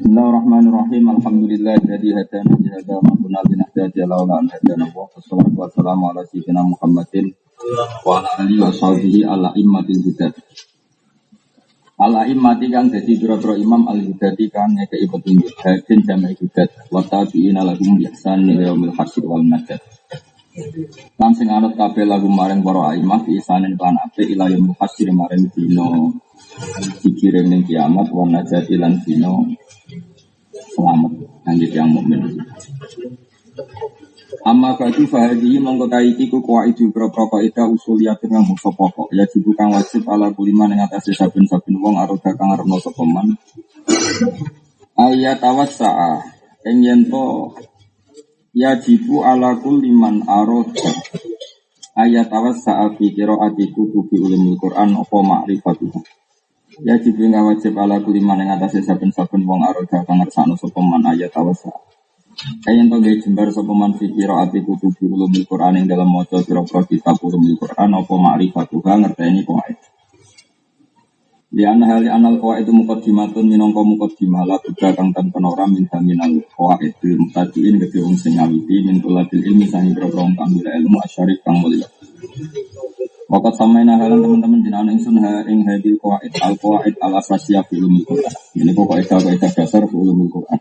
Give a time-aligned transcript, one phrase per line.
[0.00, 1.12] Bismillahirrahmanirrahim.
[1.12, 5.12] Alhamdulillah jadi hadana li hada ma kunna linahtadiya laula an hadana Allah.
[5.12, 7.36] Wassalatu wassalamu ala sayyidina Muhammadin
[8.08, 10.40] wa ala alihi wa sahbihi ala immatil hudat.
[12.00, 17.04] Ala immati kang dadi pira-pira imam al hudati kang ngekeki petunjuk hadin jama'i hudat wa
[17.04, 19.84] tabi'ina lahum bi ihsan ila yaumil hasyr wal najat.
[21.20, 25.12] Lan sing anut kabeh lagu maring para imam bi ihsanin lan apik ila yaumil hasyr
[25.12, 26.08] maring dina
[27.04, 29.28] dikirim ning kiamat wa najati lan dina
[30.76, 31.12] selamat
[31.48, 32.20] lanjut yang mukmin.
[34.40, 39.52] Amma bagi fahadi mongko iki ku itu pro-pro ida usuliyat dengan musa pokok ya jibu
[39.58, 43.04] kang wajib ala kulima ing atase saben-saben wong aroda kang arepno sapa.
[44.96, 46.24] Ayat tawassa'a
[46.72, 47.52] ing yen to
[48.56, 50.88] ya jibu ala kuliman aroda
[51.98, 55.92] ayat tawassa'a fi qiraati kutubi ulumul Quran apa ma'rifatuh.
[56.80, 61.04] Ya jibu nggak wajib ala kuliman yang atas saben-saben wong aroda kang ngersakno sapa man
[61.12, 61.68] ayat tawasa.
[62.64, 66.80] Kayen to gawe jembar sapa man fi qiraati kutubi ulumul Quran yang dalam maca pira-pira
[66.88, 69.89] kitab ulumul Quran apa ma'rifatuha ngerteni kuwaid.
[71.50, 75.82] Di anna hal anal qawaid itu mukaddimatun minangka mukaddimah la buka kang tanpa ora min
[76.06, 80.96] minal qawaid bil mutadiin gede wong sing ngawiti min tulabil ilmi sangi pro-pro kang ilmu
[81.02, 81.90] asyarif kang mulya.
[83.26, 87.82] Wakat samaina halan teman-teman jenengan ingsun ha ing hadil qawaid al qawaid al asasiyah fi
[87.82, 88.34] Quran.
[88.54, 90.60] Ini kok kaidah kaidah dasar fi ulumul Quran.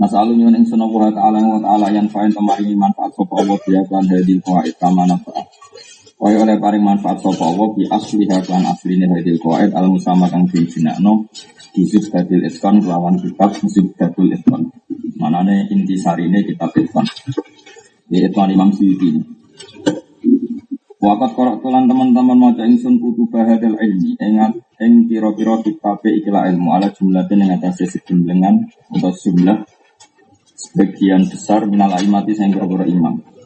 [0.00, 4.04] Nasalu nyuwun ingsun Allah taala wa taala yang fain kemaringi manfaat sapa Allah biya lan
[4.08, 5.44] hadil qawaid kama nafa.
[6.18, 10.50] Kaya oleh paring manfaat sapa Allah bi asli lan asline hadil qawaid al musama kang
[10.50, 11.30] dijinakno
[11.70, 14.66] disub hadil iskon lawan kitab disub hadil iskon.
[15.14, 17.06] Manane inti sarine kitab iskon.
[18.10, 19.14] Di Itwan Imam Suyuti.
[20.98, 26.74] Wakat korok tulan teman-teman maca ingsun kutu bahadal ilmi ingat ing pira-pira kitab ikilah ilmu
[26.74, 29.62] ala jumlah ing atase sejumlengan atau jumlah
[30.58, 33.37] sebagian besar minal imati sing imam.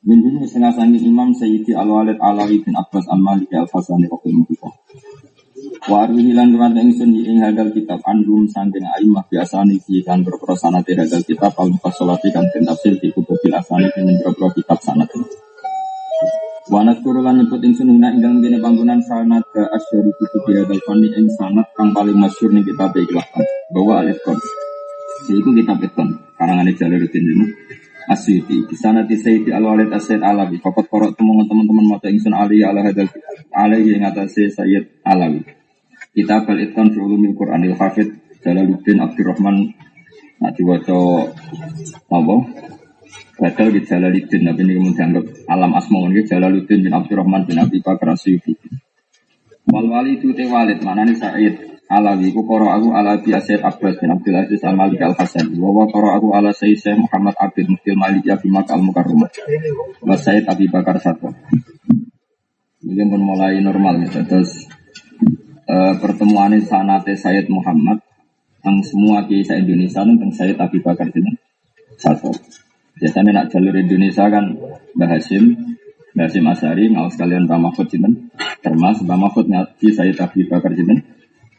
[0.00, 4.72] Min dulu setengah sangi imam Sayyidi Al-Walid Alawi bin Abbas Al-Maliki Al-Fasani Rahimahullah.
[5.92, 10.56] Wa arwihi lan ruwan ingsun ing hadal kitab andum saking aimah biasane iki kan berpro
[10.56, 15.20] sanate hadal kitab al-mufassalati kan den tafsir di kutubil asani ing berpro kitab sanate.
[16.72, 21.28] Wanat kurulan nyebut ingsun ing dalam gene panggonan sanad ke asyari kutu hadal fani ing
[21.36, 23.28] sanad kang paling masyhur ning kitab ikhlas
[23.68, 24.40] bahwa alif kon.
[25.28, 26.08] Iku kitab ikon
[26.40, 27.46] karangan Jalaluddin ini.
[28.10, 30.58] Asyuti di sana di Sayyidi Al Walid Asyid Alawi.
[30.58, 33.06] Fakat korok teman-teman maca ingsun Ali ala hadal
[33.54, 35.46] alaihi ing atase Sayyid Alawi.
[36.10, 38.10] Kitab al itqan fi ulumil Qur'anil Hafid
[38.42, 39.70] Jalaluddin Abdurrahman
[40.40, 40.96] Nah diwaca
[42.08, 42.36] apa?
[43.40, 45.16] Badal di Jalaluddin, tapi ini kemudian
[45.48, 48.56] alam asma ini Jalaluddin bin Abdurrahman bin Abi Bakar Asyufi.
[49.70, 53.66] Wal wali itu te walid, mana nih Said Alawi, ku koro aku ala bi Asyid
[53.66, 55.50] Abbas bin Abdul Aziz al Malik al Hasan.
[55.58, 59.26] Wawa koro aku ala Sayyid Syekh Muhammad Abid Muftil Malik ya Bimak al Mukarramah.
[59.98, 61.34] Wa Sayyid Abi Bakar Sato.
[62.86, 64.70] Ini pun mulai normal ya, terus
[65.66, 67.98] uh, pertemuan sanate Sayyid Muhammad
[68.62, 71.26] yang semua kisah Indonesia tentang Sayyid Abi Bakar itu
[71.98, 72.30] satu.
[73.02, 74.46] Biasanya nak jalur Indonesia kan
[74.94, 75.58] Mbah Hasim,
[76.18, 78.34] Hasim Asari, ngawas kalian Mbah Mahfud Jinten,
[78.64, 81.06] termasuk Mbah Mahfud ngaji saya Abi Bakar Jinten,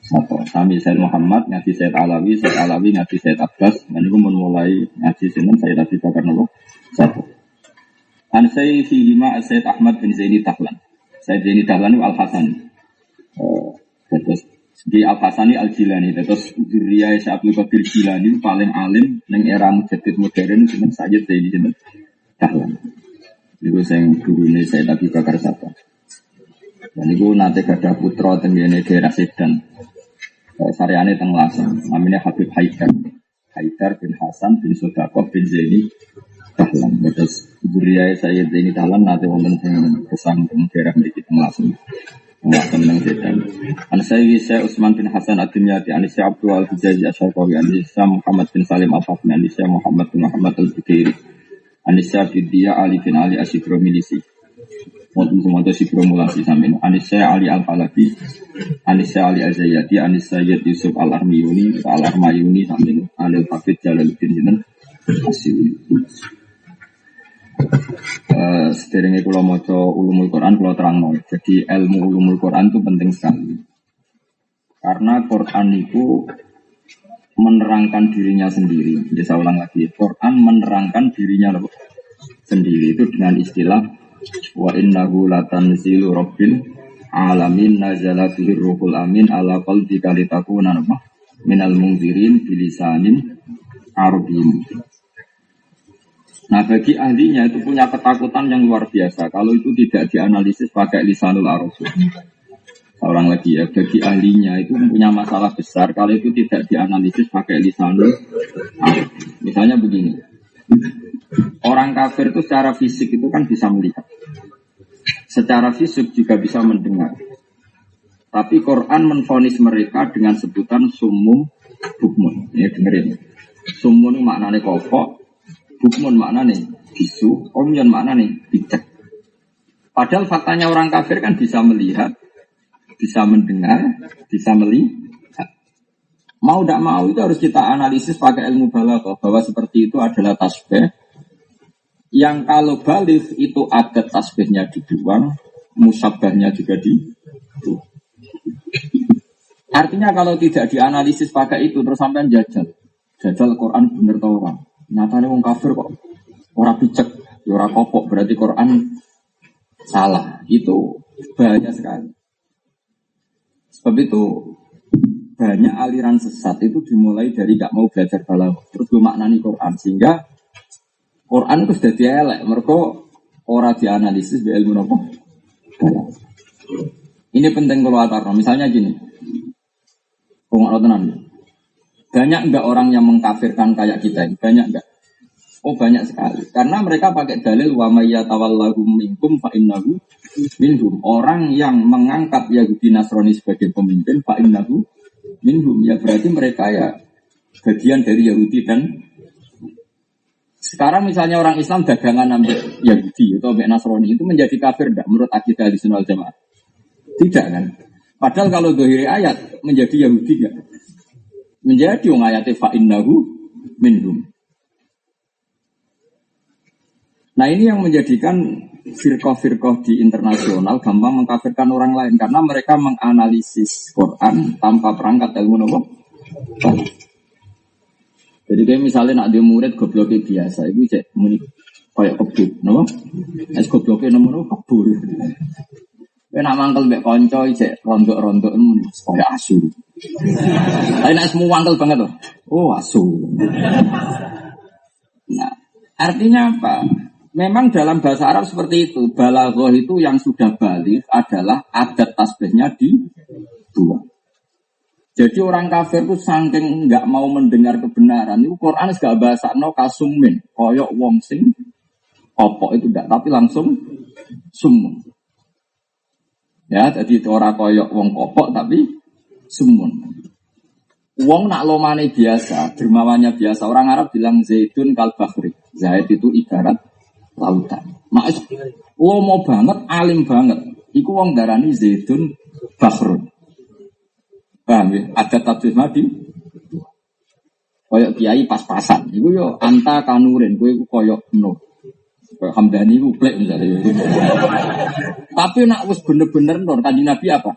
[0.03, 0.43] satu.
[0.51, 5.25] Kami Said Muhammad ngaji Said Alawi, Said Alawi ngaji Said Abbas, dan itu mulai ngaji
[5.31, 6.51] Jinten Said Abi Bakar Nopo,
[6.91, 7.23] satu.
[8.31, 10.79] An saya fi lima Said Ahmad bin Zaini Tahlan.
[11.23, 12.45] Said Zaini Tahlan itu Al Hasan.
[13.39, 13.71] Uh,
[14.11, 14.43] terus
[14.87, 20.19] di Al Hasani Al Jilani terus Zuriya Syabul Qadir Jilani paling alim neng era mujaddid
[20.19, 21.71] modern Sayyid Zaini
[22.39, 23.00] Dahlan.
[23.61, 25.69] Niku sing gurune saya Abi Bakar Sapa.
[26.97, 29.61] Dan niku nanti gada putra tenggene daerah Sedan.
[30.73, 32.89] Sariane teng Lasem, namanya Habib Haidar.
[33.53, 35.85] Haidar bin Hasan bin Sodakoh bin Zaini
[36.57, 37.05] Dahlan.
[37.13, 39.73] Terus Zuriya Sayyid Zaini Dahlan nanti wonten sing
[40.09, 41.69] kesang teng daerah mriki teng Lasem.
[42.41, 43.35] Nggak tentang setan.
[43.93, 48.09] An saya saya Utsman bin Hasan Ad-Dimyati, an saya Abdul Al Hijazi Asyarqawi, an saya
[48.09, 50.73] Muhammad bin Salim Al Fatmi, an saya Muhammad bin Muhammad Al
[51.81, 54.21] Bukiri, an saya Bidya Ali bin Ali Asyikro Milisi.
[55.11, 56.79] Wonten semua itu sikro mulasi samin.
[56.79, 58.15] An saya Ali Al Falabi,
[58.87, 63.11] an saya Ali Azayati, an saya Yusuf Al Armiyuni, Al Armayuni samin.
[63.19, 64.57] An Al Hafid Jalaluddin Jinan
[65.27, 65.75] Asyuri.
[68.31, 71.11] Uh, sederenge kula maca ulumul Quran kula terangno.
[71.27, 73.59] Jadi ilmu ulumul Quran itu penting sekali.
[74.79, 76.25] Karena Quran itu
[77.37, 79.11] menerangkan dirinya sendiri.
[79.11, 81.59] Jadi saya ulang lagi, Quran menerangkan dirinya
[82.45, 83.81] sendiri itu dengan istilah
[84.53, 86.61] wa innahu latanzilu rabbil
[87.11, 90.77] alamin nazala bihi ruhul amin ala qalbika litakuna
[91.47, 93.39] minal mungzirin bilisanin
[93.97, 94.61] arabiyyin.
[96.51, 101.47] Nah bagi ahlinya itu punya ketakutan yang luar biasa kalau itu tidak dianalisis pakai lisanul
[101.47, 101.71] arab.
[103.01, 108.13] Seorang lagi ya, bagi ahlinya itu punya masalah besar kalau itu tidak dianalisis pakai lisanul
[108.77, 109.09] arab.
[109.41, 110.21] Misalnya begini,
[111.65, 114.05] orang kafir itu secara fisik itu kan bisa melihat.
[115.25, 117.17] Secara fisik juga bisa mendengar.
[118.29, 121.49] Tapi Quran menfonis mereka dengan sebutan sumum
[121.97, 122.53] bukmun.
[122.53, 123.17] Ya dengerin.
[123.81, 125.21] Sumun maknanya kopok,
[125.81, 126.61] Bukmun mana nih?
[126.93, 128.29] Bisu, omyon mana nih?
[128.53, 128.85] Bijak.
[129.91, 132.13] Padahal faktanya orang kafir kan bisa melihat,
[133.01, 133.97] bisa mendengar,
[134.29, 135.49] bisa melihat.
[136.37, 140.93] Mau tidak mau itu harus kita analisis pakai ilmu balaghah bahwa seperti itu adalah tasbih
[142.11, 145.31] yang kalau balik itu adat tasbihnya dibuang,
[145.79, 147.15] musabahnya juga di
[149.71, 152.67] Artinya kalau tidak dianalisis pakai itu terus sampai jajal.
[153.23, 154.59] Jajal Quran bener tau orang.
[154.91, 155.95] Nyatanya wong kafir kok
[156.59, 157.07] orang picek,
[157.47, 158.91] ya orang kopok berarti Quran
[159.87, 160.43] salah.
[160.51, 160.99] Itu
[161.39, 162.11] banyak sekali.
[163.81, 164.23] Sebab itu
[165.41, 170.21] banyak aliran sesat itu dimulai dari gak mau belajar balaghah terus gue maknani Quran sehingga
[171.25, 172.39] Quran itu sudah dielek.
[172.45, 172.77] Mereka
[173.49, 174.97] orang dianalisis di ilmu apa
[177.31, 178.91] ini penting kalau atar misalnya gini.
[180.51, 181.31] Kau tenang.
[182.11, 184.35] Banyak enggak orang yang mengkafirkan kayak kita ini?
[184.35, 184.85] Banyak enggak?
[185.61, 186.49] Oh banyak sekali.
[186.49, 187.93] Karena mereka pakai dalil wa
[188.25, 189.93] tawallahu minkum fa innahu
[190.57, 190.97] minhum.
[191.05, 194.81] Orang yang mengangkat Yahudi Nasrani sebagai pemimpin fa innahu
[195.45, 195.85] minhum.
[195.85, 196.97] Ya berarti mereka ya
[197.61, 199.05] bagian dari Yahudi dan
[200.61, 205.29] sekarang misalnya orang Islam dagangan ambil Yahudi atau ambil Nasrani itu menjadi kafir enggak menurut
[205.29, 206.33] akidah di jamaah?
[207.21, 207.65] Tidak kan?
[208.17, 210.55] Padahal kalau dohiri ayat menjadi Yahudi enggak?
[211.61, 213.21] menjadi ayate fa innahu
[213.77, 214.30] minhum.
[217.31, 218.35] Nah ini yang menjadikan
[218.81, 225.79] firqah-firqah di internasional gampang mengkafirkan orang lain karena mereka menganalisis Quran tanpa perangkat ilmu nopo.
[228.51, 231.39] Jadi kayak misalnya nak dia murid gobloknya biasa, itu cek muni
[231.95, 232.83] kayak kebut, nopo?
[233.55, 234.91] Es gobloknya nopo kebur.
[236.35, 239.55] Enak mangkel mbek konco cek rondok-rondok muni kayak asu.
[240.99, 242.11] Tapi nak semua wangkel banget loh.
[242.51, 243.23] Oh asu.
[245.31, 245.53] Nah,
[245.95, 246.83] artinya apa?
[247.31, 249.15] Memang dalam bahasa Arab seperti itu.
[249.15, 252.91] Balaghah itu yang sudah balik adalah adat tasbihnya di
[253.71, 254.03] dua.
[255.15, 258.43] Jadi orang kafir itu saking nggak mau mendengar kebenaran.
[258.43, 260.43] Itu Quran gak bahasa no kasumin.
[260.51, 261.55] Koyok wong sing
[262.35, 263.79] opok itu tidak, tapi langsung
[264.51, 264.99] sumun.
[266.71, 268.87] Ya, jadi itu orang koyok wong kopok tapi
[269.47, 270.19] sumun.
[271.21, 273.67] Wong nak lomane biasa, dermawannya biasa.
[273.67, 275.55] Orang Arab bilang zaitun kal bahri.
[275.75, 276.90] Zait itu ibarat
[277.37, 277.83] lautan.
[278.11, 278.27] Mak
[278.99, 280.59] lomo banget, alim banget.
[280.91, 282.35] Iku wong darani zaitun
[282.75, 283.31] bahrun.
[284.67, 285.01] Paham ya?
[285.15, 286.03] Ada tafsir madi.
[287.91, 289.11] Koyok kiai pas-pasan.
[289.11, 290.59] Iku yo anta kanurin.
[290.59, 291.59] Iku koyok no.
[292.39, 293.79] Koyok Hamdani iku plek misalnya.
[295.31, 296.79] Tapi nak wis bener-bener nur.
[296.79, 297.51] Kanji Nabi apa?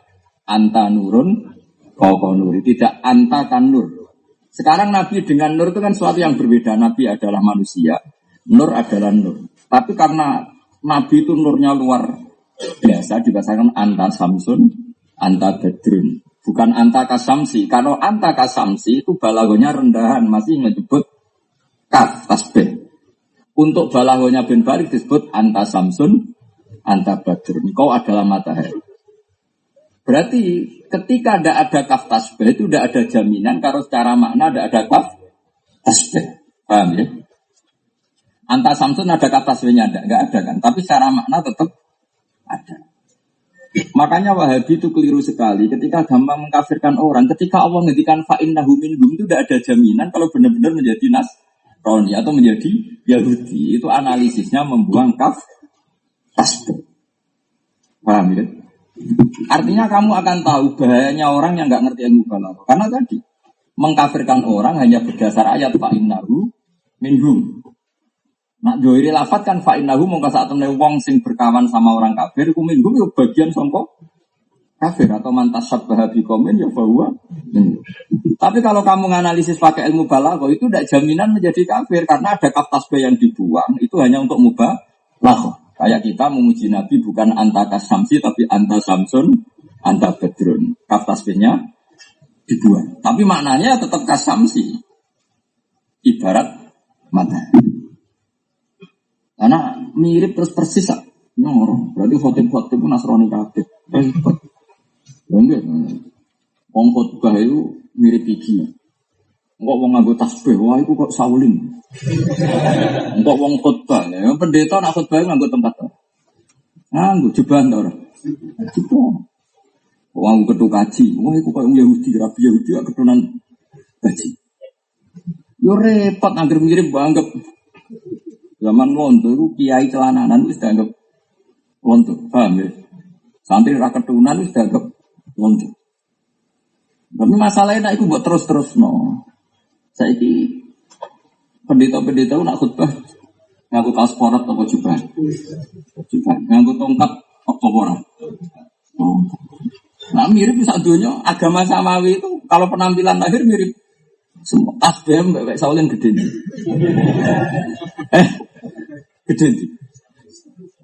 [0.46, 1.54] Anta nurun
[1.94, 4.10] Kau nuri, tidak anta kan nur.
[4.50, 6.74] Sekarang Nabi dengan nur itu kan sesuatu yang berbeda.
[6.74, 8.02] Nabi adalah manusia,
[8.50, 9.46] nur adalah nur.
[9.74, 10.46] Tapi karena
[10.86, 12.14] Nabi itu nurnya luar
[12.54, 14.70] biasa, dibahasakan anta samsun,
[15.18, 16.22] anta bedrun.
[16.46, 17.66] Bukan anta kasamsi.
[17.66, 21.10] Kalau anta kasamsi itu balagonya rendahan, masih menyebut
[21.90, 22.86] kaf tasbih.
[23.58, 26.38] Untuk balagonya bin Balik disebut anta samsun,
[26.86, 27.74] anta badrun.
[27.74, 28.78] Kau adalah matahari.
[30.06, 34.80] Berarti ketika tidak ada kaf tasbih itu tidak ada jaminan kalau secara makna tidak ada
[34.86, 35.06] kaf
[35.82, 36.44] tasbih.
[36.68, 37.23] Paham ya?
[38.44, 40.56] Anta Samsun ada kaf tasbihnya ada, nggak ada kan?
[40.60, 41.68] Tapi secara makna tetap
[42.44, 42.76] ada.
[43.74, 47.26] Makanya Wahabi itu keliru sekali ketika gampang mengkafirkan orang.
[47.26, 51.26] Ketika Allah ngedikan fa'in nahumin itu tidak ada jaminan kalau benar-benar menjadi nas
[51.84, 52.70] Roni atau menjadi
[53.04, 53.76] Yahudi.
[53.76, 55.42] Itu analisisnya membuang kaf
[56.38, 56.86] tasbih.
[58.04, 58.44] Paham ya?
[59.50, 62.64] Artinya kamu akan tahu bahayanya orang yang nggak ngerti ilmu balaghah.
[62.64, 63.18] Karena tadi
[63.74, 66.46] mengkafirkan orang hanya berdasar ayat fa'innahu
[67.02, 67.63] minhum.
[68.64, 72.64] Nak joiri lafat kan fa'innahu mongko saat temen wong sing berkawan sama orang kafir ku
[72.64, 73.92] minhum ya bagian songko
[74.80, 77.12] kafir atau mantas sabbaha komen ya bahwa
[78.34, 82.68] Tapi kalau kamu menganalisis pakai ilmu balaghah itu tidak jaminan menjadi kafir karena ada kaf
[82.96, 84.80] yang dibuang itu hanya untuk mubah
[85.20, 85.54] lakoh.
[85.74, 89.32] Kayak kita memuji Nabi bukan anta kasamsi tapi anta samsun,
[89.82, 90.76] anta bedrun.
[90.84, 91.72] Kaf tasbihnya
[92.44, 93.00] dibuang.
[93.00, 94.76] Tapi maknanya tetap kasam sih.
[96.04, 96.46] Ibarat
[97.08, 97.40] mata.
[99.34, 101.02] Karena mirip terus persis ah.
[101.34, 101.90] Nyoro.
[101.98, 103.66] Berarti khotib-khotib pun nasrani kabeh.
[103.90, 104.36] Repot.
[105.30, 105.62] Enggak.
[106.74, 108.74] Wong khotbah itu mirip iki.
[109.58, 111.54] Enggak wong nganggo tasbih, wah itu kok saulin.
[113.14, 115.74] Enggak wong khotbah, ya pendeta nak khotbah nganggo tempat.
[116.90, 117.92] Nganggo jeban ta ora?
[118.74, 119.26] Jebon.
[120.14, 123.18] Wong ketu kaji, wah itu kok Yahudi, Rabi Yahudi keturunan
[124.02, 124.28] kaji.
[125.62, 127.24] Yo repot angger mirip banget.
[128.74, 130.90] Zaman londo itu kiai celananan itu dianggap
[131.86, 132.66] londo, paham ya?
[133.46, 134.82] Santri raketunan itu dianggap
[135.38, 135.78] londo.
[137.14, 139.22] Tapi masalahnya itu buat terus-terus no.
[139.94, 140.58] Saya ini
[141.70, 142.90] pendeta-pendeta nak khutbah
[143.70, 144.98] ngaku kaos porat atau jubah,
[146.10, 147.10] jubah, ngaku tongkat
[147.46, 147.66] apa.
[148.98, 149.22] Oh.
[150.18, 153.70] Nah mirip bisa dunia agama samawi itu kalau penampilan lahir mirip
[154.42, 156.28] semua tasbih mbak Saulin gede nih.
[158.18, 158.26] eh
[159.28, 159.68] gede nih.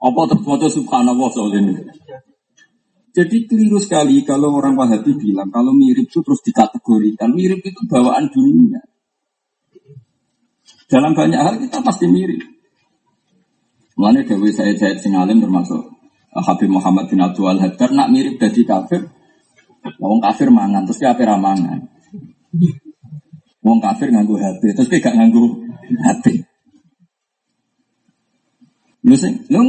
[0.01, 1.77] Apa terfoto subhanallah Saulin
[3.11, 7.35] jadi keliru sekali kalau orang Wahabi bilang kalau mirip itu terus dikategorikan.
[7.35, 8.79] Mirip itu bawaan dunia.
[10.87, 12.39] Dalam banyak hal kita pasti mirip.
[13.99, 15.91] Mulanya Dewi Said Said Singalim termasuk
[16.31, 19.11] eh, Habib Muhammad bin Abdul Haddar nak mirip dari kafir.
[19.99, 21.91] Wong kafir mangan terus kafir mangan.
[23.67, 25.67] Wong kafir nganggu HP terus dia gak nganggu
[25.99, 26.47] HP.
[29.01, 29.61] Lu sing, lu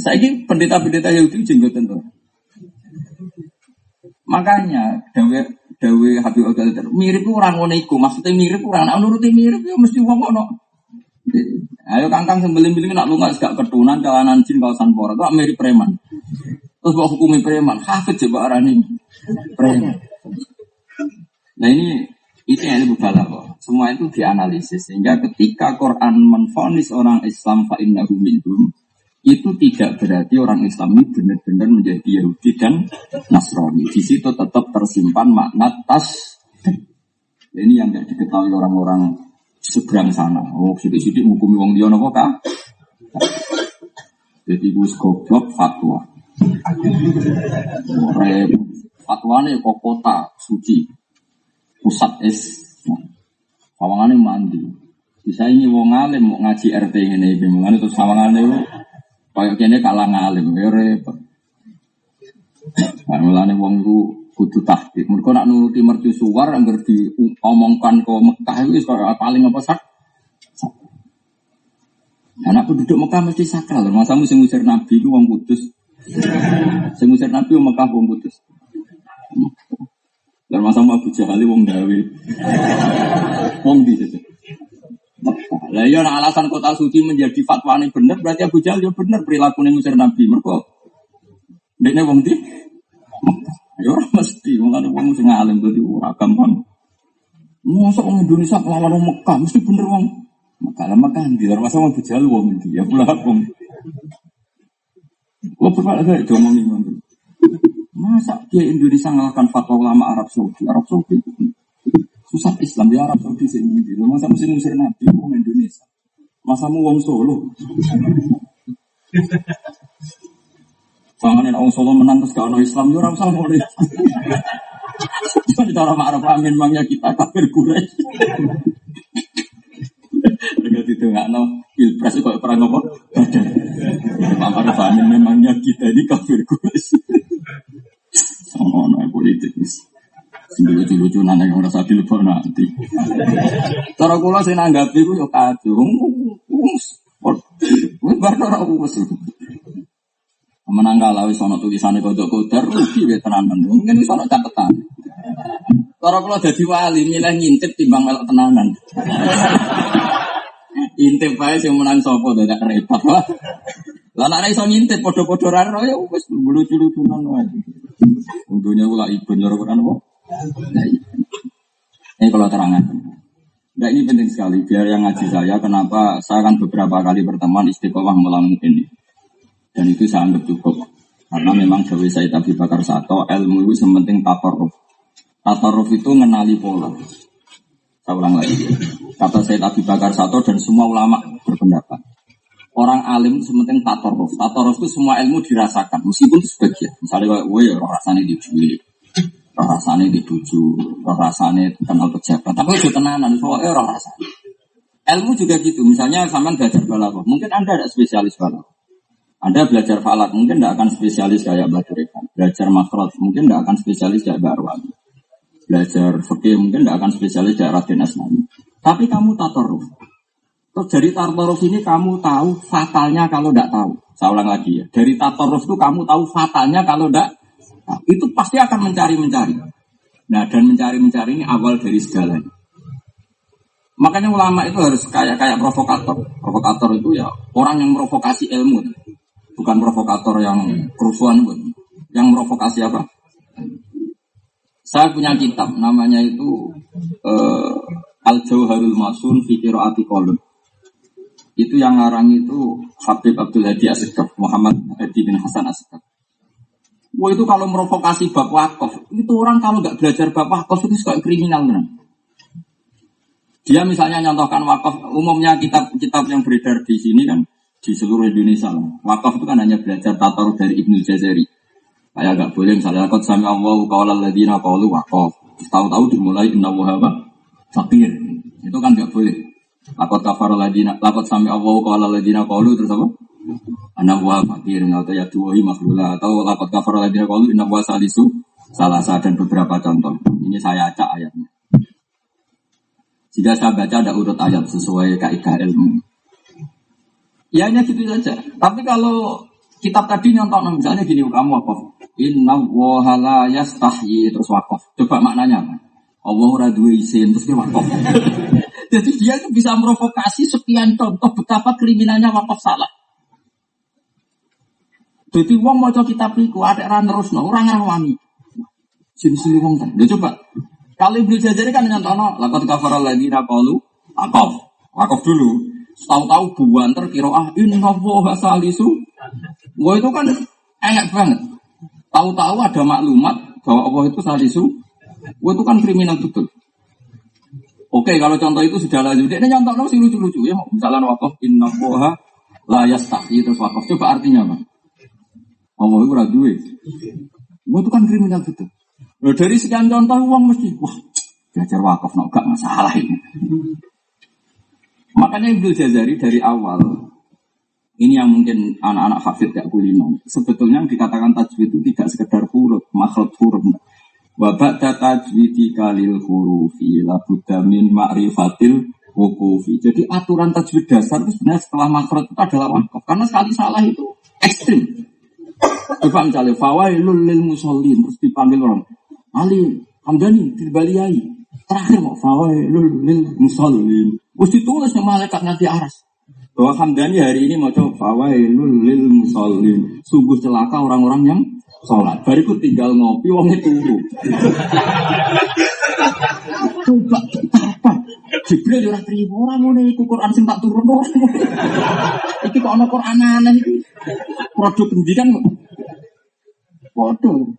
[0.00, 2.00] saya ini pendeta-pendeta Yahudi jenggot tentu.
[4.28, 5.40] Makanya dawe
[5.80, 10.20] dawe Habib Abdul mirip orang ngono maksudnya mirip orang nak nuruti mirip ya mesti wong
[10.20, 10.44] ngono.
[11.88, 15.96] Ayo kangkang sembeling-beling nak lunga gak ketunan jalanan jin kawasan pora itu mirip preman.
[16.80, 18.80] Terus bawa hukumi preman, hafid coba arani
[19.56, 19.96] preman.
[21.58, 22.04] Nah ini
[22.48, 23.60] itu yang lebih kok.
[23.60, 28.16] Semua itu dianalisis sehingga ketika Quran menfonis orang Islam fa innahu
[29.28, 32.88] itu tidak berarti orang Islam ini benar-benar menjadi Yahudi dan
[33.28, 33.84] Nasrani.
[33.84, 36.38] Di situ tetap tersimpan makna tas.
[37.52, 39.18] Ini yang tidak diketahui orang-orang
[39.58, 40.40] seberang sana.
[40.54, 42.40] Oh, sidik-sidik menghukumi wong dia nopo kah?
[44.48, 46.00] Jadi gue goblok fatwa.
[49.04, 50.88] Fatwa ini kok kota suci.
[51.84, 52.38] Pusat es.
[53.76, 54.62] Sawangannya mandi.
[55.28, 58.64] Bisa ini wong alim mau ngaji RT ini, gimana terus sawangannya
[59.38, 61.14] Kayak kene kalah ngalim, ya repot.
[63.06, 63.98] Nah, mulane wong iku
[64.34, 65.06] kudu tahqiq.
[65.06, 68.82] Mergo nak nuruti mercusuar anggar diomongkan ke Mekah itu
[69.14, 69.78] paling apa sak?
[72.50, 73.86] Anak penduduk Mekah mesti sakral.
[73.94, 75.70] Masa sing ngusir Nabi itu wong kudus.
[76.98, 78.42] Sing ngusir Nabi wong Mekah wong kudus.
[80.50, 82.10] Dan masa Abu Jahal wong Dawi.
[83.62, 84.27] Wong di situ.
[85.68, 89.66] Lah iya alasan kota suci menjadi fatwa ini benar berarti Abu Jahal ya benar perilaku
[89.66, 90.30] ini ngusir Nabi.
[90.30, 90.54] Mereka
[91.82, 92.34] dekne wong di
[93.78, 96.66] Ya orang mesti wong kan wong sing alim dadi ora gampang.
[97.62, 100.04] Masa wong Indonesia melawan wong Mekah mesti bener wong
[100.58, 103.38] Mekah lah Mekah luar masa wong Abu Jahal wong ndi ya pula wong.
[105.58, 106.62] Kok pernah ada itu ngomong ini
[107.98, 110.62] Masa dia Indonesia ngalahkan fatwa ulama Arab Saudi?
[110.66, 111.18] Arab Saudi
[112.28, 115.88] Pusat Islam di Arab Saudi sini di masa musim musir Nabi wong Indonesia.
[116.44, 117.48] Masa mu wong Solo.
[121.16, 123.60] Jangan yang orang Solo menang terus kalau Islam, ya orang boleh.
[125.56, 127.96] Jadi cara Arab Amin mangnya kita kafir Quraisy.
[130.60, 132.80] Dengan itu nggak no pilpres itu perang apa?
[134.36, 136.92] Arab Amin memangnya kita ini kafir Quraisy.
[138.60, 139.56] Oh, no, politik.
[139.64, 139.87] Sing
[140.66, 142.66] lucu-lucu nana yang merasa dilebok nanti.
[143.94, 145.90] Cara kula sing nanggapi ku yo kadung.
[146.48, 146.98] Wis
[148.18, 148.98] bar ora wis.
[150.68, 153.58] Menang kalah wis ana tulisane kodok kodar rugi wae tenanan.
[153.62, 154.72] Mungkin wis ana catetan.
[155.98, 158.74] Cara kula dadi wali milih ngintip timbang melok tenanan.
[160.98, 163.02] Intip wae sing menang sapa dadak repot.
[164.18, 167.46] Lah nek iso ngintip padha-padha ra ya wis lucu-lucunan wae.
[168.50, 169.94] Untungnya kula ibu nyuruh kan apa?
[169.94, 170.07] Nah,
[172.18, 172.84] ini kalau terangan.
[173.78, 178.16] Nah ini penting sekali, biar yang ngaji saya, kenapa saya akan beberapa kali berteman istiqomah
[178.18, 178.84] melalui ini.
[179.70, 180.82] Dan itu saya anggap cukup.
[181.30, 184.74] Karena memang Dewi Said Abi Bakar Sato, ilmu itu sementing tatoruf.
[185.46, 186.90] Tatoruf itu mengenali pola.
[188.02, 188.66] Saya ulang lagi.
[189.14, 192.02] Kata Said Abi Bakar Sato dan semua ulama berpendapat.
[192.74, 194.34] Orang alim sementing tatoruf.
[194.34, 196.92] Tatoruf itu semua ilmu dirasakan, meskipun itu sebagian.
[196.98, 198.34] Misalnya, gue ya rasanya di
[199.58, 202.54] rasane di bojo, rasane kenal pejabat.
[202.54, 204.26] Tapi itu tenanan, soalnya roh rasane.
[205.08, 205.82] Ilmu juga gitu.
[205.82, 208.78] Misalnya sampean belajar balaghah, mungkin Anda ada spesialis balaghah.
[209.38, 211.94] Anda belajar falak, mungkin tidak akan spesialis kayak Mbak.
[212.34, 214.90] Belajar makhraj, mungkin tidak akan spesialis kayak Mbak Arwani.
[215.70, 218.40] Belajar fikih, mungkin tidak akan spesialis kayak Raden Asnani.
[218.82, 219.86] Tapi kamu tatoruf.
[220.74, 223.92] Terus dari tatoruf ini kamu tahu fatalnya kalau tidak tahu.
[224.18, 224.84] Saya ulang lagi ya.
[224.90, 227.37] Dari tatoruf itu kamu tahu fatalnya kalau tidak
[227.88, 228.00] tahu.
[228.04, 229.56] Itu pasti akan mencari-mencari.
[230.28, 232.52] Nah dan mencari-mencari ini awal dari segalanya.
[233.98, 236.22] Makanya ulama itu harus kayak kayak provokator.
[236.38, 237.26] Provokator itu ya
[237.56, 238.84] orang yang provokasi ilmu
[239.58, 240.60] bukan provokator yang
[240.94, 241.58] kerusuhan pun.
[242.14, 243.02] Yang provokasi apa?
[244.86, 246.72] Saya punya kitab namanya itu
[247.20, 247.76] uh,
[248.24, 250.06] Al Jauharul Masun fi Qiraati
[251.58, 256.00] Itu yang ngarang itu Habib Abdul Hadi Asgaf, Muhammad Hadi bin Hasan Asgaf.
[257.18, 261.18] Wah itu kalau merovokasi bab wakaf, itu orang kalau nggak belajar bab wakaf itu suka
[261.18, 261.82] kriminal benar.
[263.66, 267.42] Dia misalnya nyontohkan wakaf, umumnya kitab-kitab yang beredar di sini kan
[267.82, 268.70] di seluruh Indonesia.
[269.02, 271.42] Wakaf itu kan hanya belajar tatar dari Ibnu Jazari.
[272.14, 275.34] Kayak gak boleh misalnya kot sami Allah qala alladziina qalu wakaf.
[275.58, 277.34] Tahu-tahu dimulai inna wahaba
[277.74, 278.14] fakir.
[278.62, 279.34] Itu kan gak boleh.
[279.98, 283.06] Lakot kafar ladina, lakot sami Allah qala alladziina qalu terus apa?
[283.96, 288.28] Anak wa fakir atau ya tuwahi makhlula atau lakot kafar ladina qalu inna wa salisu
[288.76, 290.12] salah dan beberapa contoh.
[290.44, 291.48] Ini saya acak ayatnya.
[293.32, 296.02] Jika saya baca ada urut ayat sesuai kaidah ilmu.
[297.48, 298.36] Ya hanya gitu saja.
[298.36, 299.46] Tapi kalau
[299.80, 301.72] kitab tadi nyontok misalnya gini kamu apa?
[302.18, 304.92] Inna wahala yastahyi terus wakaf.
[304.98, 305.74] Coba maknanya apa?
[306.28, 307.84] Allah ora isin terus wakaf.
[308.92, 312.97] Jadi dia itu bisa merovokasi sekian contoh betapa kriminalnya wakaf salah.
[315.28, 318.16] Jadi wong mau kitab iku ada ran terus no, orang ngrawani.
[319.18, 319.90] Sini-sini wong kan.
[319.98, 320.32] Dia coba.
[320.98, 323.76] Kalau Ibnu Jazari kan nyontono lakot kafaral lagi nakalu
[324.16, 324.50] wakaf.
[324.96, 325.68] Wakaf dulu.
[325.98, 328.86] Tahu-tahu buanter ah ini Allah salisu.
[329.78, 330.26] Wah itu kan
[330.80, 331.38] enak banget.
[332.08, 334.64] Tahu-tahu ada maklumat bahwa Allah itu salisu.
[335.42, 336.46] Wah itu kan kriminal betul.
[337.88, 339.32] Oke, kalau contoh itu sudah lanjut.
[339.32, 340.56] Ini contoh sih lucu-lucu ya.
[340.70, 342.12] Misalnya wakaf inna boha
[342.68, 343.82] layas tahi terus wakaf.
[343.88, 344.67] Coba artinya apa?
[345.78, 346.52] Allah itu radue.
[347.68, 348.68] Wah itu kan kriminal betul.
[349.18, 350.94] Nah, dari sekian contoh uang mesti wah
[351.54, 353.18] belajar wakaf no gak masalah ini.
[355.18, 356.78] Makanya Ibnu Jazari dari awal
[357.98, 360.22] ini yang mungkin anak-anak hafid gak kulino.
[360.22, 363.66] Sebetulnya yang dikatakan tajwid itu tidak sekedar huruf, makhluk huruf.
[364.38, 368.86] Wabak tajwidi kalil hurufi labudda min ma'rifatil
[369.18, 369.82] wukufi.
[369.82, 373.02] Jadi aturan tajwid dasar itu sebenarnya setelah makhluk itu adalah wakaf.
[373.02, 375.10] Karena sekali salah itu ekstrim.
[375.98, 378.82] Coba misalnya fawailul lil musallin terus dipanggil orang
[379.34, 381.18] Ali Hamdani Tilbaliyai
[381.66, 386.06] terakhir mau fawailul lil musallin Terus ditulis sama malaikat nanti aras.
[386.54, 389.98] Bahwa Hamdani hari ini mau coba fawailul lil musallin.
[390.06, 391.40] Sungguh celaka orang-orang yang
[391.82, 392.22] sholat.
[392.22, 393.98] Bariku tinggal ngopi, wongnya turu.
[396.86, 397.18] Coba?
[398.48, 401.04] Jibril ora terima orang mau iku Quran sing tak turun ora.
[402.48, 403.84] Iki kok ana Quran aneh iki.
[404.56, 405.28] Produk pendidikan
[406.96, 407.54] Waduh.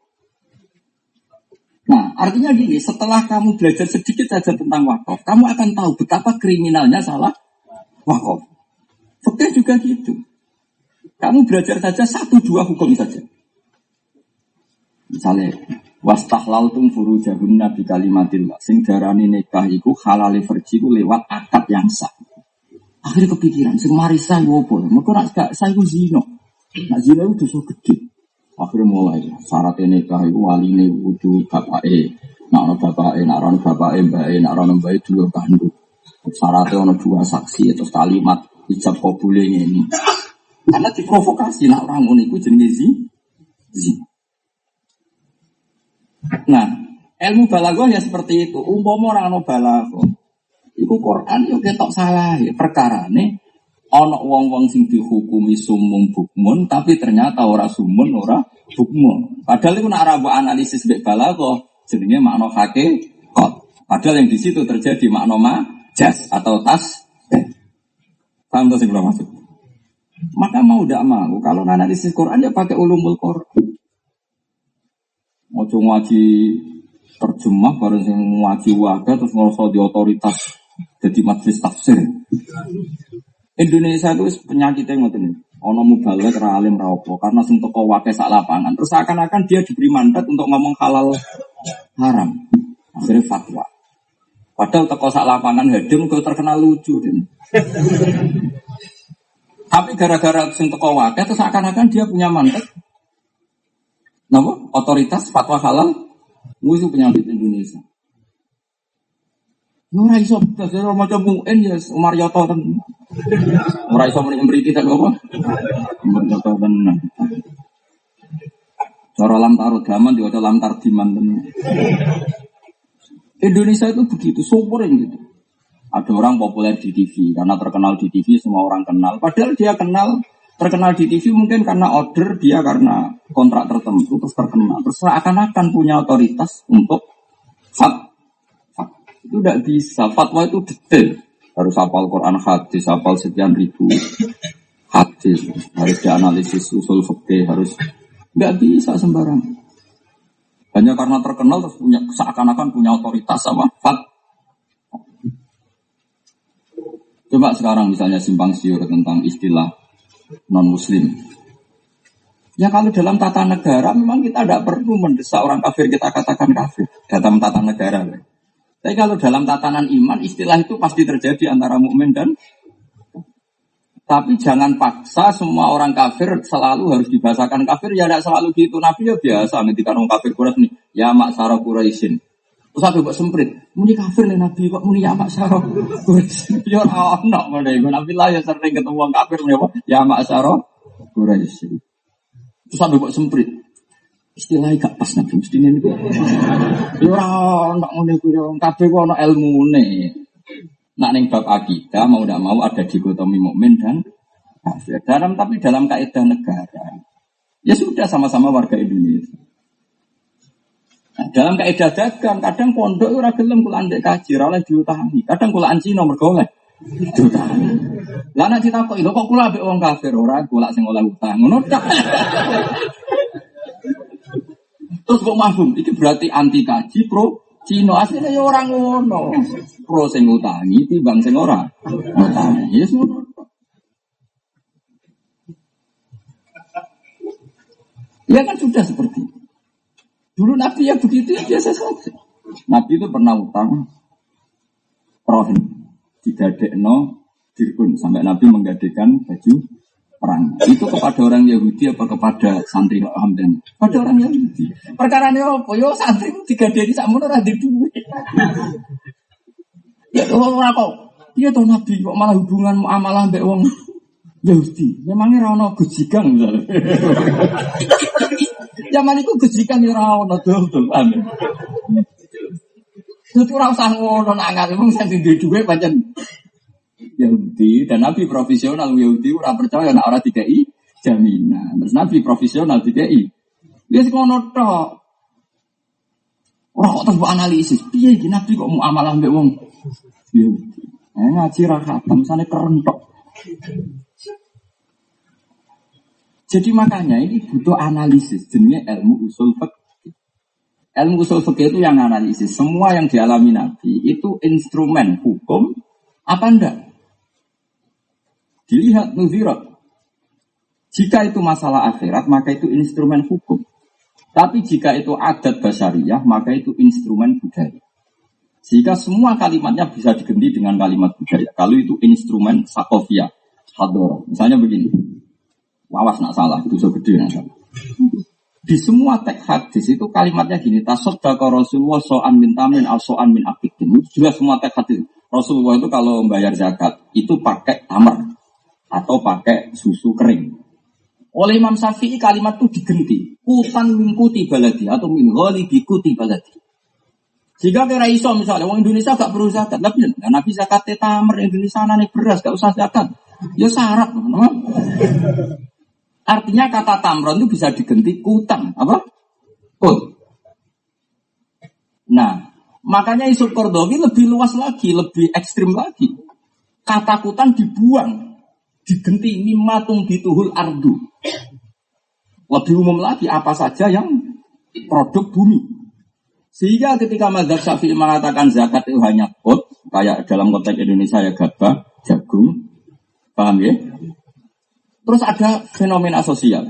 [1.89, 7.01] Nah, artinya gini, setelah kamu belajar sedikit saja tentang wakaf, kamu akan tahu betapa kriminalnya
[7.01, 7.33] salah
[8.05, 8.45] wakaf.
[9.25, 10.13] Fakta juga gitu.
[11.17, 13.17] Kamu belajar saja satu dua hukum saja.
[15.09, 15.49] Misalnya,
[15.99, 22.11] tum furu jahun nabi kalimatil sing darani nikah iku halali verji lewat akad yang sah.
[22.99, 24.75] Akhirnya kepikiran, sing marisa iku apa?
[24.87, 26.19] Mergo nek gak saya iku zina.
[26.87, 27.95] Nak zina itu dosa gede.
[28.59, 32.11] Akhirnya mulai syarat nikah itu ini kudu bapak e.
[32.51, 35.71] Nak ono bapak e, nak e, mbak e, nak ono mbak e dua kandung.
[36.27, 39.87] Syaratnya ono dua saksi atau kalimat ijab kabule ini.
[40.67, 42.67] Karena diprovokasi nak orang ngono iku jenenge
[43.71, 43.95] zi.
[46.51, 46.67] Nah,
[47.15, 48.59] ilmu balaghah ya seperti itu.
[48.59, 50.07] Umpama orang balaghah,
[50.79, 53.37] iku Quran yo ketok salah ya perkara nih
[53.89, 58.37] Ono wong-wong sing dihukumi sumum bukmun tapi ternyata ora sumun ora
[58.77, 59.41] bukmun.
[59.41, 62.53] Padahal itu nak rabu analisis bek balago jenenge makna
[63.33, 63.65] kot.
[63.89, 65.65] Padahal yang di situ terjadi makna ma
[65.97, 67.09] jas atau tas.
[68.45, 69.25] Paham tuh sih maksud?
[70.37, 73.68] Maka mau tidak mau kalau analisis Quran ya pakai ulumul Quran.
[75.49, 76.23] Mau ngaji
[77.19, 80.37] terjemah bareng sing ngaji waga terus ngerasa di otoritas
[80.99, 81.97] jadi majelis tafsir.
[83.59, 85.43] Indonesia itu penyakitnya ngoten.
[85.59, 88.71] Ono mubalek ra alim ra karena sing teko wake sak lapangan.
[88.79, 91.11] Terus seakan-akan dia diberi mandat untuk ngomong halal
[91.99, 92.29] haram.
[92.95, 93.67] Akhirnya fatwa.
[94.55, 97.27] Padahal teko sak lapangan hadim kok terkenal lucu dan.
[99.67, 102.63] Tapi gara-gara sing teko wakil terus akan-akan dia punya mantek.
[104.29, 104.51] Napa?
[104.77, 105.89] Otoritas fatwa halal
[106.61, 107.81] musuh penyakit Indonesia.
[109.89, 112.77] Ya ora iso dasar maca muen ya Umar Yoto ten.
[113.89, 115.17] Ora iso muni mriki tak apa?
[116.05, 116.97] Umar Yoto tenan.
[119.17, 121.41] Cara lam tarut gaman diwaca lam tardiman tenan.
[123.39, 125.17] Indonesia itu begitu, yang gitu.
[125.89, 129.17] Ada orang populer di TV, karena terkenal di TV semua orang kenal.
[129.17, 130.21] Padahal dia kenal,
[130.59, 134.83] terkenal di TV mungkin karena order, dia karena kontrak tertentu, terus terkenal.
[134.83, 137.07] Terus akan-akan punya otoritas untuk
[137.71, 138.11] fat.
[138.75, 138.91] fat.
[139.23, 141.15] Itu tidak bisa, fatwa itu detail.
[141.55, 143.87] Harus hafal Quran hadis, hafal sekian ribu
[144.91, 147.79] hadis, harus dianalisis usul fikih, harus
[148.35, 149.59] nggak bisa sembarangan.
[150.75, 153.97] Hanya karena terkenal terus punya seakan-akan punya otoritas sama fat.
[157.29, 159.78] Coba sekarang misalnya simpang siur tentang istilah
[160.49, 161.15] non muslim.
[162.59, 166.85] Ya kalau dalam tata negara memang kita tidak perlu mendesak orang kafir kita katakan kafir
[167.07, 168.03] dalam tata negara.
[168.79, 172.35] Tapi kalau dalam tatanan iman istilah itu pasti terjadi antara mukmin dan
[174.09, 177.93] tapi jangan paksa semua orang kafir selalu harus dibahasakan kafir.
[177.93, 178.81] Ya tidak selalu gitu.
[178.81, 179.61] Nabi ya biasa.
[179.61, 180.71] Nanti orang kafir Quraisy nih.
[180.97, 182.17] Ya mak sarah Quraisyin.
[182.69, 183.49] Terus aku buat semprit.
[183.73, 185.29] Muni kafir nih Nabi kok muni ya mak.
[186.69, 189.67] Ya orang nak mana ibu Nabi lah ya sering ketemu orang kafir muni apa?
[189.89, 190.57] Ya mak sarah
[191.17, 191.81] Quraisyin.
[192.69, 193.49] Terus aku buat semprit.
[194.37, 195.79] Istilahnya gak pas Nabi mesti ini.
[197.03, 198.37] Ya orang nak muni kafir.
[198.61, 199.89] Kafir kok ada ilmu nih.
[200.99, 204.05] Nak neng bab akidah mau tidak mau ada dikotomi mukmin dan
[204.61, 205.01] kafir.
[205.01, 207.01] Dalam tapi dalam kaidah negara
[207.65, 209.48] ya sudah sama-sama warga Indonesia.
[211.29, 215.19] Dalam kaidah dagang kadang pondok ora gelem kula andek kaji ora oleh diutangi.
[215.27, 216.47] Kadang kula anci nomor golek
[216.79, 217.71] diutangi.
[218.39, 221.37] Lah nek ditakoki lho kok kula ambek wong kafir ora kula sing oleh utang.
[221.43, 221.59] Ngono
[225.09, 229.33] Terus kok mahfum, ini berarti anti kaji pro Cina aslinya ya orang ngono.
[229.83, 231.65] Pro sing utangi timbang sing ora.
[232.15, 233.27] Utangi ya ngono.
[238.29, 239.38] Ya kan sudah seperti itu.
[240.39, 242.15] Dulu Nabi ya begitu ya biasa saja.
[242.71, 243.91] Nabi itu pernah utang
[245.27, 245.59] rohin.
[246.23, 249.53] Digadekno dirkun sampai Nabi menggadekan baju
[250.15, 250.55] perang.
[250.63, 253.59] Itu kepada orang Yahudi apa kepada santri Hamdan?
[253.75, 254.71] Pada orang Yahudi.
[254.95, 255.71] Perkara ini apa?
[255.75, 257.91] Yo santri tiga dari sama orang di duit.
[260.15, 260.91] Ya orang kok.
[261.35, 263.67] Iya tuh Nabi kok malah hubungan muamalah mbak wong
[264.47, 265.03] Yahudi.
[265.03, 266.63] Memangnya rano gejikan misalnya.
[268.89, 271.21] Zaman itu gejikan ya rano tuh tuh aneh.
[273.29, 276.01] Itu orang ngono nak ngal wong sing duwe dhuwit pancen
[277.19, 280.65] Yahudi dan Nabi profesional Yahudi ora percaya nak ora dikai
[281.05, 281.77] jaminan.
[281.83, 283.29] Terus Nabi profesional dikai.
[283.89, 284.87] Dia sih ngono tok.
[286.73, 287.81] Ora kok terus analisis.
[287.93, 289.47] Piye iki Nabi kok mau amalah mbek wong
[290.33, 290.83] Yahudi.
[291.19, 292.97] Eh ngaji ra khatam sane kerentok.
[296.49, 300.17] Jadi makanya ini butuh analisis jenenge ilmu usul fikih.
[300.97, 302.57] Ilmu usul fikih itu yang analisis.
[302.57, 305.77] Semua yang dialami Nabi itu instrumen hukum
[306.25, 306.75] apa enggak?
[308.65, 309.69] Dilihat nuzirat.
[310.89, 313.61] Jika itu masalah akhirat, maka itu instrumen hukum.
[314.33, 317.81] Tapi jika itu adat basariyah, maka itu instrumen budaya.
[318.65, 321.49] Jika semua kalimatnya bisa diganti dengan kalimat budaya.
[321.53, 323.29] Kalau itu instrumen sakofia,
[323.77, 324.25] hador.
[324.29, 324.89] Misalnya begini.
[325.89, 327.55] Wawas nak salah, itu gede nak salah.
[328.59, 333.41] Di semua teks hadis itu kalimatnya gini, tasoddaka Rasulullah so'an min tamin al so'an min.
[333.65, 335.01] Itu jelas semua teks hadis.
[335.33, 338.21] Rasulullah itu kalau membayar zakat, itu pakai tamar
[338.89, 340.53] atau pakai susu kering.
[341.33, 343.37] Oleh Imam Syafi'i kalimat itu digenti.
[343.41, 345.33] Kutan mingkuti baladi atau min
[345.65, 346.53] bikuti baladi.
[347.59, 351.83] Jika kira iso misalnya, orang Indonesia gak perlu zakat, tapi ya, Nabi zakat tamer Indonesia
[351.83, 353.11] nih beras gak usah zakat.
[353.59, 354.15] Ya syarat?
[356.29, 359.01] Artinya kata tamron itu bisa diganti kutan, apa?
[359.81, 360.13] Kut.
[362.13, 362.53] Nah,
[362.85, 366.13] makanya isu Kordowi lebih luas lagi, lebih ekstrim lagi.
[366.85, 368.37] Kata kutan dibuang,
[368.85, 370.93] digenti mimatung dituhul ardu.
[372.49, 374.05] Lebih umum lagi apa saja yang
[374.85, 375.65] produk bumi.
[376.53, 381.89] Sehingga ketika Mazhab Syafi'i mengatakan zakat itu hanya kot, kayak dalam konteks Indonesia ya gabah,
[382.05, 382.69] jagung,
[383.33, 383.73] paham ya?
[385.09, 386.69] Terus ada fenomena sosial.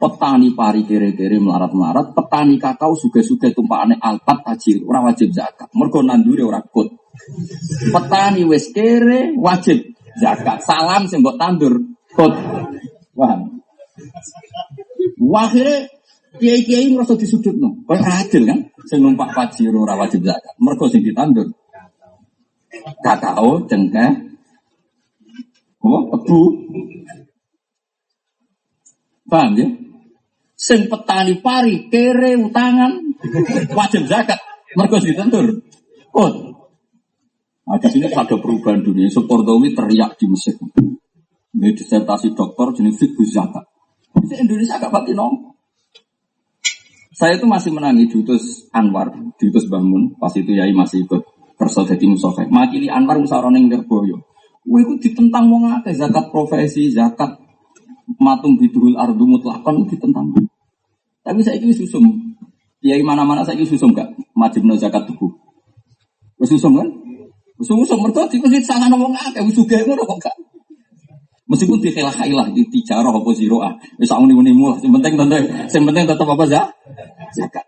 [0.00, 5.68] petani pari kere-kere melarat-melarat, petani kakao suge-suge tumpakane alpat tajir, ora wajib zakat.
[5.76, 6.88] Mergo nandure ora kut.
[7.90, 10.62] Petani wis kere wajib zakat.
[10.64, 11.82] Salam sing mbok tandur
[12.16, 12.32] kut.
[13.18, 13.42] Wah.
[15.18, 15.90] Akhirnya
[16.38, 17.84] kiai-kiai merasa disudutno.
[17.84, 18.58] Kaya adil kan?
[18.88, 20.54] Sing numpak pajero ora wajib zakat.
[20.62, 21.50] Mergo sing ditandur
[23.02, 24.29] kakao, cengkeh,
[25.84, 26.40] oh, tebu.
[29.30, 29.68] Paham ya?
[30.60, 32.92] Sing petani pari kere utangan
[33.78, 34.36] wajib zakat.
[34.76, 35.46] Mergo ditentur.
[36.12, 36.30] Oh.
[37.70, 39.06] Nah, di sini ada perubahan dunia.
[39.06, 40.58] Supordowi teriak di Mesir.
[41.54, 43.64] Ini disertasi dokter jenis fiqh zakat.
[44.26, 45.54] Di Indonesia agak pati nom.
[47.10, 51.20] Saya itu masih menangi Dutus Anwar, Dutus Bangun, pas itu Yai masih ikut
[51.60, 52.48] kersa jadi musafir.
[52.48, 54.29] Makili Anwar musarone Ngerboyo.
[54.68, 57.40] Wih, itu ditentang wong akeh zakat profesi, zakat
[58.20, 60.28] matung bidul ardu mutlakon ditentang.
[61.24, 62.04] Tapi saya ini susum.
[62.80, 64.08] Kiai mana-mana saya ini susum gak?
[64.36, 65.32] Majibno zakat tubuh.
[66.44, 66.88] Susum kan?
[67.60, 70.36] Susum mergo di masjid sana ngomong akeh sugih ngono kok gak.
[71.50, 73.72] Meskipun di khilah khilah di tijarah apa ziroah.
[73.96, 74.78] Wis sak muni-muni mulah.
[74.78, 76.62] Sing penting tentu sing penting tetep apa za?
[77.36, 77.66] Zakat.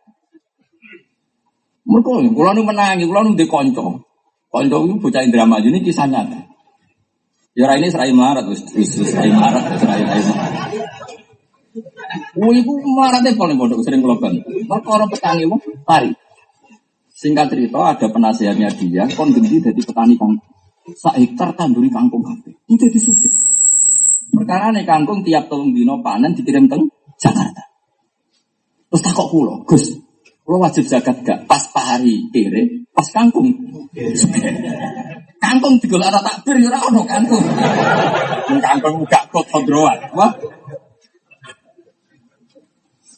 [1.82, 4.06] Mereka, kalau nu menangi, kalau nu dikonco.
[4.52, 6.51] Konco itu bocah drama ini kisah nyata.
[7.52, 8.64] Ya ini serai marat, terus
[8.96, 10.36] serai marat, serai marat.
[12.32, 14.40] Wih, itu maratnya paling bodoh, sering kelokan.
[14.40, 16.16] Mereka orang petani, mau pari.
[17.12, 20.48] Singkat cerita, ada penasihatnya dia, kon ganti dari petani kangkung.
[20.96, 22.56] Sak hektar tanduri kangkung kafe.
[22.72, 23.28] Itu disuke.
[24.32, 26.88] Perkara nih kangkung tiap tolong dino panen dikirim teng
[27.20, 27.68] Jakarta.
[28.88, 29.92] Terus takut pulau, Gus,
[30.48, 31.44] lo wajib zakat gak?
[31.44, 33.52] Pas pari kere, pas kangkung.
[35.42, 37.42] kangkung digolak ada takbir ya ora kangkung.
[38.62, 39.98] kangkung gak kok kodroan.
[40.14, 40.30] Wah.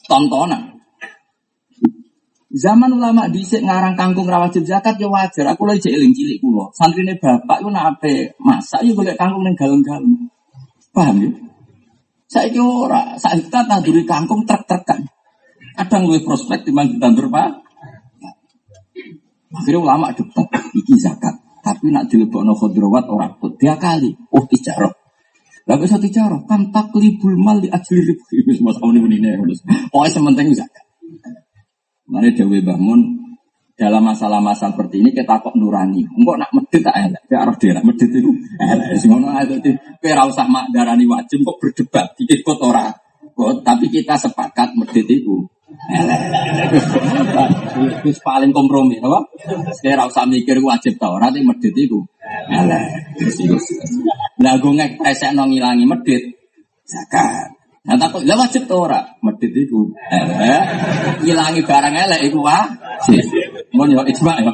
[0.08, 0.80] Tontonan.
[2.54, 5.52] Zaman ulama dhisik ngarang kangkung ra wajib zakat ya wajar.
[5.52, 6.72] Aku lagi eling cilik kula.
[6.72, 10.30] Santrine bapak ku nape masak ya golek kangkung ning galung-galung.
[10.94, 11.30] Paham ya?
[12.30, 15.02] Saiki ora, saiki tak tanduri kangkung trek-trekan.
[15.74, 17.50] Kadang lebih prospek timbang ditandur Pak.
[19.54, 21.43] Akhirnya ulama debat, iki zakat.
[21.64, 24.12] Tapi nak dilebokno khodrowat orang pun dia kali.
[24.36, 24.92] Oh tijarah.
[25.64, 28.24] Lah bisa tijarah, kan taklibul mal di ribu.
[28.44, 29.32] Wis mas ini ini
[29.88, 30.84] Pokoknya sementing zakat.
[32.04, 33.00] Mana Dewi bangun
[33.74, 36.04] dalam masalah-masalah seperti ini kita kok nurani.
[36.04, 37.22] Enggak nak medit tak elek.
[37.32, 39.00] Kayak arah dia medit itu elek.
[39.00, 39.48] Sing ngono ae
[40.28, 42.60] usah mak darani wajib kok berdebat dikit kok.
[42.60, 45.48] Kok tapi kita sepakat medit itu
[48.04, 49.24] Wis paling kompromi, apa?
[49.76, 52.00] Sekarang usah mikir wajib tau, nanti medit itu.
[54.40, 55.00] Lah gue ngek
[55.34, 56.22] nong ngilangi medit,
[56.84, 57.54] zakat.
[57.84, 59.04] Nah takut, lah wajib tau ora?
[59.20, 59.92] Medit itu.
[61.20, 62.64] Ngilangi barang elek itu wah.
[63.76, 64.52] Mau nyok ijma ya.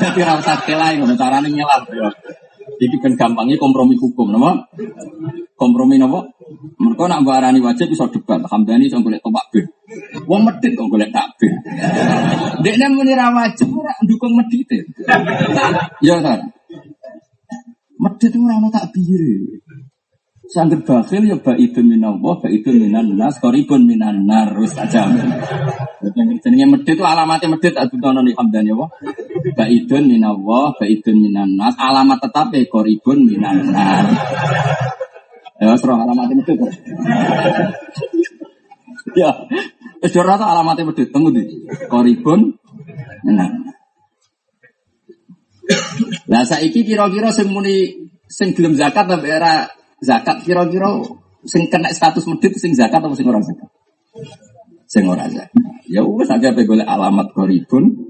[0.00, 1.84] Jadi rasa kelai, ngono carane nyelam.
[2.80, 4.56] Jadi kan gampangnya kompromi hukum, nama?
[5.56, 6.24] Kompromi nama?
[6.50, 8.42] Mereka nak barani wajib bisa debat.
[8.42, 9.64] Hamdani bisa boleh topak bir.
[10.26, 11.52] Wong medit kok boleh takbir.
[12.66, 14.66] Dia muni ra wajib ora dukung medit.
[16.02, 16.50] Ya kan.
[18.02, 19.22] Medit ora ono takbir.
[20.50, 25.06] Sangger bakhil ya baidun minallah, baidun minan nas, koribun minan nar, wis aja.
[26.42, 28.86] Jenenge medit itu alamatnya medit tak dutono nih hamdani apa?
[29.54, 34.10] Baidun minallah, baidun minan nas, alamat tetap ya koribun minan nar.
[35.60, 36.56] Ya, serah alamatnya medit.
[39.12, 39.30] Ya,
[40.00, 42.56] wis rata alamatnya medit temu di koribun
[43.28, 43.68] minan.
[46.32, 49.68] Lah saiki kira-kira sing muni sing gelem zakat tapi era
[50.00, 50.96] zakat kira-kira
[51.44, 53.68] sing kena status medit sing zakat atau sing ora zakat?
[54.88, 55.60] Sing ora zakat.
[55.92, 58.08] Ya wis aja pe golek alamat koribun.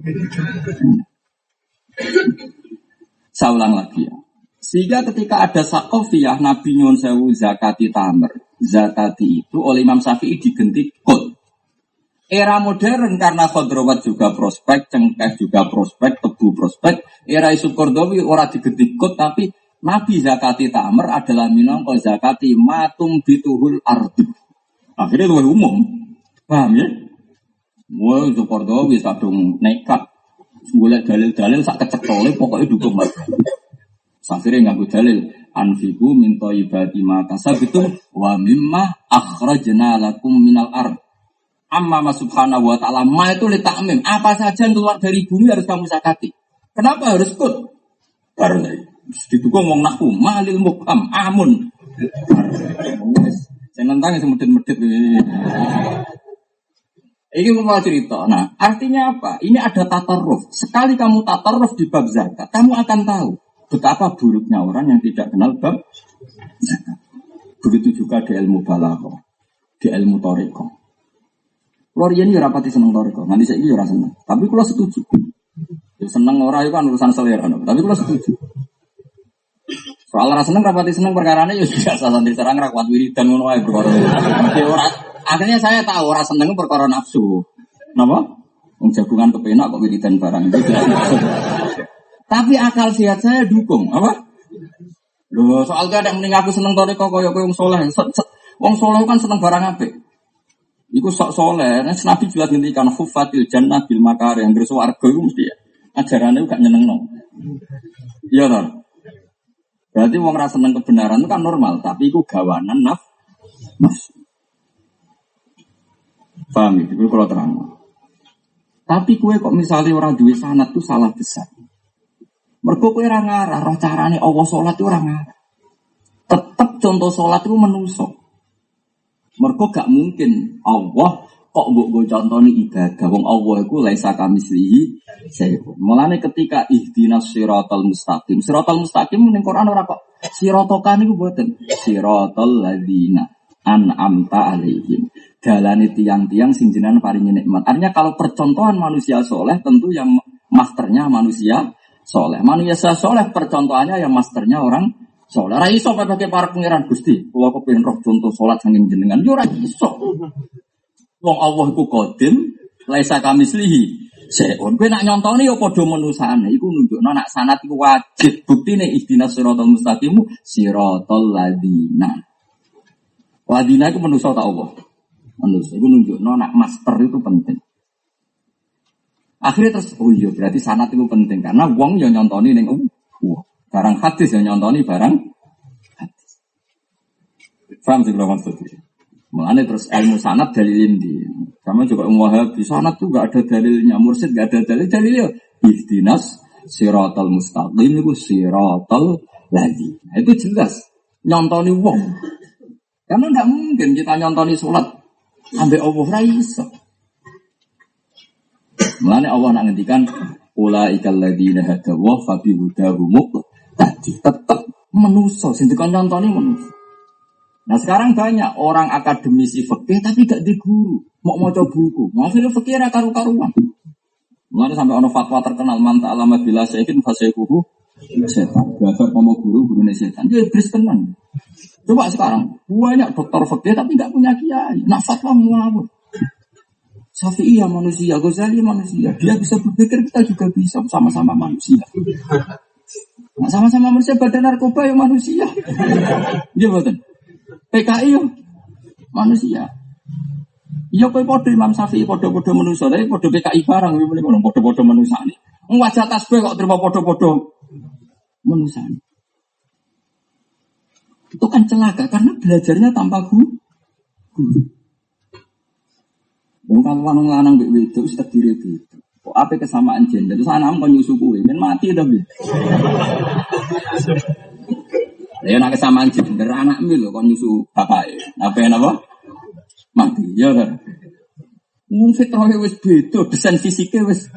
[3.34, 4.14] Saya ulang lagi ya.
[4.60, 8.30] Sehingga ketika ada sakofiyah Nabi Nyun Sewu zakati tamer.
[8.60, 11.32] Zakati itu oleh Imam Syafi'i digenti kod.
[12.30, 17.02] Era modern karena khodrowat juga prospek, cengkeh juga prospek, tebu prospek.
[17.26, 19.48] Era isu kordowi ora digenti kod tapi
[19.80, 24.28] Nabi zakati tamer adalah minangka zakati matum bituhul ardu.
[25.00, 25.80] Akhirnya lebih umum.
[26.44, 26.86] Paham ya?
[27.96, 30.06] Wah, itu Kordowi kadung nekat.
[30.76, 33.08] Boleh dalil-dalil sak kecekole pokoknya dukung mas.
[34.30, 35.18] Akhirnya nggak dalil.
[35.50, 40.94] Anfiku minta ibadi mata sabitum wa mimma akhrajna lakum minal ard.
[41.70, 44.02] Amma ma subhanahu wa ta'ala ma itu litakmim.
[44.06, 46.30] Apa saja yang keluar dari bumi harus kamu zakati.
[46.74, 47.74] Kenapa harus kut?
[48.38, 48.70] Karena
[49.10, 51.66] Didukung wong nahu malil mukam amun.
[53.74, 54.78] Saya nentang yang medit-medit.
[57.30, 58.26] Ini mau cerita.
[58.26, 59.38] Nah, artinya apa?
[59.42, 60.50] Ini ada tatarruf.
[60.50, 63.30] Sekali kamu tatarruf di bab zakat, kamu akan tahu
[63.70, 65.86] betapa buruknya orang yang tidak kenal bab
[66.58, 66.98] zakat.
[67.62, 69.22] Begitu juga di ilmu balaghah,
[69.78, 70.64] di ilmu toriko.
[71.94, 73.22] Keluar ini rapati seneng toriko.
[73.28, 74.12] Nanti saya ini seneng.
[74.26, 75.00] Tapi kalau setuju.
[76.00, 77.44] Ya, seneng orang itu kan urusan selera.
[77.44, 78.32] Tapi kalau setuju.
[80.10, 83.62] Soal rasa seneng rapati seneng perkara ini ya biasa santri serang rakwat wiridan ngono ae
[83.62, 83.86] perkara.
[85.22, 87.46] Akhirnya saya tahu rasa seneng perkara nafsu.
[87.94, 88.18] Napa?
[88.80, 90.50] Wong jagungan kepenak kok wiridan barang.
[92.30, 94.22] Tapi akal sehat saya dukung, apa?
[95.34, 97.82] Loh, gak ada mending aku seneng toriko kaya kaya wong soleh.
[98.62, 99.98] Wong soleh kan seneng barang apik.
[100.94, 101.82] Iku sok soleh.
[101.82, 105.54] Nah, Nabi jelas ngendikan hufatil jannah bil makar yang warga itu mesti ya.
[105.98, 106.96] Ajarannya gak nyeneng no.
[108.30, 108.86] Iya toh.
[109.90, 113.02] Berarti wong rasa seneng kebenaran itu kan normal, tapi itu gawanan naf
[113.82, 114.14] nafsu.
[116.54, 116.86] Paham ya?
[116.94, 117.50] Itu kalau terang.
[118.86, 121.46] Tapi kue kok misalnya orang duit sanat tuh salah besar.
[122.60, 125.36] Mereka kue orang ngarah, roh carane Allah sholat itu orang ngarah.
[126.28, 128.10] Tetap contoh sholat itu menusuk.
[129.40, 135.02] Mereka gak mungkin Allah kok mbok go contoni ibadah wong Allah iku laisa kamislihi
[135.34, 135.74] sayun.
[135.82, 138.38] Mulane ketika ihdinas siratal mustaqim.
[138.38, 141.58] Siratal mustaqim ning Quran ora kok siratokan niku mboten.
[141.66, 143.26] Siratal ladzina
[143.66, 145.10] an'amta alaihim.
[145.40, 147.64] Dalane tiang-tiang sing jenengan paringi nikmat.
[147.66, 150.20] Artinya kalau percontohan manusia soleh tentu yang
[150.52, 151.72] masternya manusia
[152.10, 152.42] soleh.
[152.42, 154.90] Manusia soleh percontohannya yang masternya orang
[155.30, 155.54] soleh.
[155.54, 157.30] Ora iso pakai para pangeran Gusti.
[157.30, 159.22] Kula kepengin roh contoh salat saking jenengan.
[159.22, 159.94] Yo ora iso.
[161.20, 162.58] Wong Allah iku kodim,
[162.90, 164.10] laisa kamislihi.
[164.30, 168.46] Seon, kowe nak nyontoni ya padha menusane, iku nunjukno nak sanat iku wajib.
[168.46, 170.14] Buktine ihdinas siratal mustaqim
[170.46, 172.14] siratal ladina.
[173.50, 174.70] Ladina iku manusa tak Allah.
[175.34, 177.58] Manusa iku nunjukno nak master itu penting.
[179.40, 183.40] Akhirnya terus, oh iya berarti sanat itu penting karena wong yang nyontoni ning uh,
[183.72, 185.14] barang hadis yang nyontoni barang
[185.96, 186.30] hadis.
[187.80, 188.84] Faham sih kalau maksudnya?
[189.30, 191.24] Mengenai terus ilmu sanat dalilin di.
[191.64, 195.26] Sama juga Wahabi sanat tuh gak ada dalilnya, mursid gak ada dalil dalilnya.
[195.62, 199.22] Ihdinas siratal mustaqim itu siratal
[199.54, 199.88] lagi.
[200.04, 200.82] Nah, itu jelas
[201.24, 202.00] nyontoni wong.
[203.06, 204.86] Karena tidak mungkin kita nyontoni sholat
[205.52, 206.64] sampai Allah raiso.
[209.00, 210.04] Mengenai Allah nak ngendikan
[210.60, 213.08] Ula ikal ladina hadawa fabi hudahu
[213.72, 214.60] tadi tetap
[214.92, 216.68] menuso, sintikan nyontoni menuso.
[217.64, 222.76] Nah sekarang banyak orang akademisi fikih tapi gak di guru, mau coba buku, maksudnya fikih
[222.76, 223.48] ra karu-karuan.
[224.50, 227.62] Mulai sampai ono fatwa terkenal manta alama bila sekin fasekuhu
[228.26, 228.74] setan.
[228.76, 230.26] Belajar kamu guru guru setan.
[230.26, 230.66] Dia iblis.
[231.86, 234.82] Coba sekarang banyak dokter fikih tapi nggak punya kiai.
[234.84, 235.86] Nah fatwa ngawur.
[237.20, 239.12] Syafi'i ya manusia, Ghazali manusia.
[239.20, 241.84] Dia bisa berpikir kita juga bisa sama-sama manusia.
[243.36, 245.44] Nah, sama-sama manusia badan narkoba ya manusia.
[246.56, 246.96] Dia betul.
[247.68, 248.24] PKI yo
[249.12, 249.68] manusia.
[250.90, 255.20] Iya kowe padha Imam Syafi'i padha-padha manusia, tapi padha PKI barang iki mrene padha-padha manusia
[255.28, 255.36] ini.
[255.76, 257.30] Wajah tasbih kok terima padha-padha
[258.48, 258.80] manusia.
[261.30, 263.60] Itu kan celaka karena belajarnya tanpa guru.
[266.70, 268.78] Wong kalau lanang lanang mbek wedok wis terdiri itu.
[269.26, 270.38] Kok apa kesamaan gender?
[270.38, 272.06] Terus anak kon nyusu kuwi, men mati to,
[275.50, 278.06] Ya nak kesamaan gender anak mi lho kon nyusu bapak.
[278.38, 279.02] Apa apa?
[279.98, 280.22] Mati.
[280.38, 280.78] Ya kan.
[281.90, 284.30] Wong fitrahnya wis beda, desain fisiknya wis.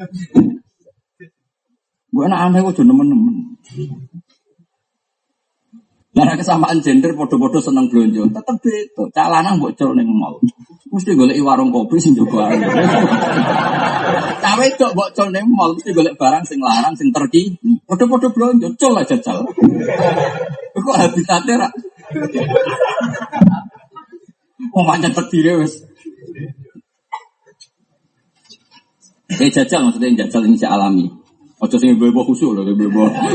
[2.10, 3.62] Bu anak aneh kok nemen-nemen.
[6.14, 9.02] Karena kesamaan gender podo-podo seneng belanja, tetep beda.
[9.10, 10.38] Cak lanang mbok col ning mall.
[10.94, 12.54] Mesti golek warung kopi sing jogo ae.
[14.38, 17.58] Cak wedok mbok col ning mall mesti golek barang sing larang sing terki.
[17.82, 19.42] Podo-podo belanja, col aja jajal.
[20.78, 21.68] Kok habitatnya ra?
[24.70, 25.82] Mau pancen terdiri wis.
[29.34, 31.10] Eh jajal maksudnya jajal ini saya alami.
[31.58, 32.62] Ojo sing ibu-ibu khusyuk loh.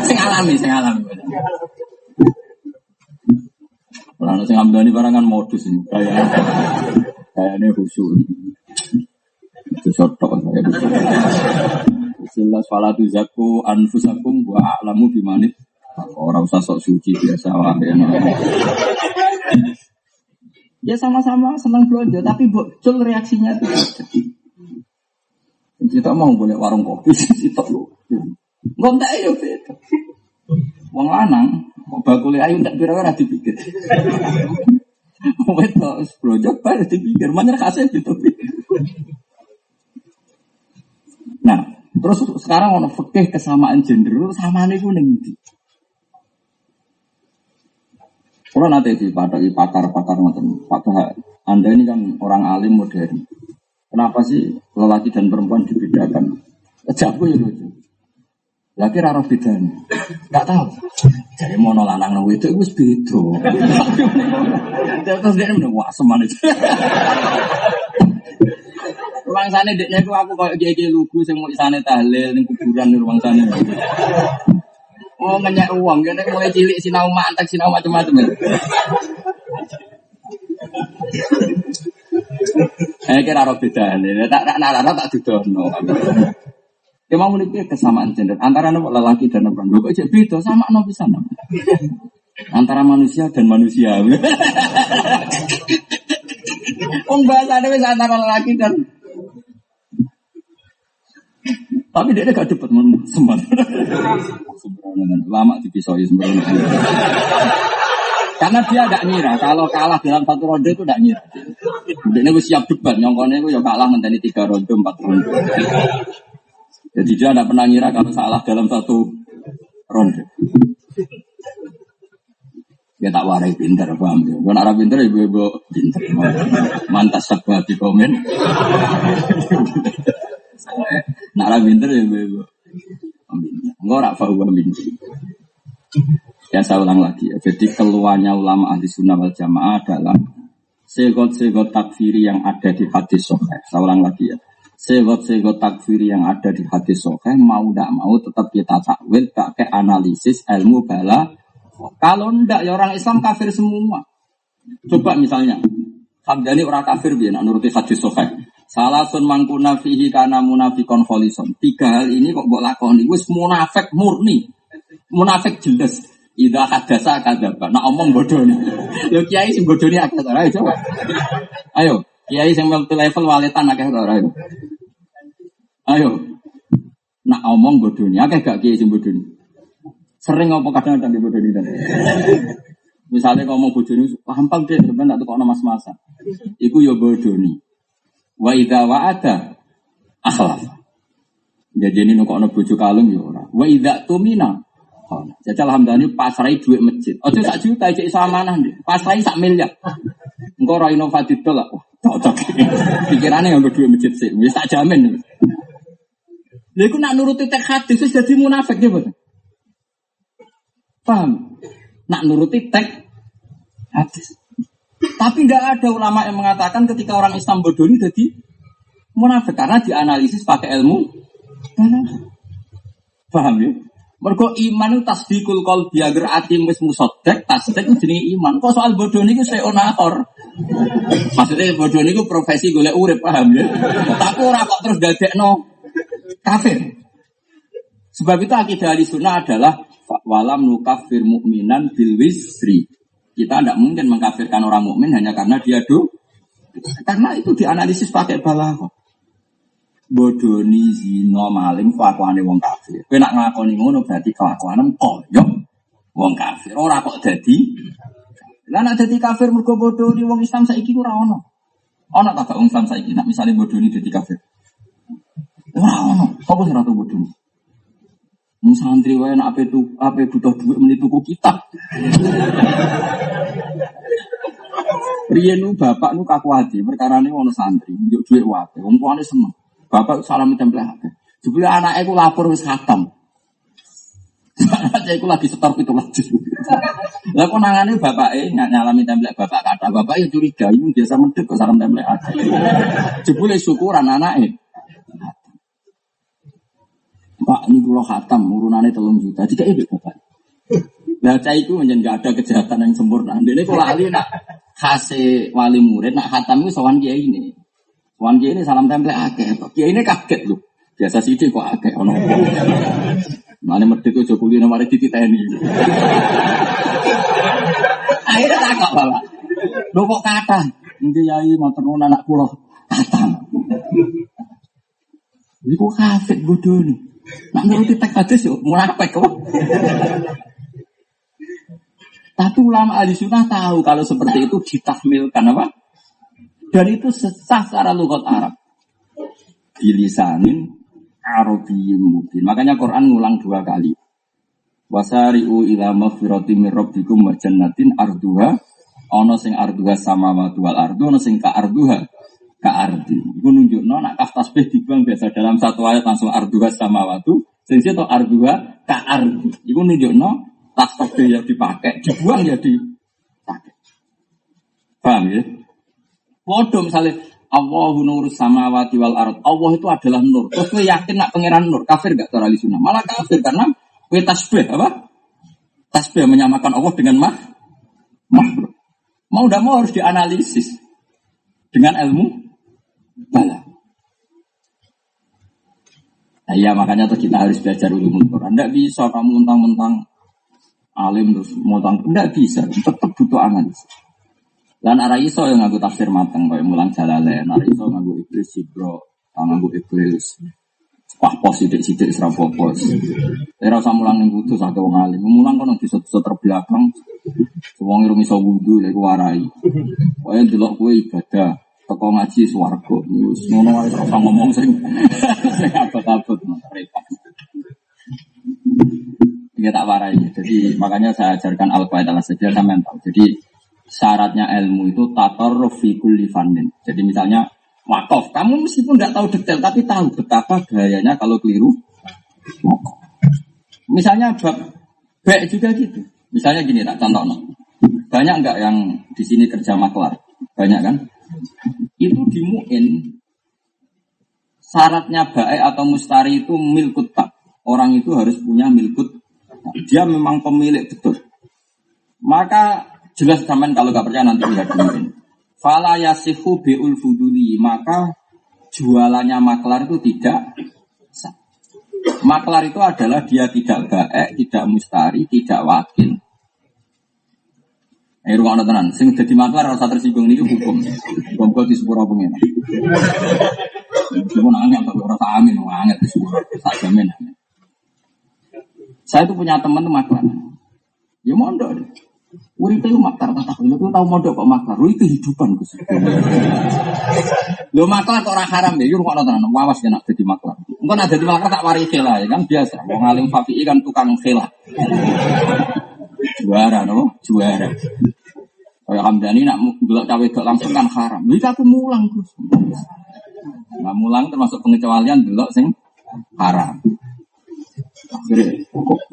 [0.08, 1.04] Sing alami, sing alami.
[4.20, 6.28] Kalau sing ambil barang kan modus ini, kayak
[7.32, 8.20] kayaknya khusyuk.
[9.80, 10.60] Itu sotok saya.
[12.36, 15.56] Jelas falatu zaku anfusakum wa a'lamu bimanit.
[16.20, 17.96] Orang usah sok suci biasa wae.
[20.84, 23.68] Ya sama-sama senang belanja, tapi bocil reaksinya itu.
[25.80, 27.88] Kita mau boleh warung kopi, kita lu.
[28.76, 29.74] Nggak ya beda.
[30.92, 31.69] Wong lanang,
[32.06, 33.58] bakule ayu tak pira ora dipikir.
[35.58, 38.16] wedok brojok bar dipikir mana kasih gitu.
[41.44, 41.60] Nah,
[41.92, 45.32] terus sekarang ono fikih kesamaan gender sama nih gue nanti.
[48.50, 51.14] Kalau nanti di pakar-pakar macam pakar,
[51.46, 53.30] anda ini kan orang alim modern.
[53.90, 56.42] Kenapa sih lelaki dan perempuan dibedakan?
[56.98, 57.69] Jago ya lucu.
[58.80, 59.76] Lagi raro bedanya.
[60.32, 60.72] Gak tahu.
[61.36, 63.24] Jadi mau lanang nang itu itu beda.
[65.04, 66.40] Terus dia udah wah seman itu.
[69.30, 73.20] Ruang sana deknya aku aku kayak gigi lugu sing mau sana tahlil ning kuburan ruang
[73.20, 73.46] sana.
[75.20, 78.24] Oh ngenyak uang, jadi mulai cilik sinau mantek sinau macam-macam.
[83.06, 85.68] Eh kira roh beda nih, tak tak tak tak dudono.
[87.10, 89.82] Mau menikah kesamaan gender antara lelaki dan perempuan.
[89.82, 91.10] Kok cek beda sama no bisa
[92.54, 93.98] Antara manusia dan manusia.
[97.10, 98.74] Om bahasa ada antara lelaki dan
[101.90, 102.70] tapi dia gak dapat
[103.10, 103.42] semat.
[104.62, 105.04] Sembrono
[105.34, 106.42] lama dipisoi sembrono.
[108.40, 111.22] Karena dia tidak ngira kalau kalah dalam satu ronde itu tidak ngira.
[112.14, 115.28] Dia siap debat, nyongkone itu ya kalah menteni tiga ronde, empat ronde.
[116.90, 119.14] Jadi dia tidak pernah ngira kalau salah dalam satu
[119.90, 120.24] ronde.
[123.00, 124.36] Ya tak warai pinter, paham ya.
[124.36, 126.04] Kalau arah pinter, ibu-ibu pinter.
[126.92, 128.12] Mantas sebuah di komen.
[131.40, 132.44] Nah, arah pinter, ya ibu-ibu.
[133.80, 134.84] Enggak rak fahuwa pinter.
[136.52, 137.38] Ya saya ulang lagi ya.
[137.40, 140.18] Jadi keluarnya ulama ahli sunnah wal jamaah adalah
[140.84, 143.62] segot-segot takfiri yang ada di hadis soheh.
[143.70, 144.38] Saya ulang lagi ya
[144.80, 150.48] segot-segot takfir yang ada di hadis sokai mau tidak mau tetap kita takwil pakai analisis
[150.48, 151.36] ilmu bala.
[152.00, 154.08] Kalau ndak ya orang Islam kafir semua.
[154.88, 155.60] Coba misalnya
[156.24, 158.32] Hamdani orang kafir biar nuruti hadis sokai
[158.70, 161.52] salah sun mangkuna fihi karena munafikon folison.
[161.60, 164.48] Tiga hal ini kok buat lakoni wis munafik murni.
[165.12, 166.06] Munafik jelas.
[166.40, 167.68] Ida hadasa kadaba.
[167.68, 168.56] Nak omong bodoh nih.
[169.12, 170.24] Yo kiai sing bodoh nih agak
[170.56, 170.72] coba.
[171.76, 172.00] Ayo,
[172.30, 174.30] kiai sing multi level waletan agak ora ayo.
[175.90, 176.10] Ayo.
[177.26, 179.26] Nak omong bodoh nih, agak gak kiai sing bodoh nih.
[180.22, 181.52] Sering ngomong kadang-kadang di bodoh nih.
[183.10, 185.98] Misalnya ngomong nih, paham deh, sebenarnya tuh kok mas-masa.
[186.62, 187.58] Iku yo bodoh nih.
[188.40, 189.60] Wa ida wa ada
[190.24, 190.64] akhlaf.
[191.76, 193.44] Jadi ini nukok bojo kalung yo ora.
[193.52, 194.64] Wa ida tumina
[195.42, 197.18] jadi alhamdulillah pasrai duit masjid.
[197.26, 198.70] Ojo sak juta cek sama nanti.
[198.86, 199.74] Pasrai sak miliar.
[200.62, 201.66] Engkau ora inovatif lah.
[201.66, 202.36] Wah, cocok.
[203.10, 204.30] Pikirannya yang duit masjid sih.
[204.38, 205.18] Wis tak jamin.
[206.78, 209.12] Lha iku nak nuruti tek hadis wis dadi munafik ya, betul.
[211.02, 211.58] Paham?
[212.06, 213.10] Nak nuruti tek
[213.90, 214.38] hadis.
[215.18, 218.26] Tapi tidak ada ulama yang mengatakan ketika orang Islam bodoh ini jadi
[219.18, 221.02] munafik karena dianalisis pakai ilmu.
[223.34, 223.89] Paham ya?
[224.20, 228.60] Mergo iman itu tasdikul qalbi agar ati wis musaddaq, tasdik jenenge iman.
[228.60, 230.28] Kok soal bodoh niku saya onahor.
[231.40, 233.64] Maksudnya bodoh niku profesi golek urip, paham ya?
[234.20, 235.64] Tapi ora kok terus dadekno
[236.44, 237.00] kafir.
[238.12, 239.88] Sebab itu akidah ahli sunnah adalah
[240.28, 242.92] walam nukafir mukminan bil wisri.
[243.32, 246.12] Kita tidak mungkin mengkafirkan orang mukmin hanya karena dia do.
[247.08, 248.99] Karena itu dianalisis pakai balaghah
[250.10, 253.06] bodoni zina maling kelakuane wong kafir.
[253.06, 255.44] Kowe nak nglakoni ngono berarti kelakuanem koyo
[256.18, 256.74] wong kafir.
[256.74, 257.58] Ora kok dadi
[258.70, 261.38] Lah nak dadi kafir mergo bodoni wong Islam saiki ora ono.
[262.10, 264.38] Tak wong Islam saiki nak misale bodoni dadi kafir.
[265.78, 266.26] Ora ono.
[266.42, 267.30] Apa sing ora bodoni?
[268.60, 271.70] Mung santri wae nak ape tu ape butuh duit meni tuku kitab.
[275.30, 276.50] Riyen bapak nu kaku
[276.82, 278.82] perkara ini ono santri, njuk duit wae.
[278.82, 279.54] Wong tuane seneng.
[279.90, 281.10] Bapak salam tempel hati.
[281.42, 283.10] Jebule anak aku lapor wis khatam.
[284.94, 286.24] Aja aku lagi setor itu lagi.
[287.34, 291.58] Lah kok nangane bapake nyalami templek bapak kata bapak ya curiga ini biasa medhek kok
[291.58, 292.30] salam templek aja.
[293.26, 294.62] Jebule syukuran anake.
[297.40, 299.48] Pak ini kula khatam urunane telung juta.
[299.50, 300.16] Jika ini bapak.
[301.20, 303.36] Cah itu menjadi gak ada kejahatan yang sempurna.
[303.44, 304.28] Ini kalau ahli nak
[304.80, 307.59] kasih wali murid, nak khatam itu sowan dia ini.
[308.20, 309.56] Wan kiai ini salam tempel akeh.
[309.72, 310.60] Kiai ini kaget loh.
[311.00, 312.12] Biasa sih kok akeh ono.
[313.64, 315.40] Mana medhek kok Jokowi nomor dititeni.
[318.28, 319.24] Akhirnya takok bapak.
[319.96, 320.60] Lho kok kata?
[321.00, 322.52] Nanti yai mau terus anak pulau
[322.92, 323.40] kata.
[325.64, 327.00] Iku kafir bodoh nih.
[327.56, 329.32] Nak nuruti tek hadis yo munafik kok.
[332.36, 335.79] Tapi ulama ahli sunnah tahu kalau seperti itu ditahmilkan apa?
[336.70, 338.54] Dan itu sesah secara lugat Arab.
[339.80, 340.80] Bilisanin
[341.26, 342.42] Arabiyyin mubin.
[342.46, 343.94] Makanya Quran ngulang dua kali.
[344.90, 348.58] Wasari'u ila maghfirati min rabbikum arduha
[349.10, 352.10] ana sing arduha sama wal ardu ana sing ka arduha
[352.58, 353.18] ka ardi.
[353.38, 357.46] Iku nunjukno nak kaf tasbih dibuang biasa dalam satu ayat langsung arduha sama watu.
[357.70, 359.54] Sing situ arduha ka ardi.
[359.70, 360.30] Iku nunjukno
[360.74, 363.74] tas tasbih yang dipakai dibuang ya dipakai.
[365.00, 365.42] Paham ya?
[366.50, 367.14] Waduh misalnya
[367.54, 369.38] Allahu nur samawati wal ard.
[369.46, 370.50] Allah itu adalah nur.
[370.50, 371.86] Terus gue yakin nak pangeran nur.
[371.86, 372.82] Kafir gak cara sunnah?
[372.82, 373.70] Malah kafir karena
[374.10, 375.10] gue tasbih apa?
[375.94, 377.36] Tasbih menyamakan Allah dengan mah
[378.34, 378.74] makhluk.
[379.30, 380.78] Mau tidak mau harus dianalisis
[381.70, 382.26] dengan ilmu
[383.30, 383.62] bala.
[386.50, 388.58] Nah, iya makanya tuh kita harus belajar ilmu Quran.
[388.58, 390.02] Tidak bisa kamu mentang-mentang
[390.98, 392.66] alim terus mentang tidak bisa.
[392.66, 394.09] Tetap butuh analisis.
[394.80, 399.12] Dan arah iso yang ngaku tafsir mateng kayak mulang jalale, arah iso ngaku iblis sibro,
[399.36, 400.40] ngaku iblis.
[401.20, 402.80] Wah pos sidik sidik serap pos.
[403.60, 405.20] Era usah mulang ning kudu sak wong alim.
[405.20, 406.96] Mulang kono disut-disut terbelakang.
[407.84, 409.44] Wong irung iso wudu lek warai.
[410.24, 412.96] Wae delok kowe ibadah teko ngaji swarga.
[413.04, 414.70] Wis ngono wae ngomong sing
[415.60, 416.40] sing abot-abot
[416.72, 417.06] repot.
[419.60, 420.16] Iya tak warai.
[420.16, 422.96] Jadi makanya saya ajarkan al-qaidah saja sampean tahu.
[423.12, 423.36] Jadi
[423.90, 425.12] syaratnya ilmu itu
[426.30, 426.70] fannin.
[426.86, 427.50] Jadi misalnya
[427.90, 431.74] wakaf, kamu meskipun tidak tahu detail tapi tahu betapa gayanya kalau keliru.
[433.90, 434.56] Misalnya bab
[435.26, 436.06] baik juga gitu.
[436.30, 437.36] Misalnya gini tak contoh no.
[438.10, 438.78] Banyak enggak yang
[439.18, 440.18] di sini kerja maklar?
[440.54, 440.96] Banyak kan?
[441.98, 443.18] Itu dimuin
[444.62, 447.34] syaratnya baik atau mustari itu milkut tak.
[447.66, 449.14] Orang itu harus punya milkut.
[449.90, 451.22] Dia memang pemilik betul.
[452.22, 452.86] Maka
[453.20, 455.12] Jelas zaman kalau gak percaya nanti lihat mungkin.
[455.60, 457.60] Fala yasihu bi'ul fuduli.
[457.60, 458.16] Maka
[458.72, 460.56] jualannya maklar itu tidak.
[462.24, 466.16] Maklar itu adalah dia tidak baik, tidak mustari, tidak wakil.
[468.24, 470.80] Eh, rumah tenan, sing jadi maklar rasa tersinggung ini hukum.
[471.36, 472.32] Hukum di sepura pengen.
[474.32, 477.08] Cuma nanya tapi rasa amin, angin di sepura, tak jamin.
[479.04, 480.24] Saya itu punya teman maklar.
[481.28, 481.84] Ya mondok.
[482.60, 483.72] Urip itu makar tak tahu.
[483.72, 484.76] Lu tahu modal kok makar.
[484.76, 485.80] Lu kehidupan Gus.
[487.72, 488.86] Lu makar kok orang haram ya.
[488.92, 489.48] Yur kok tenan.
[489.48, 490.60] Wawas ya nak jadi makar.
[490.68, 492.84] Engko nak jadi makar tak wari khela ya kan biasa.
[492.84, 494.44] Wong alim fafi'i kan tukang khela.
[496.44, 497.72] Juara no, juara.
[498.84, 501.24] Kayak Hamdani nak delok cawe dok langsung kan haram.
[501.32, 502.36] Iki aku mulang Gus.
[503.80, 505.72] Nah mulang termasuk pengecualian delok sing
[506.36, 506.76] haram.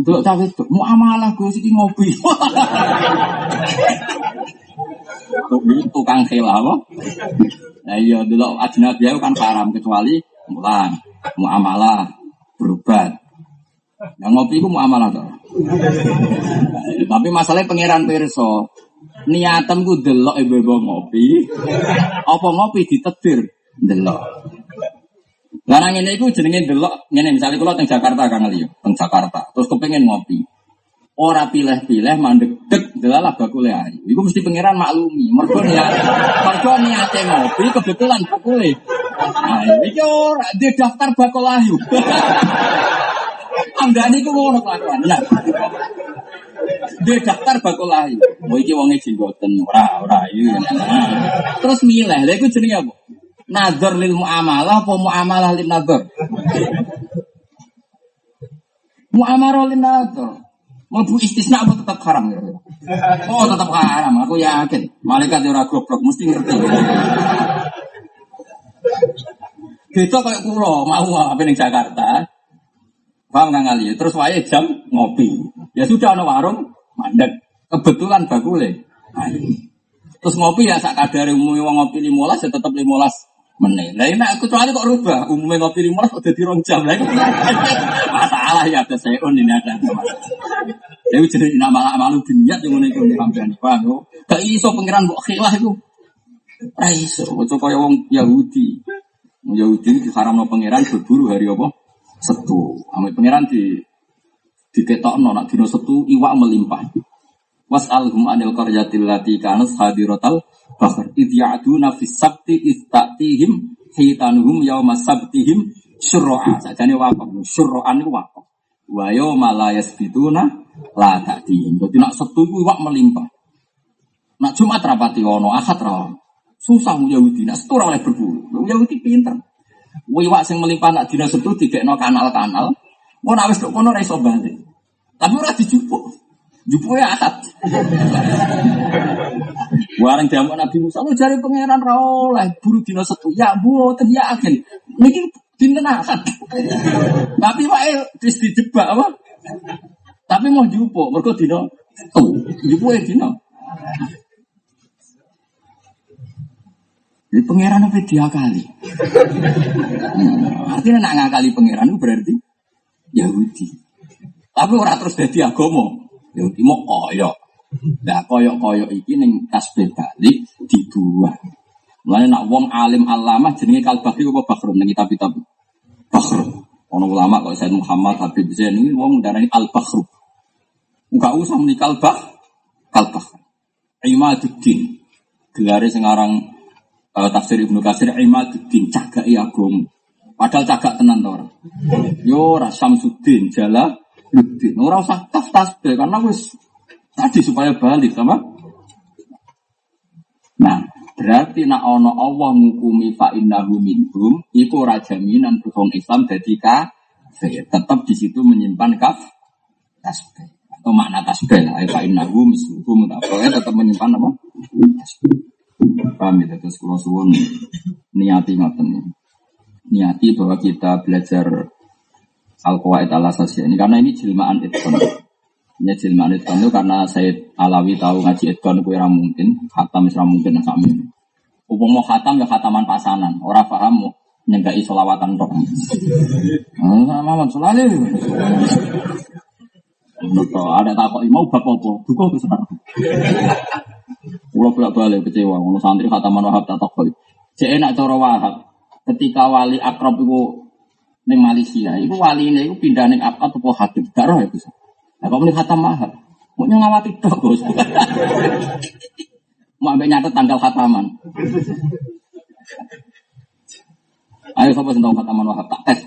[0.00, 2.16] Delok cawe itu mau amalah gue sih ngopi.
[5.92, 6.74] Tukang khila apa?
[7.84, 10.16] Nah iya delok ajnabi kan haram kecuali
[10.48, 10.96] mulang,
[11.36, 12.08] mau amalah,
[12.56, 13.12] berobat.
[14.20, 15.28] Yang ngopi itu mau amalah tuh.
[17.04, 18.72] Tapi masalahnya pangeran perso.
[19.28, 21.52] Niatem ku delok ibu-ibu ngopi.
[22.24, 23.44] Apa ngopi ditetir
[23.76, 24.20] delok.
[25.66, 29.50] Lah nang ngene iku jenenge delok ngene misalnya kula teng Jakarta Kang Ali, teng Jakarta.
[29.50, 30.46] Terus kepengin ngopi.
[31.16, 33.98] Ora pilih-pilih mandek dek delalah bakule ayu.
[34.06, 35.26] Iku mesti pangeran maklumi.
[35.34, 35.90] Mergo niat
[36.44, 38.70] mergo niate ngopi kebetulan bakule.
[39.16, 41.74] Nah, iki ora di daftar bakul ayu.
[43.82, 45.02] Anggane iku ngono kelakuan.
[45.02, 45.18] Nah.
[47.02, 48.22] Di daftar bakul ayu.
[48.46, 50.46] Mau iki wonge jenggoten ora ora ayu.
[51.58, 52.22] Terus milih.
[52.22, 52.94] Lha iku jenenge apa?
[53.46, 56.02] Nazar lil muamalah apa muamalah lil nazar?
[59.14, 60.42] Muamalah lil nazar.
[60.86, 62.38] Mau istisna apa tetap haram ya?
[63.26, 64.86] Oh tetap haram, aku yakin.
[65.02, 66.54] Malaikat ora goblok mesti ngerti.
[69.90, 72.26] Beda kayak kulo, mau apa ning Jakarta.
[73.30, 73.86] Paham nggak ngali?
[73.98, 75.26] Terus wae jam ngopi.
[75.74, 77.42] Ya sudah ada warung mandek.
[77.66, 78.86] Kebetulan bakule.
[79.10, 79.26] Nah,
[80.22, 83.25] terus ngopi ya sak kadare wong ngopi 15 ya tetap 15
[83.56, 87.00] Nah ini aku kecuali kok rubah, umumnya ngopi lima udah di rong jam lagi.
[88.12, 89.80] Masalah ya ada saya ini ada.
[91.08, 93.80] Tapi jadi nama malu dunia yang itu hampir nih pak.
[94.28, 95.72] Gak iso pangeran buat khilah itu.
[96.76, 98.80] Raiso, itu kaya wong Yahudi.
[99.44, 101.72] Yahudi di haram pangeran berburu hari apa?
[102.20, 102.80] Setu.
[102.92, 103.80] Ambil pangeran di
[104.72, 106.84] di ketok nak dino setu iwak melimpah.
[107.66, 110.38] Was'alhum anil qaryatil lati kanat hadiratal
[110.78, 116.62] bahr id ya'duna fis sabti id ta'tihim hitanuhum yauma sabtihim syurra'a.
[116.62, 118.44] Sajane wakaf, syurra'an itu wakaf.
[118.86, 120.46] Wayo malayas bituna
[120.94, 121.80] la ta'dihim.
[121.82, 123.26] Jadi nak Sabtu itu iwak melimpah.
[124.38, 126.06] Nak Jumat rapati ono, Ahad ra.
[126.60, 128.46] Susah Yahudi, nak Sabtu oleh berburu.
[128.62, 129.34] Yahudi pinter.
[130.06, 132.70] Iwak sing melimpah nak dina Sabtu digekno kanal-kanal.
[133.26, 134.54] Mau nak wis kono ra iso balik.
[135.18, 136.25] Tapi ora dijupuk.
[136.66, 137.34] Jupuk ya Ahad.
[140.02, 143.30] Warang jamu Nabi Musa, lu cari pangeran ra oleh buru dina Sabtu.
[143.38, 144.66] Ya mboten ya agen.
[144.98, 146.26] Niki dinten Ahad.
[147.38, 149.14] Tapi wae wis dijebak apa?
[150.26, 151.62] Tapi mau jupuk, mergo dina
[151.94, 152.34] Sabtu.
[152.66, 153.30] Jupuk ya dina.
[157.30, 158.64] Jadi pangeran apa dia kali?
[160.16, 162.32] Hmm, artinya nak ngakali pangeran itu berarti
[163.12, 163.66] Yahudi.
[164.56, 166.05] Tapi orang terus jadi agama.
[166.36, 167.34] Yahudi mau koyok.
[168.06, 171.40] Nah koyok-koyok ini neng tasbih balik dibuang.
[172.06, 175.32] Mulane nak wong alim alama jenenge kalbakri apa bakhrun ning kitab-kitab.
[176.12, 176.62] Bakhrun.
[176.86, 180.06] Ono ulama kok Said Muhammad Habib Zain ini wong darani al bakhru.
[181.10, 182.14] Enggak usah menikal bah
[182.94, 183.26] kalbah.
[184.06, 185.02] Imaduddin.
[185.50, 186.36] Gelare sing aran
[187.10, 189.90] uh, tafsir Ibnu Katsir Imaduddin cagak agama.
[190.36, 191.32] Padahal cagak tenan to.
[192.22, 194.05] Yo ora Samsuddin jala
[194.36, 194.76] Luddin.
[194.76, 196.52] Ora usah taf tasbih karena wis
[197.16, 198.36] tadi supaya balik sama.
[200.60, 200.84] Nah,
[201.16, 207.64] berarti nak ono Allah ngukumi fa innahu minhum itu ora jaminan wong Islam dadi kafir.
[207.64, 209.16] Tetap di situ menyimpan kaf
[210.04, 211.80] tasbih atau makna tasbih lah.
[211.88, 214.28] Fa innahu misluhum pokoknya tetap menyimpan apa?
[215.00, 215.56] Tasbih.
[216.16, 217.28] Paham ya, terus kalau suwun
[218.16, 219.12] niati ngoten
[219.86, 221.68] Niati bahwa kita belajar
[222.64, 224.96] Al-Qawaid al Ini karena ini jilmaan Itqan.
[225.76, 230.16] Ini jilmaan Itqan itu karena saya Alawi tahu ngaji Itqan itu yang mungkin, khatam itu
[230.24, 230.88] mungkin sami.
[231.66, 234.08] Mau khatam ya khataman pasanan, orang paham
[234.46, 235.50] nyegai solawatan tok.
[236.78, 237.86] Sama selalu.
[240.16, 241.92] Betul, ada takut mau bab apa?
[242.08, 242.66] Duka ke sana.
[244.48, 247.12] Pulau bolak balik kecewa, ngono santri khataman wahab tak takut.
[247.60, 248.54] Cek enak cara wahab.
[249.06, 250.65] Ketika wali akrab itu
[251.26, 254.62] neng Malaysia, itu wali ini itu pindah neng apa tuh Habib, gak roh itu.
[255.18, 256.10] Nah, kamu khatam mahal,
[256.54, 257.60] mau ngawati tok bos.
[259.76, 261.04] Mau ambil nyatet tanggal khataman.
[264.56, 266.00] Ayo sih tahu khataman wahab tak tes.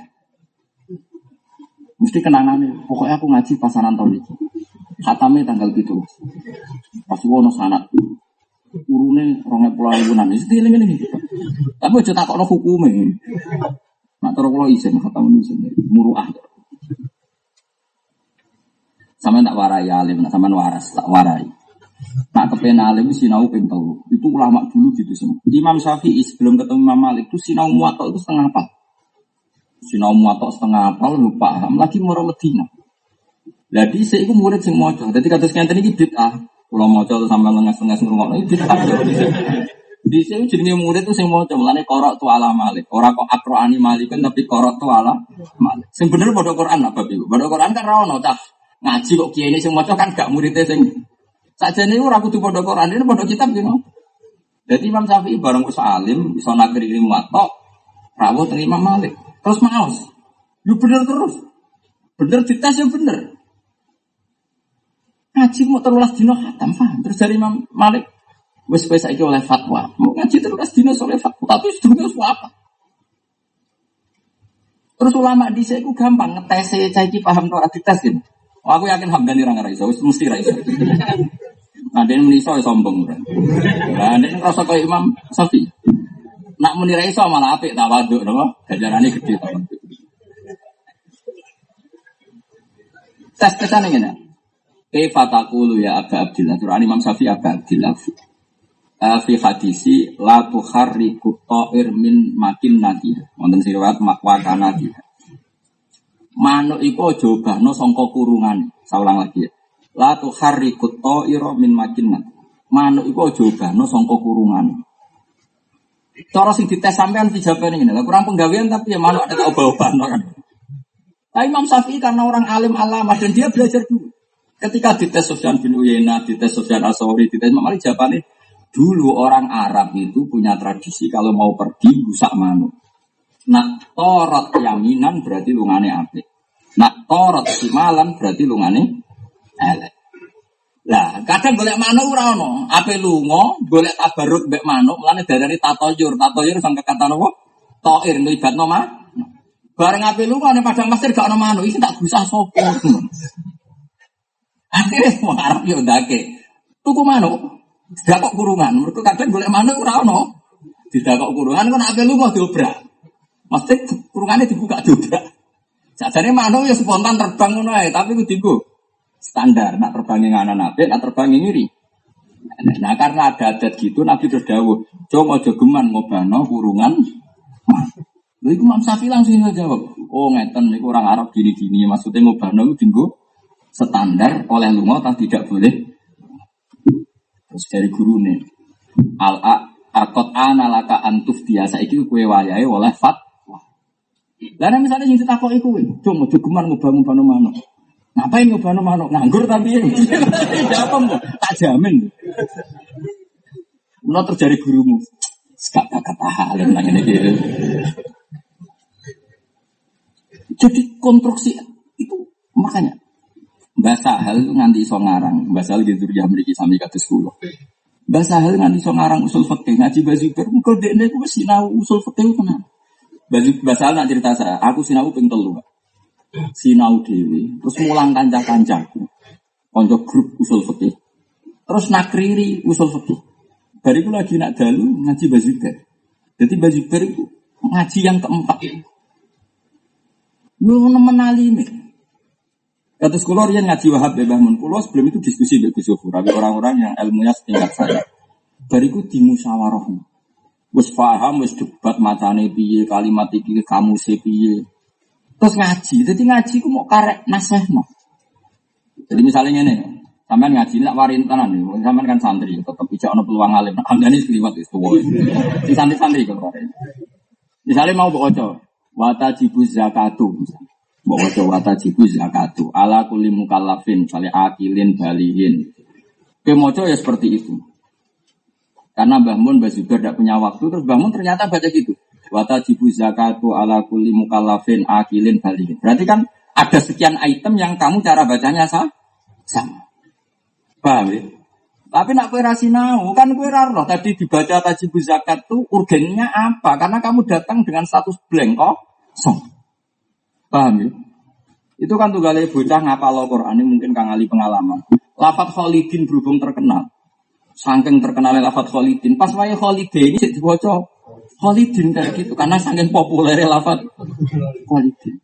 [2.02, 2.72] Mesti kenangan nih.
[2.90, 4.32] Pokoknya aku ngaji pasaran tahun ini.
[5.06, 6.02] Khatamnya tanggal gitu.
[7.06, 7.86] Pas wono sanat.
[8.90, 10.34] Urune rongnya pulau ibu nani.
[10.34, 10.98] Mesti ini.
[11.78, 13.06] Tapi tak kok hukumnya.
[14.20, 15.64] Nak terus kalau izin khatam izin.
[15.88, 16.28] Muruah.
[19.20, 21.44] Sama tak warai alim, nak sama waras, tak warai.
[22.32, 24.00] Nak kepen alim sinau pintu.
[24.08, 25.36] Itu ulama dulu gitu semua.
[25.52, 28.64] Imam Syafi'i sebelum ketemu Imam Malik itu sinau muatok itu setengah apa?
[29.84, 32.64] Sinau muatok setengah apa lu paham lagi mau Medina.
[33.70, 35.12] Jadi saya murid mojo.
[35.12, 36.34] Jadi kata sekian tadi bid'ah.
[36.70, 38.80] Kalau mojo tuh sampai lengas-lengas ngurungok itu bid'ah.
[40.10, 42.90] Di sini jenenge murid tuh sing maca mulane korok tu ala malik.
[42.90, 45.14] Ora kok akroani malikun tapi korok tu ala
[45.62, 45.86] malik.
[45.94, 47.30] Sing bener padha Quran apa Ibu?
[47.30, 48.18] Padha Quran kan ra ono.
[48.80, 50.82] Ngaji kok kiai ini sing maca kan gak muridnya sing
[51.60, 53.68] Sakjane ora kudu padha Quran, ini padha kitab gitu.
[54.70, 57.52] Jadi Imam Syafi'i bareng ku alim iso nakri ilmu atok
[58.16, 59.12] rawuh teng Imam Malik.
[59.44, 60.08] Terus maos.
[60.64, 61.36] Lu bener terus.
[62.16, 63.36] Bener dites ya bener.
[65.36, 67.00] Ngaji mau terulas dino khatam, paham?
[67.04, 68.08] Terus dari Imam Malik,
[68.70, 69.90] wes wes saiki oleh fatwa.
[69.98, 72.48] Mau ngaji terulas dino oleh fatwa, tapi sedurunge apa?
[75.00, 78.20] Terus ulama di saya gampang ngetes saya cai paham tuh tes gitu.
[78.60, 80.52] Oh, aku yakin Hamdani ra iso, wis mesti ra iso.
[81.96, 83.08] Nah, dia meniso ya sombong.
[83.08, 85.66] Nah, dia ngerasa kayak Imam Safi.
[86.60, 88.46] Nak muni ra malah apik tawaduk napa?
[88.68, 89.80] Gajarane gede tawaduk.
[93.40, 94.12] Tes-tesan ngene.
[94.92, 96.60] Kaifa taqulu ya Abu Abdillah?
[96.60, 97.96] Quran Imam Syafi'i Abu Abdillah.
[99.00, 103.16] Fi hadisi la tuharriku ta'ir min makin nadi.
[103.40, 104.92] Wonten riwayat makwana dia.
[106.36, 108.68] Manuk iku aja obahno sangka kurungan.
[108.84, 109.50] Saulang lagi ya.
[109.96, 112.32] La tuharriku ta'ira min makin nadi.
[112.76, 114.84] Manuk iku aja obahno sangka kurungan.
[116.36, 117.96] Cara sing dites sampean dijawabane ngene.
[117.96, 120.22] Lah kurang penggawean tapi ya manuk ada obah-obahno kan.
[121.32, 124.12] Tapi Imam Syafi'i karena orang alim alama dan dia belajar dulu.
[124.60, 128.39] Ketika dites Sofyan bin Uyena, dites Sofyan Asori, dites Imam Malik jawabannya
[128.70, 132.74] dulu orang Arab itu punya tradisi kalau mau pergi busak manuk.
[133.50, 136.26] Nak torot yaminan berarti lungane apik.
[136.78, 138.82] Nak torot simalan berarti lungane
[139.58, 139.94] elek.
[140.90, 142.66] Lah, kadang golek manuk ora ono.
[142.66, 146.18] Ape lunga, golek tabaruk mbek manuk, mulane darani tatoyur.
[146.18, 147.30] Tatoyur sampe kata nopo?
[147.82, 149.00] Toir nglibatno manuk.
[149.78, 152.60] Bareng api lu ada padang pasir gak ono manuk, iki tak gusah sopo.
[154.80, 156.42] Akhirnya semua Arab yo ndake.
[156.82, 157.59] Tuku manuk.
[157.90, 158.86] Tidak kok kurungan.
[158.86, 160.20] Mereka kadang golek manuk ora ono.
[160.90, 162.86] Tidak kok kurungan kan api lu mau diobrak.
[163.50, 163.74] Mesti
[164.14, 165.24] kurungannya dibuka diobrak.
[165.98, 168.62] Sajane manuk ya spontan terbang ngono tapi kudu
[169.18, 169.76] standar.
[169.82, 171.66] Nak terbang yang anak nak terbang yang ngiri.
[172.80, 176.94] Nah karena ada adat gitu, Nabi terus dawuh, aja geman ngobano kurungan.
[178.40, 182.88] Lha iku Imam Syafi'i langsung jawab, "Oh, ngeten niku orang Arab gini-gini, maksudnya ngobano itu
[182.88, 183.12] tinggu
[183.68, 185.89] standar oleh lunga tak tidak boleh."
[187.50, 188.38] Terus dari guru nih,
[189.18, 189.42] al
[189.90, 193.18] akot analaka antuf biasa itu kue wayai oleh fat.
[194.40, 197.56] Lalu misalnya yang ditakoki kowe, "Cung, aja geman ngobano manuk."
[198.16, 199.10] Ngapain ngobano manuk?
[199.12, 199.92] Nganggur tapi mau?
[201.44, 202.08] Tak jamin.
[204.06, 204.96] Menurut terjadi gurumu.
[205.60, 207.02] Sekak kata hal yang ini.
[210.60, 211.56] Jadi konstruksi
[212.00, 212.16] itu
[212.56, 212.96] makanya
[213.80, 217.32] bahasa hal itu nganti iso ngarang, bahasa hal gitu ya memiliki sami kata sepuluh.
[218.06, 221.72] Bahasa hal nganti iso ngarang usul fikih ngaji baju ber, engko dekne ku wis sinau
[221.72, 222.60] usul fikih kenal.
[223.64, 225.56] Bahasa hal nak cerita saya, aku sinau ping telu.
[226.54, 229.02] Sinau dewi, terus mulang kanca-kancaku.
[229.70, 230.94] Konco grup usul fikih.
[231.64, 233.20] Terus nakriri usul fikih.
[233.80, 235.76] Bariku lagi nak dalu ngaji baju ber.
[236.36, 237.24] Jadi baju ber itu
[237.64, 238.58] ngaji yang keempat.
[240.60, 241.79] Lu menali nih.
[243.00, 245.88] Kata sekolah yang ngaji wahab bebah mun pulau sebelum itu diskusi dengan Gus
[246.36, 248.04] orang-orang yang ilmunya setingkat saya.
[248.68, 249.88] Bariku dimusyawarah.
[250.76, 254.68] Wes paham, wes debat matane piye, kalimat iki kamu piye.
[255.40, 257.88] Terus ngaji, jadi ngaji ku mau karek nasehno.
[259.08, 263.24] Jadi misalnya ini, sampean ngaji nak warin tenan nih, sampean kan santri, tetap bisa ono
[263.24, 263.80] peluang alim.
[263.90, 264.78] Hamdani sekeliwat itu,
[265.64, 266.52] si santri-santri kalau
[267.64, 268.60] Misalnya mau bocor,
[268.92, 270.36] watajibu zakatu
[271.08, 275.72] bahwa watajibu zakatu ala kulli mukallafin misalnya akilin balihin
[276.44, 277.60] kemoco ya seperti itu
[278.94, 281.96] karena Mbah Mun Mbah Zubair tidak punya waktu terus Mbah Mun ternyata baca gitu
[282.30, 288.28] watajibu zakatu ala kulli mukallafin akilin balihin berarti kan ada sekian item yang kamu cara
[288.28, 288.92] bacanya sah?
[289.50, 289.90] sama
[290.84, 291.24] paham ya?
[291.90, 296.78] Tapi nak kue rasinau kan kue raro tadi dibaca tajibu zakat tuh urgennya apa?
[296.78, 298.76] Karena kamu datang dengan status blank kok
[299.18, 299.59] kosong.
[300.50, 300.90] Paham ya?
[301.80, 304.84] Itu kan tuh galih bocah ngapal Quran ini mungkin kang ali pengalaman.
[305.16, 306.92] Lafat Khalidin berhubung terkenal.
[307.56, 309.16] Sangking terkenalnya lafat Khalidin.
[309.16, 310.84] Pas waya Khalidin ini jadi dibaca
[311.40, 312.34] Khalidin kayak gitu.
[312.36, 313.86] Karena sangking populernya lafat
[314.68, 315.16] Khalidin.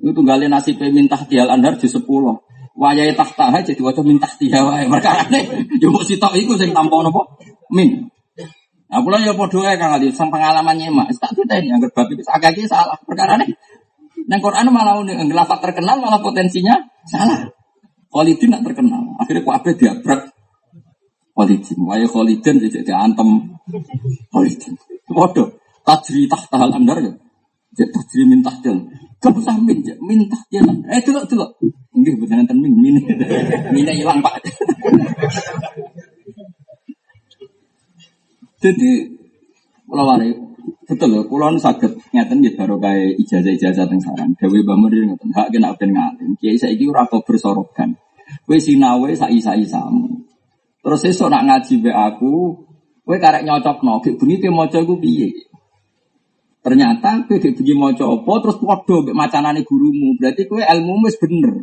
[0.00, 2.40] Itu tuh galih nasib minta tial andar di sepuluh.
[2.80, 4.88] Wayai tahta jadi wajah minta wae.
[4.88, 5.44] Mereka aneh.
[5.76, 7.20] Jumbo si tok iku sing tampon apa?
[7.76, 8.08] Min.
[8.90, 12.18] Nah, pulau ya podo ya kang Ali, sang pengalamannya mak, tak kita ini agar babi
[12.26, 13.38] agak salah perkara
[14.30, 16.78] Neng Quran malah unik, ngelafat terkenal malah potensinya
[17.10, 17.50] salah.
[18.10, 20.30] Khalidin nak terkenal, akhirnya ku abe diabrak
[21.34, 23.58] Khalidin, waya Khalidin jadi antem
[24.30, 24.74] Khalidin.
[25.10, 27.10] Podo, tajri tahta andar ya,
[27.74, 28.86] jadi tajri min tahtil.
[29.20, 30.24] Kamu usah min, min.
[30.88, 31.44] Eh dulu dulu,
[31.92, 32.94] enggak benar min, min,
[33.74, 34.40] minnya hilang pak.
[38.60, 39.08] Jadi
[39.88, 40.04] kalau
[40.90, 44.30] betul loh, kalau sakit ngeten baru kayak ijazah ijazah tentang sarang.
[44.34, 46.34] Dewi bamur ngeten hak kena ben ngalim.
[46.42, 47.94] Kiai saya ini rako bersorokan.
[48.42, 50.26] Kue sinawe sa isa isamu.
[50.82, 52.66] Terus esok nak ngaji be aku,
[53.06, 53.78] kue karek nyocok.
[54.02, 55.30] Kek bunyi kue moco gue piye.
[56.58, 60.18] Ternyata kue kek bunyi moco opo terus podo be macanane gurumu.
[60.18, 61.54] Berarti kue ilmu mes bener.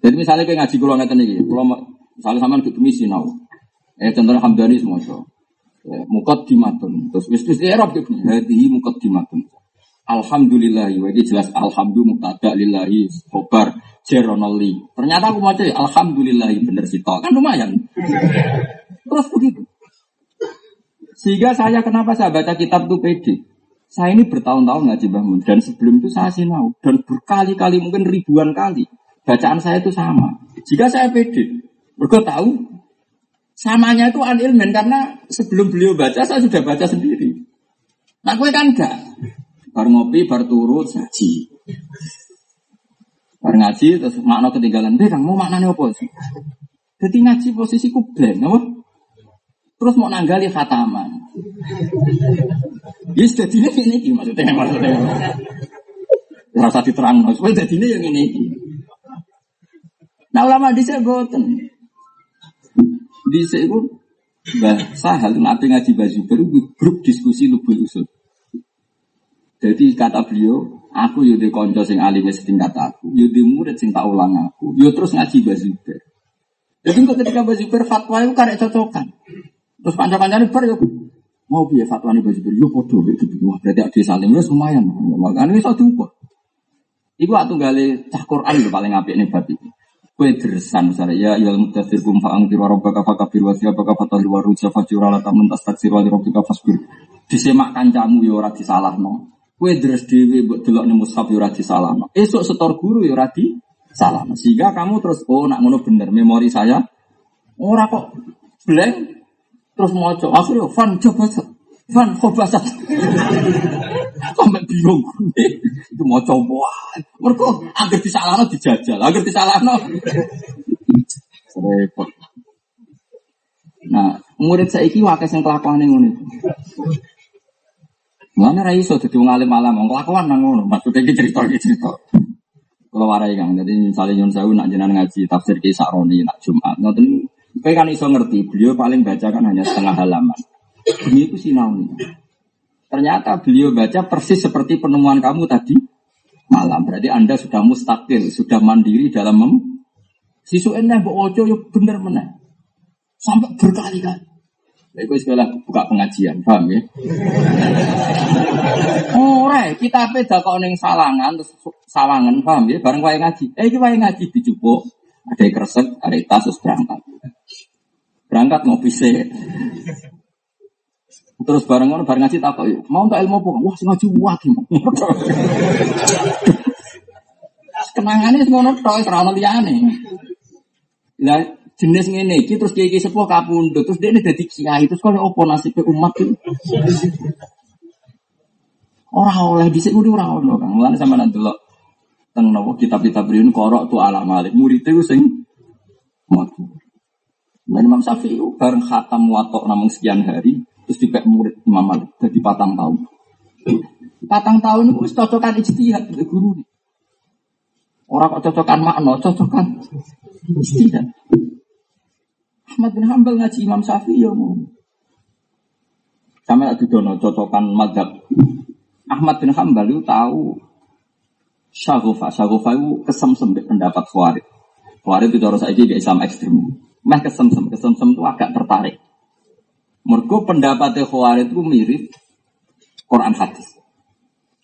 [0.00, 1.62] Jadi misalnya kue ngaji kulo ngeten iki, kulo
[2.16, 3.28] misalnya sama kek bunyi sinau.
[4.00, 4.96] Eh contohnya Hamdani semua
[5.80, 7.08] Ya, mukat dimatun.
[7.08, 8.12] Terus wis wis Arab gitu.
[8.12, 9.48] Hadihi mukat dimatun.
[10.10, 14.82] Alhamdulillah, wa ini jelas alhamdulillah muktada lillahi khobar jeronoli.
[14.98, 17.78] Ternyata aku mau cari alhamdulillah bener sih kan lumayan.
[19.06, 19.62] Terus begitu.
[21.14, 23.34] Sehingga saya kenapa saya baca kitab itu pede.
[23.90, 28.86] Saya ini bertahun-tahun ngaji bangun dan sebelum itu saya sinau dan berkali-kali mungkin ribuan kali
[29.26, 30.42] bacaan saya itu sama.
[30.66, 31.66] Jika saya pede,
[31.98, 32.79] mereka tahu
[33.60, 37.44] Samanya itu anilmen karena sebelum beliau baca saya sudah baca sendiri.
[38.24, 38.96] Nah gue kan enggak.
[39.76, 41.30] Bar ngopi, bar turut, ngaji.
[43.36, 44.96] Bar ngaji, terus makna ketinggalan.
[44.96, 46.08] Deh, mau maknanya apa sih?
[47.04, 48.58] Jadi ngaji posisiku blank, apa?
[49.76, 51.20] Terus mau nanggali khataman.
[53.12, 54.96] Ya sudah ini ini maksudnya maksudnya.
[56.56, 58.24] Rasa diterang, maksudnya jadi ini yang ini.
[60.32, 61.69] Nah ulama di saya boten.
[63.30, 63.78] Di itu
[64.60, 68.08] Mbah Sahal nanti ngaji baju baru grup diskusi lubul usul.
[69.60, 73.94] Jadi kata beliau, Aku yo di konco sing alim setingkat aku, yo di murid sing
[73.94, 76.02] tak ulang aku, yo terus ngaji bazuber.
[76.82, 79.06] Jadi kok ketika bazuber fatwa itu karek cocokan.
[79.80, 80.74] Terus panjang-panjang bar yo
[81.46, 83.38] mau biar fatwa ini bazuber, yo podo gitu.
[83.46, 84.82] Wah berarti ada saling wes lumayan.
[84.90, 86.10] Makanya wis diukur.
[87.22, 89.54] Iku atuh gale cah Quran lho paling apik nih babi.
[90.20, 94.44] Kue dersan misalnya ya ya mutasir kum faang tiro robbaka fakabir wa siyabaka fatal wa
[94.44, 96.76] ruja fajura la tamun tastaksir wa rabbika fasbir.
[97.24, 99.32] Disemak kancamu yo ora disalahno.
[99.56, 101.96] Kue deres dewi buat delok nih mushaf yura di salah.
[102.12, 103.56] Esok setor guru yura di
[103.96, 104.28] salah.
[104.36, 106.84] Sehingga kamu terus oh nak ngono bener memori saya.
[107.56, 108.12] Ora kok
[108.68, 108.92] blank
[109.72, 111.24] terus coba akhirnya fan coba
[111.88, 112.60] fan bahasa
[114.36, 115.02] Sampai bingung
[115.34, 116.70] itu mau coba.
[117.18, 119.74] Mereka agar disalahno dijajal, agar disalahno.
[121.50, 122.08] Repot.
[123.90, 126.14] Nah, murid saya iki wakas yang kelakuan ngono.
[128.38, 130.62] Mana rai so jadi ngalim malam, kelakuan nang ngono.
[130.70, 131.90] Maksudnya kita cerita kita cerita.
[132.90, 136.74] Kalau warai kang, jadi misalnya Yun Sewu nak jenengan ngaji tafsir kisah Roni nak Jumat,
[136.82, 137.22] nanti
[137.58, 140.38] Kayak kan iso ngerti, beliau paling baca kan hanya setengah halaman.
[141.10, 141.74] Ini itu sinau
[142.90, 145.78] Ternyata beliau baca persis seperti penemuan kamu tadi
[146.50, 146.82] malam.
[146.82, 149.52] Berarti Anda sudah mustakil, sudah mandiri dalam mem.
[150.42, 152.26] Sisu enak, bu ojo yuk bener mana.
[153.14, 154.26] Sampai berkali-kali.
[154.90, 156.82] Itu sekolah buka pengajian, paham ya?
[159.22, 161.54] Ora, kita beda kok neng salangan, terus
[161.86, 162.82] sawangan, paham ya?
[162.82, 163.54] Bareng wae ngaji.
[163.54, 164.90] Eh, kita wae ngaji dijupuk.
[165.30, 167.00] Ada yang kresek, ada yang tas, berangkat.
[168.26, 169.30] Berangkat mau pisah.
[171.40, 172.60] Terus bareng ngono bareng ngaji tak
[172.92, 173.48] mau untuk ilmu apa?
[173.48, 174.64] Wah, ngaji wae mau.
[177.96, 179.74] Kenangannya ngono tok ora ono liyane.
[181.80, 185.80] Jenis ngene iki terus kiai sepuh kapundhut terus dia dadi kiai terus kalau opo nasibnya
[185.88, 186.36] umat itu
[189.16, 191.56] ora oleh dhisik kudu ora ono Kang sama nanti delok
[192.36, 195.48] teng napa kitab-kitab riyen korok tu ala malik murid itu sing
[196.28, 196.68] matu
[197.64, 200.60] dan Imam Syafi'i bareng khatam watok namung sekian hari
[200.90, 203.06] terus dipek murid Imam Malik jadi patang tahun
[204.26, 206.58] patang tahun itu cocokan ijtihad guru
[208.10, 209.78] Orang kok cocokan makna, cocokan
[210.58, 211.14] ijtihad.
[212.66, 214.58] Ahmad bin Hambal ngaji Imam Syafi'i ya mau.
[216.42, 218.26] Sama lagi dono cocokan madhab.
[219.06, 220.58] Ahmad bin Hambal itu tahu
[221.70, 222.34] syagofa.
[222.34, 224.42] Syagofa itu kesemsem pendapat Khawarij.
[225.06, 226.54] Khawarij itu cara saya di Islam ekstrim.
[227.06, 228.98] Meh kesemsem, kesemsem itu agak tertarik.
[230.00, 232.02] Mergo pendapatnya Khawarij itu mirip
[233.04, 233.76] Quran hadis.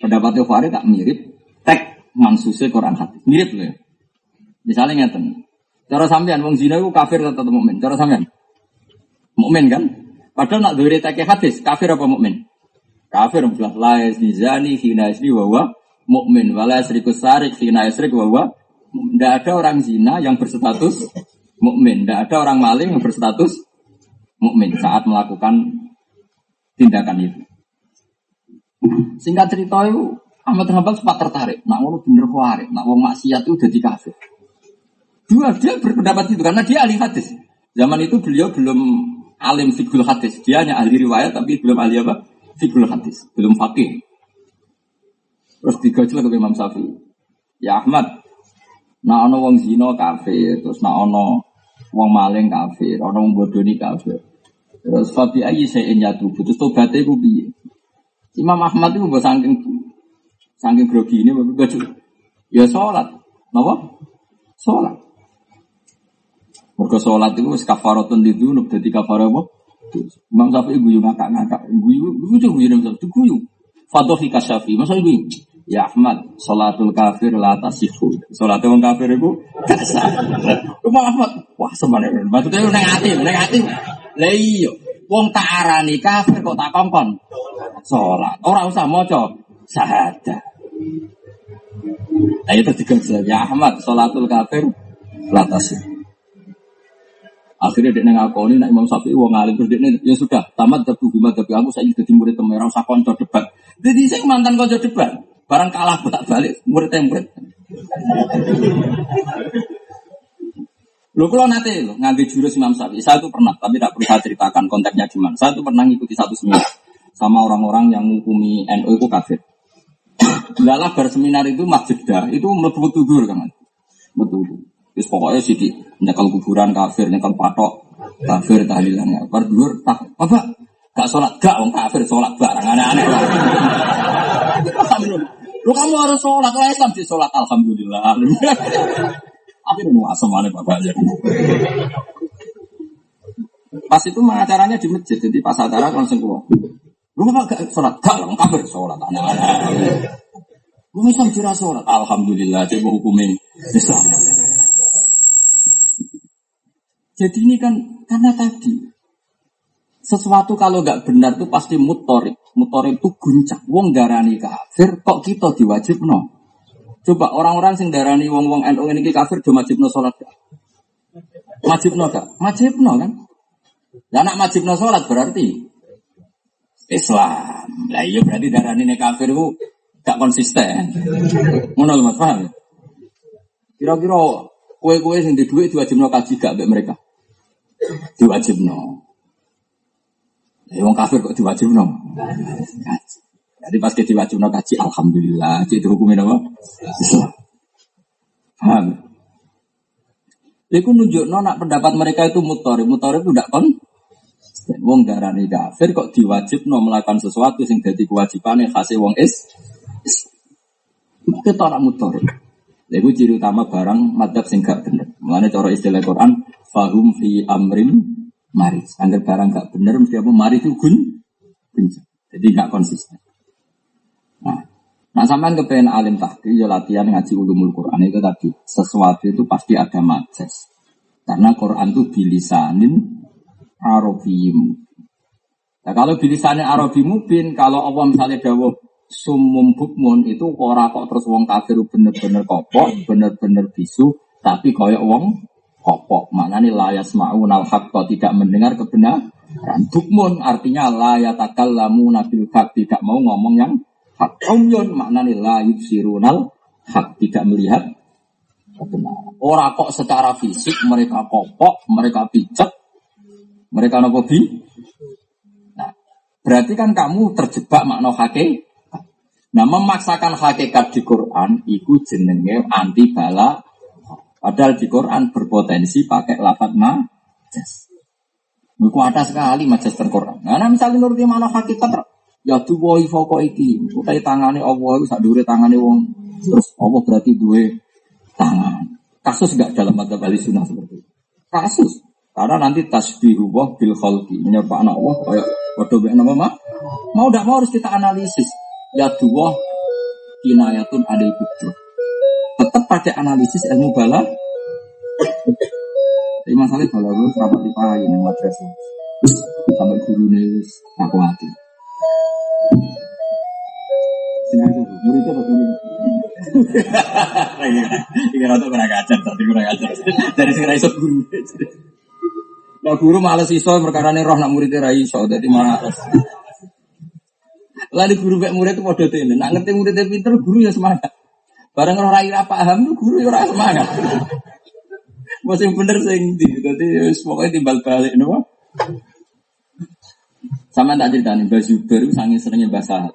[0.00, 1.18] Pendapatnya Khawarij tak mirip
[1.62, 3.20] tek mansusnya Quran hadis.
[3.28, 3.74] Mirip loh ya.
[4.66, 5.46] Misalnya ngeten,
[5.86, 7.78] Cara sampean wong zina itu kafir atau mukmin?
[7.78, 8.26] Cara sampean?
[9.38, 9.82] Mukmin kan?
[10.34, 12.42] Padahal nak diri tak hadis, kafir apa mukmin?
[13.06, 15.70] Kafir jelas la zani hina isni wa
[16.10, 18.50] mukmin wala yasriku sarik hina yasrik wa
[18.96, 21.06] Tidak ada orang zina yang berstatus
[21.60, 23.65] mukmin, tidak ada orang maling yang berstatus
[24.46, 25.74] mukmin saat melakukan
[26.78, 27.40] tindakan itu.
[29.18, 30.14] Singkat cerita itu
[30.46, 31.66] Ahmad Hambal sempat tertarik.
[31.66, 34.14] Nak ngono bener kuarik, nak wong maksiat itu jadi kafir.
[35.26, 37.34] Dua dia berpendapat itu karena dia ahli hadis.
[37.74, 38.78] Zaman itu beliau belum
[39.42, 40.38] alim fikul hadis.
[40.46, 42.22] Dia hanya ahli riwayat tapi belum ahli apa?
[42.62, 43.26] Fikul hadis.
[43.34, 44.06] Belum fakih.
[45.58, 46.94] Terus digojol ke Imam Syafi'i.
[47.58, 48.22] Ya Ahmad,
[49.02, 51.42] nak ono wong zino kafir, terus nak ono
[51.90, 54.22] wong maling kafir, ono wong bodoni kafir.
[54.86, 57.50] Terus Fabi ayi saya nyatu, terus tobatnya gue piye.
[58.38, 59.58] Imam Ahmad itu gue saking
[60.62, 61.66] saking grogi ini, gue
[62.54, 63.10] ya sholat,
[63.50, 63.74] kenapa?
[64.62, 64.94] Sholat.
[66.78, 69.42] Mereka sholat itu kafaratun itu nuk jadi kafarah apa?
[70.30, 73.36] Imam Syafi'i guyu ngakak-ngakak, guyu guyu guyu Imam Syafi'i guyu.
[73.90, 75.26] Fadhofi kasyafi, masa guyu.
[75.66, 78.14] Ya Ahmad, sholatul kafir la tasihu.
[78.30, 79.34] Sholat wong kafir itu
[79.66, 80.06] gak sah.
[80.86, 83.60] Imam Ahmad, wah sebenarnya maksudnya neng ati, neng ati.
[84.16, 84.72] Lah iya,
[85.08, 87.20] wong tak arani kafir kok tak kongkon.
[87.86, 89.30] Sholat, orang usah maca
[89.68, 90.42] syahadat.
[92.46, 94.64] Nah itu tiga ya Ahmad, sholatul kafir
[95.30, 95.96] la tasihu.
[97.56, 101.08] Akhirnya dia ngaku ini nak Imam Syafi'i wong alim terus dia ya sudah tamat tapi
[101.08, 102.84] gimana tapi aku saya jadi murid temen usah
[103.16, 103.48] debat.
[103.80, 105.16] Jadi saya mantan konco debat.
[105.48, 107.26] Barang kalah bolak balik murid murid.
[111.16, 114.20] Lo kalau nanti lo ngambil jurus Imam Syafi'i, saya itu pernah, tapi tidak perlu saya
[114.20, 115.32] ceritakan konteksnya gimana.
[115.32, 116.60] Saya itu pernah ngikuti satu seminar
[117.16, 119.40] sama orang-orang yang menghukumi NU itu kafir.
[120.60, 123.48] Lalah berseminar itu masjid dah, itu betul betul kan,
[124.12, 124.44] betul.
[124.92, 125.72] Terus pokoknya sih di
[126.04, 127.84] nyekal kuburan kafir, nyekal patok
[128.20, 129.28] kafir tahlilannya.
[129.32, 130.52] Bar dhuwur tak apa?
[130.96, 133.04] Gak sholat gak wong kafir sholat barang aneh-aneh.
[135.64, 138.16] Lu kamu harus sholat, orang Islam di sholat, alhamdulillah.
[139.66, 140.94] Tapi nu mana bapak aja.
[143.90, 146.42] Pas itu acaranya di masjid, jadi pas acara langsung keluar.
[147.16, 147.96] Lu apa gak sholat?
[147.98, 149.00] Gak, lu kafir sholat.
[149.00, 149.56] Anak-anak.
[150.92, 151.84] Lu Islam kira sholat.
[151.84, 153.36] Alhamdulillah, coba hukumin
[153.72, 154.04] Islam.
[157.16, 157.72] Jadi ini kan
[158.04, 158.92] karena tadi
[160.04, 162.36] sesuatu kalau nggak benar tuh pasti mutorik.
[162.52, 163.64] Mutorik itu guncak.
[163.68, 166.35] Wong darani kafir, kok kita diwajib no?
[167.06, 170.34] Coba orang-orang sing darani wong-wong NU ini kafir do wajib no sholat gak?
[171.62, 172.34] Wajib no gak?
[172.42, 173.10] Wajib no kan?
[174.10, 175.70] Ya anak wajib no sholat berarti
[176.90, 177.70] Islam.
[177.94, 179.54] Lah iya berarti darani ini kafir itu
[180.02, 180.90] gak konsisten.
[181.78, 182.50] Ngono Mas paham?
[183.78, 184.50] Kira-kira
[184.82, 186.98] kue-kue sing di duit diwajib no kaji gak mereka?
[188.18, 189.06] Diwajib no.
[190.74, 191.86] Ya wong kafir kok diwajib no.
[193.66, 195.66] Jadi pas kita diwajib no kaji, alhamdulillah.
[195.66, 196.38] Itu hukumnya apa?
[197.02, 197.30] Islam.
[198.62, 198.84] Paham?
[200.70, 203.66] Iku nunjuk nak pendapat mereka itu mutori, mutori itu tidak kon.
[204.82, 209.46] Wong darani kafir kok diwajib no melakukan sesuatu sing jadi kewajiban yang khasnya wong is.
[210.02, 210.16] is.
[211.22, 212.22] Kita orang mutori.
[212.86, 215.10] Iku ciri utama barang madhab sing gak bener.
[215.18, 217.98] Mulanya cara istilah Quran, fahum fi amrim
[218.54, 218.94] maris.
[219.02, 221.18] Angger barang gak bener mesti apa mari itu gun
[222.30, 223.25] Jadi gak konsisten.
[224.46, 224.62] Nah,
[225.10, 228.48] nah sampean kepengen alim tahki ya latihan ngaji ulumul Quran itu tadi.
[228.62, 230.70] Sesuatu itu pasti ada majas.
[231.26, 232.94] Karena Quran itu bilisanin
[233.82, 234.86] arabiyim.
[235.86, 238.74] Nah, kalau bilisanin arabi mubin, kalau Allah misalnya dawuh
[239.06, 245.46] sumum bukmun itu ora kok terus wong kafir bener-bener kopok, bener-bener bisu, tapi koyok wong
[245.78, 246.34] kopok.
[246.34, 247.66] Mana nih layas maun al
[248.10, 249.30] tidak mendengar kebenaran.
[249.94, 253.72] Bukmun artinya layatakal lamu nabil tidak mau ngomong yang
[254.16, 254.42] hak.
[254.50, 256.52] Umyun makna nih layut sirunal
[256.88, 257.82] hak tidak melihat
[258.76, 259.36] kebenaran.
[259.40, 262.72] Orang kok secara fisik mereka kopok, mereka pijat,
[263.72, 264.64] mereka nopo bi.
[265.76, 265.92] Nah,
[266.44, 268.64] berarti kan kamu terjebak makna hakikat.
[269.56, 273.64] Nah, memaksakan hakikat di Quran itu jenenge anti bala
[274.46, 277.90] Padahal di Quran berpotensi pakai lapat majas.
[278.78, 280.38] Kuat sekali majas terquran.
[280.46, 281.90] Nah, misalnya nuruti mana hakikat
[282.46, 283.82] ya boy foko iki.
[283.90, 285.98] Utai tangane Allah itu dure tangane wong.
[286.40, 287.66] Terus Allah berarti dua
[288.38, 288.86] tangan.
[289.26, 291.10] Kasus gak dalam mata bali sunnah seperti itu.
[291.50, 292.06] Kasus.
[292.30, 294.38] Karena nanti tasbihu wah bil khalqi.
[294.46, 295.46] Anak Allah kayak
[295.82, 296.52] waduh nama mah.
[297.18, 298.46] Mau tidak mau harus kita analisis.
[298.94, 299.50] Ya dua
[300.46, 301.50] kinayatun ada ikut
[302.56, 304.22] tetap pakai analisis ilmu bala.
[306.46, 308.70] Tapi masalahnya bala gue serapat dipakai nih madrasah.
[309.74, 310.62] Sampai guru nih
[311.02, 311.65] aku hati.
[314.56, 315.64] Sinar itu, muridnya atau guru?
[318.32, 319.92] Ini rata kurang ajar, tapi kurang ajar.
[320.32, 321.20] Dari sekarang iso guru.
[322.80, 325.92] Nah guru malas iso perkara nih roh nak muridnya rai iso, jadi malas.
[327.92, 331.12] Lalu guru kayak murid itu podo tuh nak ngerti muridnya pinter, guru ya semangat.
[331.76, 333.84] Barang ora ira paham tuh guru ya ora semangat.
[335.44, 336.64] Masih bener sing ndi.
[336.64, 338.40] Dadi pokoknya timbal balik napa.
[340.72, 343.08] Sama tak cerita nih, Mbak Zubair itu sangat seringnya bahasa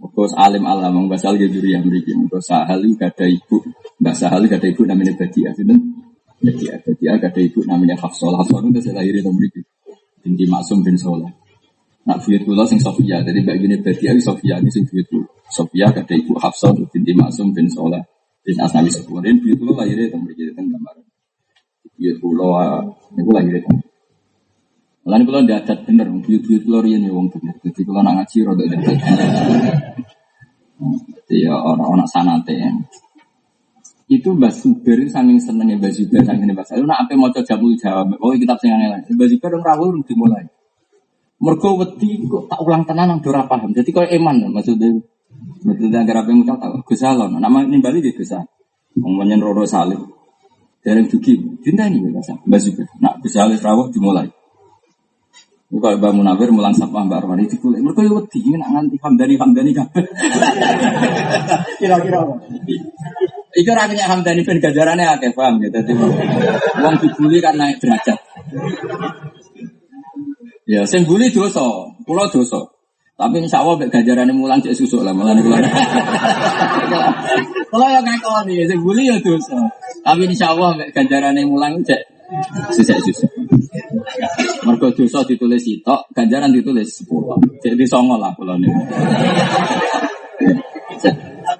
[0.00, 3.60] Bos alim alam, Mbak Sahal juri yang beri Mbak Sahal itu gak ada ibu,
[4.00, 5.76] Mbak Sahal gak ada ibu namanya Badia, itu
[6.40, 9.60] Badia, Badia gak ada ibu namanya Hafsol, Hafsol itu saya lahirin yang beri
[10.20, 11.28] Binti Maksum bin Soleh.
[12.08, 15.28] Nak buyut kula sing Sofia, jadi mbak gini Badia Sofia ini sing buyut kula.
[15.52, 18.00] Sofia kata ibu Hafsah binti Maksum bin Soleh
[18.40, 20.96] bin Asnawi Sebuarin buyut kula lahirnya itu mriki ten gambar.
[21.96, 22.84] Buyut kula
[23.16, 23.76] niku lahirnya ten.
[25.08, 27.56] Lan kula ndak adat bener, buyut-buyut kula riyen ya wong bener.
[27.64, 28.80] Jadi kula nak ngaji rada adat.
[31.24, 32.68] Jadi ya orang-orang sanate ya.
[34.10, 36.84] Itu Mbak Zubair saking senengnya Mbak Zubair saking Mbak Zubair.
[36.84, 38.18] Nak apa mau jamu jawab.
[38.18, 40.44] Oh kitab sing aneh Mbak Zubair dong rawuh dimulai.
[41.40, 43.70] Mergo wedi kok tak ulang tenan nang ora paham.
[43.72, 44.98] Jadi koyo eman maksudnya.
[45.64, 46.82] Maksudnya agar apa yang tahu.
[46.84, 48.50] Gus Alon, nama ini Bali di Gus Alon.
[48.98, 50.02] Ngomongnya Roro Salim.
[50.82, 52.02] Dari Duki, cinta ini.
[52.10, 52.90] Mbak Zubair.
[52.98, 54.26] Nak Gus Alon rawuh dimulai.
[55.70, 57.78] Bukan Mbak Munawir mulang sapa Mbak Arwani itu kulit.
[57.78, 60.02] Mereka yo wedi nak nganti hamdani hamdani kabeh.
[61.80, 62.34] Kira-kira apa?
[63.54, 68.18] Iku kenya hamdani ben ganjarane akeh paham ya dadi wong dibuli kan naik derajat.
[70.66, 71.62] Ya, sing bully dosa,
[72.02, 72.66] kula dosa.
[73.14, 75.58] Tapi insya Allah mek ganjarane mulang cek susuk lah malah kula.
[77.70, 79.54] Kula ya ngakoni, sing bully ya dosa.
[80.02, 82.19] Tapi insya Allah mek ganjarane mulang cek
[82.74, 83.30] susuk susuk.
[84.66, 87.62] Mergo dosa ditulis sitok, ganjaran ditulis 10.
[87.62, 88.80] Jadi songo lah kula niku.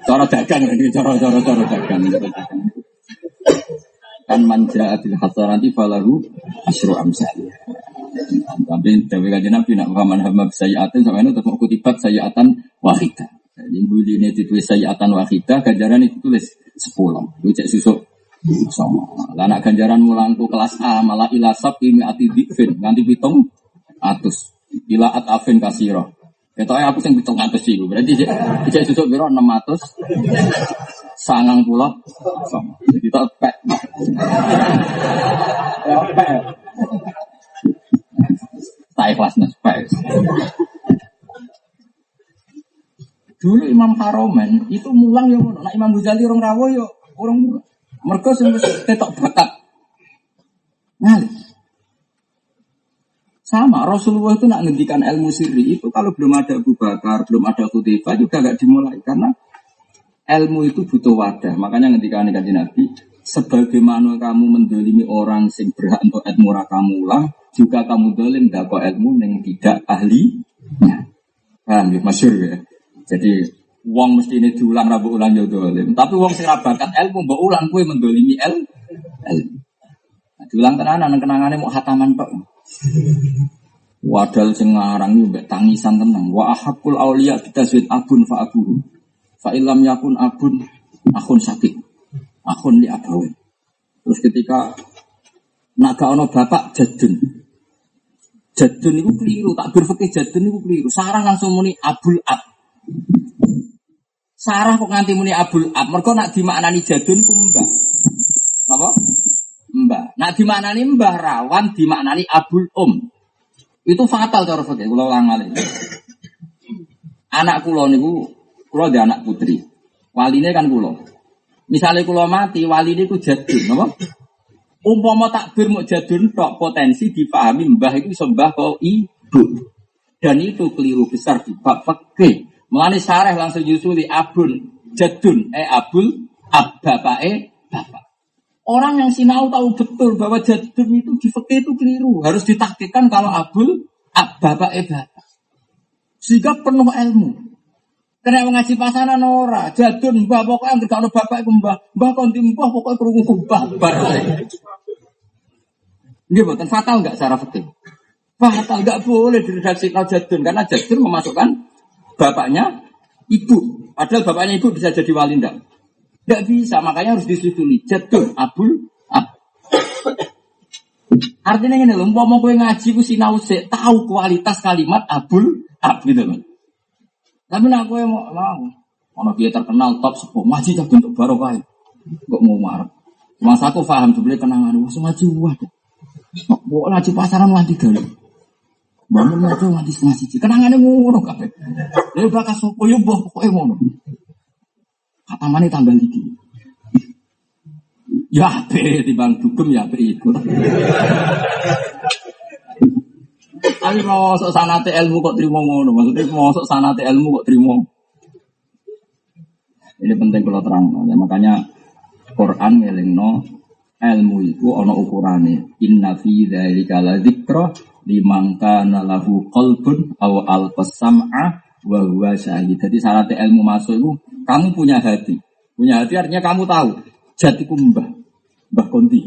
[0.01, 2.01] Cara dagang ini, cara cara dagang.
[4.27, 6.23] Kan manja abil hasanati falahu
[6.67, 7.51] asru amsalih.
[8.67, 13.27] Tapi dari kajian Nabi nak paman hamba sayyatan sama itu tetap kutibat sayyatan wahidah.
[13.55, 13.77] Jadi
[14.19, 16.43] ini ditulis sayyatan wahidah, ganjaran itu tulis
[16.75, 17.23] sepuluh.
[17.43, 18.10] Itu cek susuk
[18.73, 19.05] sama.
[19.37, 23.49] Lah nak ganjaran mulangku kelas A malah ilasab ini ati dikfin nganti pitung
[24.01, 24.57] atus.
[24.89, 26.15] Ila at afin kasiro.
[26.51, 28.29] Ketoknya aku sing pitung atus sih, berarti cek
[28.69, 29.81] cek susuk biro enam atus
[31.15, 31.95] sangang pulau
[32.49, 32.75] sama.
[32.91, 33.55] Jadi tak pek.
[35.87, 36.39] Ya pek.
[38.97, 39.37] Tak ikhlas.
[43.41, 45.41] Dulu Imam Haromen itu mulang ya.
[45.41, 46.85] Nah Imam Ghazali orang rawo yo
[47.17, 47.65] orang mulang.
[48.01, 48.49] Mereka sing
[48.87, 49.49] ketok bakat.
[51.01, 51.33] Ngalih.
[53.41, 57.67] Sama Rasulullah itu nak ngendikan ilmu sirri itu kalau belum ada Abu Bakar, belum ada
[57.67, 59.27] Khutifah juga gak dimulai karena
[60.23, 61.59] ilmu itu butuh wadah.
[61.59, 62.95] Makanya ngendikan kanjeng Nabi,
[63.27, 69.19] sebagaimana kamu mendolimi orang sing berhak untuk ilmu kamu ulang, juga kamu dolim dako ilmu
[69.19, 70.39] yang tidak ahli.
[70.79, 71.11] Nah,
[71.67, 72.55] paham ya, masyur ya.
[73.03, 75.97] Jadi Wong mesti ini diulang rabu ulang yo dolim.
[75.97, 78.61] Tapi wong sing bakat ilmu mbok ulang kue mendolimi el
[79.25, 79.57] ilmu.
[80.37, 82.29] Nah, diulang tenanan kenangannya mau hataman tok.
[84.05, 85.17] Wadal sing ngarang
[85.49, 86.29] tangisan tenang.
[86.29, 88.77] Wa ahakul auliya bitaswid abun fa aburu.
[89.41, 90.61] Fa ilam yakun abun
[91.17, 91.73] akun sakit.
[92.45, 93.29] Akun li abawe.
[94.01, 94.77] Terus ketika
[95.81, 97.17] naga ono bapak jadun.
[98.51, 100.89] Jadun itu keliru, tak berfikir jadun itu keliru.
[100.91, 102.41] Sarang langsung muni abul ab.
[104.41, 105.93] Sarah kok nganti muni abul ab.
[105.93, 107.67] Mereka nak dimaknani jadun ku mbah.
[108.73, 108.89] Apa?
[109.69, 110.17] Mbah.
[110.17, 113.05] Nak dimaknani mbah rawan dimaknani abul um.
[113.85, 114.89] Itu fatal cara fakir.
[114.89, 115.29] Kalau ulang
[117.31, 118.33] Anak kulo niku
[118.73, 119.61] kulo dia anak putri.
[120.09, 121.05] Waline kan kulo.
[121.69, 123.95] Misalnya kulo mati, waline ku jadun, apa?
[124.83, 129.69] Umpama takbir mau jadun tok potensi dipahami mbah itu sembah kau ibu.
[130.17, 131.85] Dan itu keliru besar di bab.
[132.71, 138.03] Melani sareh langsung nyusuli abun jadun eh abul ab bapak eh bapak.
[138.63, 142.23] Orang yang sinau tahu betul bahwa jadun itu di itu keliru.
[142.23, 145.25] Harus ditakdirkan kalau abul ab bapak eh bapak.
[146.23, 147.51] Sehingga penuh ilmu.
[148.21, 152.97] Karena mengaji pasaran ora, jadun mbah pokoknya kalau bapak itu mbah, mbah konti mbah pokoknya
[153.01, 153.93] kerungu mbah bar.
[156.31, 157.65] Ini buatan fatal nggak secara fakih?
[158.37, 161.70] Fatal nggak boleh diredaksi jadun karena jadun memasukkan
[162.21, 162.85] bapaknya
[163.25, 163.89] ibu.
[163.97, 165.57] Padahal bapaknya ibu bisa jadi wali ndak?
[166.29, 167.81] Nggak bisa, makanya harus disetujui.
[167.89, 169.33] Jadul, abul, ab.
[171.41, 176.21] Artinya ini loh, mau gue ngaji gue sinau sih, tahu kualitas kalimat abul, ab gitu
[176.21, 176.37] loh.
[177.49, 178.61] Tapi nak gue mau mau,
[179.17, 181.57] mau dia terkenal top sepuh, ngaji bentuk barokah.
[182.01, 182.89] Kok mau marah?
[183.41, 185.53] Mas aku paham sebenarnya kenangan, wah ngaji wah.
[185.57, 188.20] Kok ngaji pasaran ngaji dulu.
[189.11, 190.39] Bangun ngaji nganti setengah siji.
[190.39, 191.51] Kenangannya ngono kabeh.
[192.15, 193.75] Lha bakas sapa yo mbah pokoke ngono.
[195.27, 196.31] Katamane tambah iki.
[198.31, 200.31] Ya ape timbang dugem ya ape iku.
[203.83, 205.91] Tapi mau sok sanate ilmu kok terima ngono.
[205.91, 207.75] Maksudnya mau sok sanate ilmu kok terima.
[210.01, 210.87] Ini penting kalau terang.
[211.11, 211.53] Ya, makanya
[212.31, 213.43] Quran ngelingno
[213.99, 215.75] ilmu itu ono ukurane.
[215.83, 222.77] Inna fi dzalika la dzikra liman kana lahu qalbun aw al-sam'a wa huwa syahid.
[222.77, 224.09] Jadi syarat ilmu masuk itu
[224.45, 225.37] kamu punya hati.
[225.77, 226.89] Punya hati artinya kamu tahu
[227.37, 228.07] jatiku mbah.
[228.71, 229.21] Mbah Konti.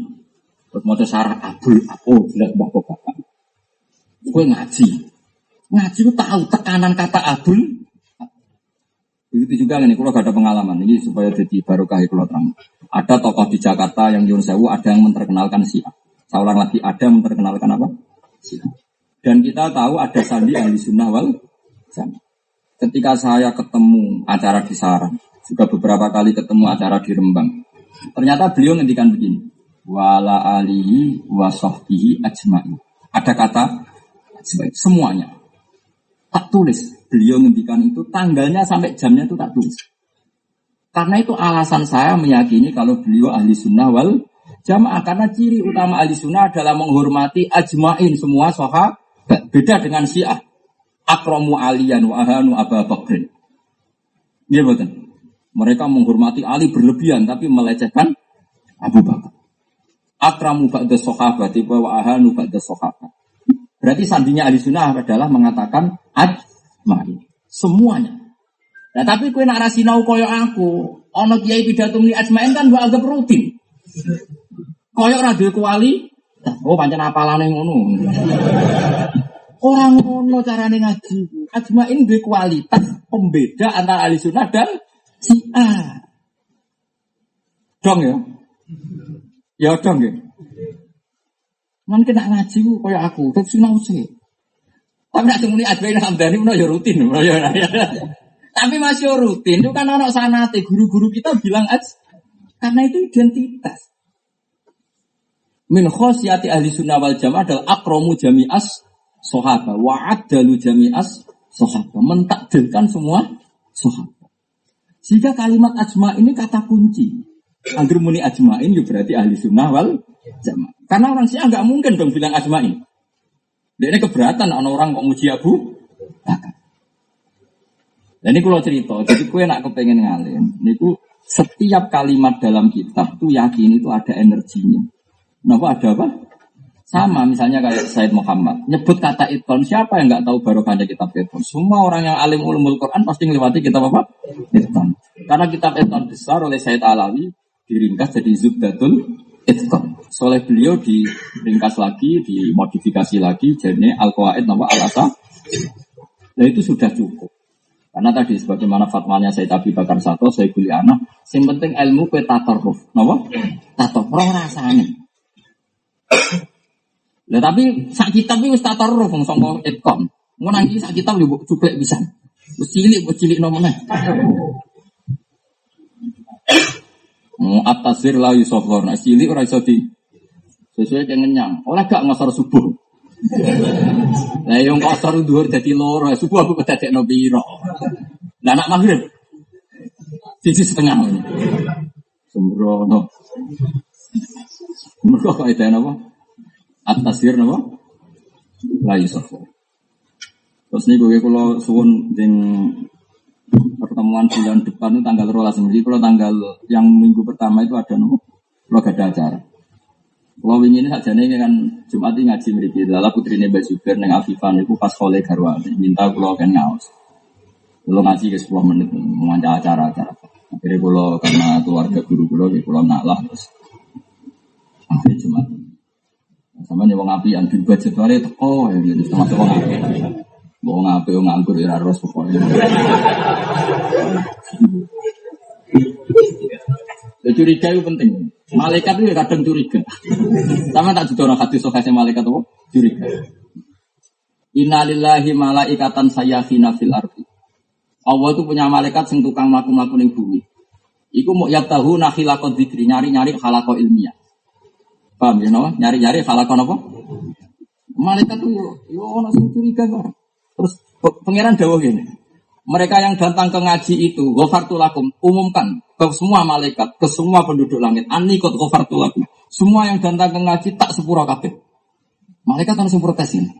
[0.71, 3.15] Buat mau sarah abul oh jelas mbah bapak.
[4.25, 4.87] Gue ngaji.
[5.69, 7.59] Ngaji itu tahu tekanan kata abul.
[9.35, 12.55] Begitu juga nih, kalau gak ada pengalaman ini supaya jadi barokah kalau terang.
[12.87, 15.91] Ada tokoh di Jakarta yang Yun Sewu, ada yang memperkenalkan Syiah.
[16.31, 17.87] Saya ulang lagi, ada yang memperkenalkan apa?
[19.25, 21.33] Dan kita tahu ada sandi ahli sunnah wal
[21.89, 22.21] jamaah.
[22.75, 25.15] Ketika saya ketemu acara di Sarang,
[25.47, 27.47] juga beberapa kali ketemu acara di Rembang,
[28.11, 29.47] ternyata beliau ngendikan begini,
[29.87, 32.75] wala alihi wa sahbihi ajma'i.
[33.15, 33.63] Ada kata
[34.75, 35.31] semuanya.
[36.27, 37.07] Tak tulis.
[37.07, 39.77] Beliau ngendikan itu tanggalnya sampai jamnya itu tak tulis.
[40.91, 44.19] Karena itu alasan saya meyakini kalau beliau ahli sunnah wal
[44.65, 45.05] jamaah.
[45.05, 50.37] Karena ciri utama ahli sunnah adalah menghormati ajmain semua soha Beda dengan syiah.
[51.05, 53.29] Akromu alian wa ahanu Abu Bakrin.
[54.49, 55.13] Iya betul.
[55.55, 58.13] Mereka menghormati Ali berlebihan tapi melecehkan
[58.81, 59.33] Abu Bakar.
[60.19, 63.13] Akramu ba'da sahabat wa ahanu ba'da sahabat.
[63.81, 67.21] Berarti sandinya ahli sunnah adalah mengatakan ajmain.
[67.45, 68.11] Semuanya.
[68.97, 73.03] Nah tapi kue nak rasinau koyo aku, ono kiai pidato muni ajmain kan gua anggap
[73.05, 73.55] rutin.
[74.95, 75.91] Koyo ora duwe kuali,
[76.63, 77.75] oh pancen apalane ngono.
[79.59, 81.17] Orang ngono carane ngaji.
[81.51, 84.69] Ajmain duwe kualitas pembeda antara ahli sunnah dan
[85.19, 85.67] si A.
[87.83, 88.15] Dong ya?
[89.59, 90.11] Ya dong ya.
[91.85, 94.07] Man kena ngaji ku koyo aku, terus sinau sih.
[95.11, 97.35] Tapi nak cuma ajmain hamdani menawa ya rutin, ya.
[98.55, 101.83] Tapi masih rutin itu kan anak sanate guru-guru kita bilang aj
[102.59, 103.94] karena itu identitas.
[105.65, 108.85] Min khosyati ahli sunnah wal jamaah adalah akromu jami'as
[109.25, 113.25] sohaba wa adalu jami'as sohaba mentakdirkan semua
[113.73, 114.29] sohaba.
[115.01, 117.25] Jika kalimat ajma ini kata kunci.
[117.65, 120.05] Agar muni ajmain ya berarti ahli sunnah wal
[120.45, 120.73] jamaah.
[120.85, 122.85] Karena orang sih nggak mungkin dong bilang ajmain.
[123.75, 125.73] Dia ini keberatan orang kok muji Abu
[126.21, 126.55] Bakar.
[128.25, 130.97] Dan ini kalau cerita, jadi kue nak kepengen ngalim, niku
[131.29, 134.81] setiap kalimat dalam kitab tuh yakin itu ada energinya.
[135.45, 136.07] Kenapa ada apa?
[136.85, 141.41] Sama misalnya kayak Said Muhammad nyebut kata iton siapa yang nggak tahu barokahnya kitab iton?
[141.45, 144.09] Semua orang yang alim ulumul Quran pasti melewati kitab apa?
[144.53, 144.97] Iton.
[145.29, 147.29] Karena kitab iton besar oleh Said Alawi
[147.69, 150.01] diringkas jadi Zubdatul Iton.
[150.09, 155.05] Soleh beliau diringkas lagi, dimodifikasi lagi jadi Al-Qawaid nama Al-Asa.
[156.35, 157.29] Nah itu sudah cukup.
[157.93, 162.27] Karena tadi sebagaimana fatwanya saya Abi Bakar Sato, saya kuliah anak, yang penting ilmu ke
[162.27, 162.91] tatarruf.
[162.91, 163.23] Napa?
[163.79, 165.04] Tatarruf rasanya.
[167.31, 170.05] Lah tapi sak kitab iki wis tatarruf wong sangka itqam.
[170.37, 171.97] Ngono nang sak kitab yo cuplek bisa.
[172.61, 173.41] Wis cilik wis cilik.
[177.41, 178.85] Mu atasir la yusofor.
[178.85, 179.81] Nah cilik ora iso di
[180.77, 181.53] sesuai dengan nyang.
[181.65, 182.67] Ora gak ngasar subuh.
[184.47, 187.41] Lah yang kosor dhuwur dadi loro, subuh aku kedadekno piro.
[188.45, 189.01] Lah anak maghrib.
[190.45, 190.99] Sisi setengah.
[192.29, 193.09] Sembrono.
[195.05, 195.91] Mereka itu apa?
[196.85, 197.57] Atasir apa?
[198.81, 199.45] Lai sofu.
[200.73, 202.33] Terus nih gue kalau suwun ding
[203.77, 206.33] pertemuan bulan depan itu tanggal rolas jadi kalau tanggal
[206.67, 208.17] yang minggu pertama itu ada nopo
[208.65, 209.39] kalau gak ada acara
[210.35, 211.53] kalau ini saja nih kan
[211.87, 216.11] Jumat ini ngaji mereka Lalu putri Mbak Zubair neng Afifan itu pas kole garwa minta
[216.11, 216.91] kalau kan ngaus.
[217.87, 220.11] Kalau ngaji ke 10 menit mengajar acara-acara.
[220.51, 223.47] Akhirnya kalau karena keluarga guru kalau ya kalau ngalah terus
[224.89, 225.45] akhirnya Jumat.
[226.65, 229.75] Sama nih wong api yang budget itu oh ya jadi termasuk wong api.
[230.65, 232.41] Wong api wong nganggur ya harus pokoknya.
[237.25, 238.09] Ya, curiga itu penting.
[238.53, 239.81] Malaikat itu kadang curiga.
[240.69, 243.05] Sama tak juga orang hadis sokasnya malaikat itu curiga.
[244.55, 247.25] Innalillahi malaikatan sayyafina fil ardi.
[248.05, 250.39] Allah itu punya malaikat sing tukang mlaku-mlaku ning bumi.
[251.09, 254.13] Iku mau yak tahu nakhilakot dikri nyari-nyari halako ilmiah.
[255.15, 255.49] Paham ya?
[255.51, 256.75] Nyari-nyari halako apa?
[257.95, 258.47] Malaikat itu
[258.91, 259.87] yo sing curiga.
[260.55, 260.73] Terus
[261.23, 262.03] pangeran dawuh gini.
[262.65, 268.09] Mereka yang datang ke ngaji itu, gofartulakum, umumkan ke semua malaikat, ke semua penduduk langit.
[268.09, 269.21] Anikot gofartulakum.
[269.53, 271.53] Semua yang datang ke ngaji tak sepura kabeh.
[272.41, 273.53] Malaikat langsung protes ini.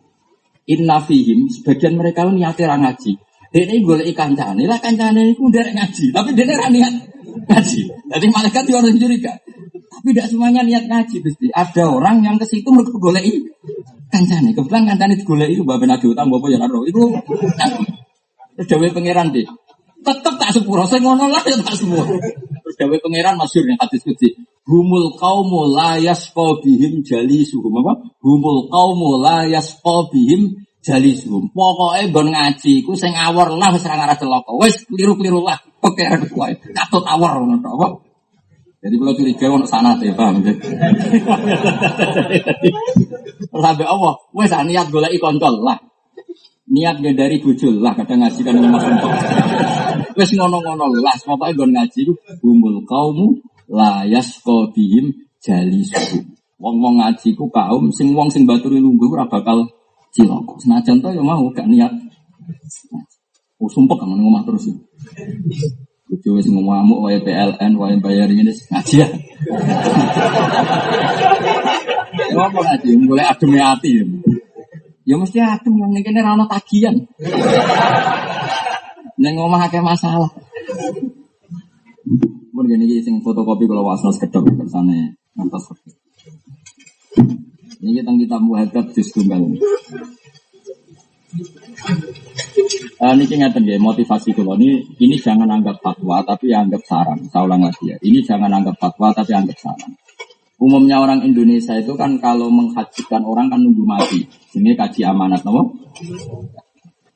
[0.66, 3.22] Inna fihim, sebagian mereka niatnya ngaji.
[3.54, 6.94] Dia ini boleh ikan cane, lah kancane itu udah ngaji, tapi dia ini niat
[7.48, 7.82] ngaji.
[8.12, 9.32] Jadi malaikat itu orang curiga.
[9.96, 11.48] Tapi tidak semuanya niat ngaji, pasti.
[11.56, 13.32] Ada orang yang ke situ mereka golei
[14.12, 14.50] kancane.
[14.56, 17.04] Kebetulan kancane digolei itu bapak nabi utang bapak yang ada itu.
[18.56, 19.48] Terus dawe pangeran deh.
[20.06, 22.16] Tetep tak sepuro, saya ngono lah ya tak sepuro.
[22.62, 24.38] Terus dawe pangeran masyur yang hadis kudsi.
[24.66, 28.02] Humul kaumu la yasqa bihim jalisuhum apa?
[28.22, 31.54] Humul kaumu la yasqa bihim jalisuhum.
[31.54, 34.52] Pokoke nggon ngaji ku sing awor lah wis ora ngarah celaka.
[34.58, 36.54] Wis kliru-kliru lah pangeran kuwi.
[36.74, 37.88] Katut awor ngono apa?
[38.86, 40.54] Jadi kalau curiga ono sana ya paham ya.
[43.66, 45.82] Sampai Allah, wes niat golek koncol lah.
[46.70, 49.10] Niat dari bujul lah kadang ngaji kan mas untuk
[50.14, 52.14] wes ngono-ngono lah pokoke gon ngaji
[52.46, 56.22] humul kaumu layas kodihim jali suhu
[56.62, 59.66] wong-wong ngaji ku kaum sing wong sing baturi lungguh ora bakal
[60.14, 61.90] cilok senajan to ya mau gak niat.
[63.58, 64.70] Oh sumpah kan ngomong terus
[66.16, 69.08] Kudu wis ngomong wae PLN wae bayar ini ngaji ya.
[72.32, 74.00] Ngomong ngaji mulai adem hati.
[75.04, 76.96] Ya mesti adem yang ini rano tagihan.
[79.20, 80.32] Neng omah akeh masalah.
[82.56, 85.68] Mun gini sing fotokopi kalau wasno sekedok kersane ngantos.
[87.84, 89.52] Ini kita kita muhadab jus tunggal.
[92.56, 97.20] Uh, ini ngeten ya motivasi kula ini ini jangan anggap fatwa tapi anggap saran.
[97.28, 97.98] Saya ulang lagi ya.
[98.00, 99.92] Ini jangan anggap fatwa tapi anggap saran.
[100.56, 104.24] Umumnya orang Indonesia itu kan kalau menghajikan orang kan nunggu mati.
[104.56, 105.76] Ini kaji amanat nopo.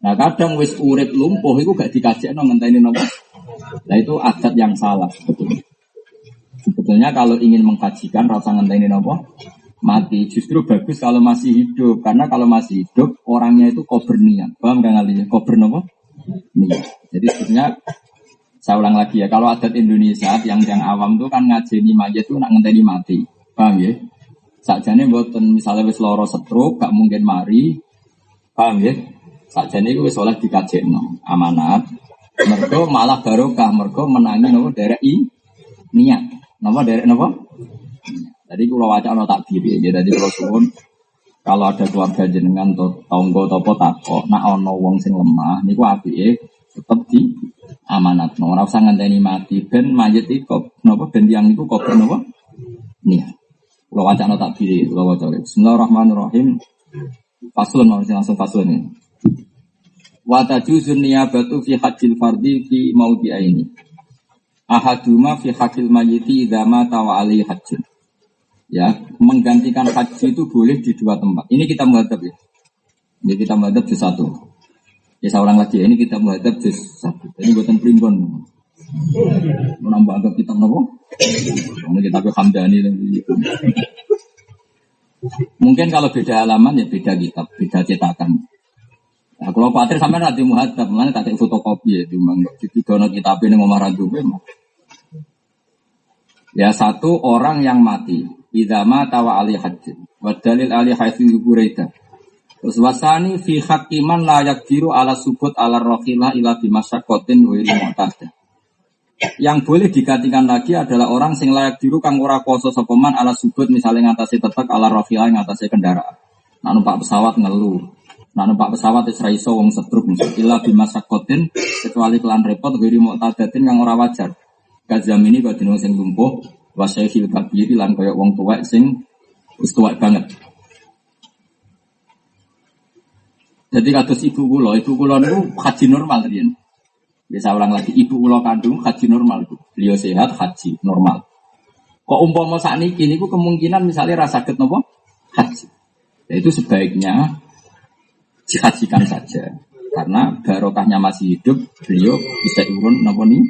[0.03, 2.99] Nah kadang wis urip lumpuh itu gak dikaji no ngenteni nopo.
[3.88, 5.64] Nah itu adat yang salah sebetulnya.
[6.60, 9.16] Sebetulnya kalau ingin mengkajikan rasa ngenteni nopo
[9.84, 10.27] mati.
[10.27, 14.56] Justru bagus kalau masih hidup karena kalau masih hidup orangnya itu kober niat.
[14.60, 15.80] Paham kan kali Kober nopo?
[16.56, 17.10] Niat.
[17.10, 17.80] Jadi sebenarnya
[18.60, 22.38] saya ulang lagi ya, kalau adat Indonesia yang yang awam tuh kan ngajeni mayat tuh
[22.38, 23.18] nak ngenteni mati.
[23.56, 23.95] Paham ya?
[24.60, 27.80] Sakjane buatan misalnya wis loro stroke gak mungkin mari.
[28.51, 28.93] Paham ya?
[29.47, 31.88] Sakjane iku wis oleh dikajekno amanat.
[32.39, 35.23] Mergo malah barokah, mergo menangi nopo derek i
[35.95, 36.23] niat.
[36.60, 37.31] Napa derek napa?
[38.50, 39.94] Jadi kalau wacana tak diri, ya.
[39.94, 40.64] jadi kalau suwun
[41.46, 46.34] kalau ada keluarga jenengan atau tonggo atau potako, nak ono wong sing lemah, niku api
[46.74, 47.30] tetap di
[47.90, 48.38] amanat.
[48.38, 52.22] No, ora usah ngenteni mati ben mayit iku napa ben yang iku kok napa?
[53.06, 53.24] Nih.
[53.90, 55.42] Kalau wacana tak diri, kalau wacana.
[55.42, 56.62] Bismillahirrahmanirrahim.
[57.58, 58.90] Faslun langsung faslun ini.
[60.30, 63.66] Wa tajuzun niyabatu fi hajjil fardi fi maudi aini.
[64.70, 67.82] Ahaduma fi hakil mayiti idza mata wa alaihi hajjun
[68.70, 71.50] ya menggantikan haji itu boleh di dua tempat.
[71.50, 72.34] Ini kita menghadap ya.
[73.26, 74.26] Ini kita menghadap di satu.
[75.20, 77.28] Ya ulang lagi ya, ini kita menghadap di satu.
[77.36, 78.16] Ini buatan primbon.
[79.84, 81.04] Menambah agak kita nopo.
[81.20, 82.78] Ini kita ke Hamdani
[85.60, 88.48] Mungkin kalau beda halaman ya beda kitab, beda cetakan.
[89.40, 93.56] Nah, kalau Patri sampai nanti muhadab, mana tak fotokopi ya, cuma di dono kitab ini
[93.60, 93.80] ngomong
[94.12, 94.40] memang.
[96.56, 98.24] Ya satu orang yang mati,
[98.54, 100.06] idama tawa ali hajjin.
[100.20, 101.90] Wa dalil ali haitsu Buraida.
[102.60, 108.30] Terus wasani fi hakiman layak biru ala subut ala rohila ila bimasyakotin wa mu'tadah.
[109.40, 113.72] Yang boleh digantikan lagi adalah orang sing layak biru kang ora kuasa sopeman ala subut
[113.72, 116.20] misalnya ngatasi tetek ala rohila ngatasi kendaraan.
[116.60, 117.80] Nah numpak pesawat ngeluh.
[118.36, 123.64] Nah numpak pesawat wis ra iso wong setruk ila bimasyakotin kecuali kelan repot wa mu'tadatin
[123.64, 124.36] yang ora wajar.
[124.84, 129.03] Kazam ini badhe sing lumpuh wasyaikhil kabiri lan kaya wong tuwek sing
[129.60, 130.31] wis banget.
[133.69, 136.57] Jadi kados ibu kula, ibu kula niku haji normal riyen.
[137.30, 139.53] Bisa ulang lagi, ibu kula kandung haji normal itu.
[139.77, 141.22] Beliau sehat haji normal.
[142.01, 144.81] Kok umpama saat ini niku kemungkinan misalnya rasa sakit nopo
[145.38, 145.69] haji.
[146.26, 147.38] Ya itu sebaiknya
[148.49, 149.53] dihajikan saja.
[149.93, 153.45] Karena barokahnya masih hidup, beliau bisa urun nopo nih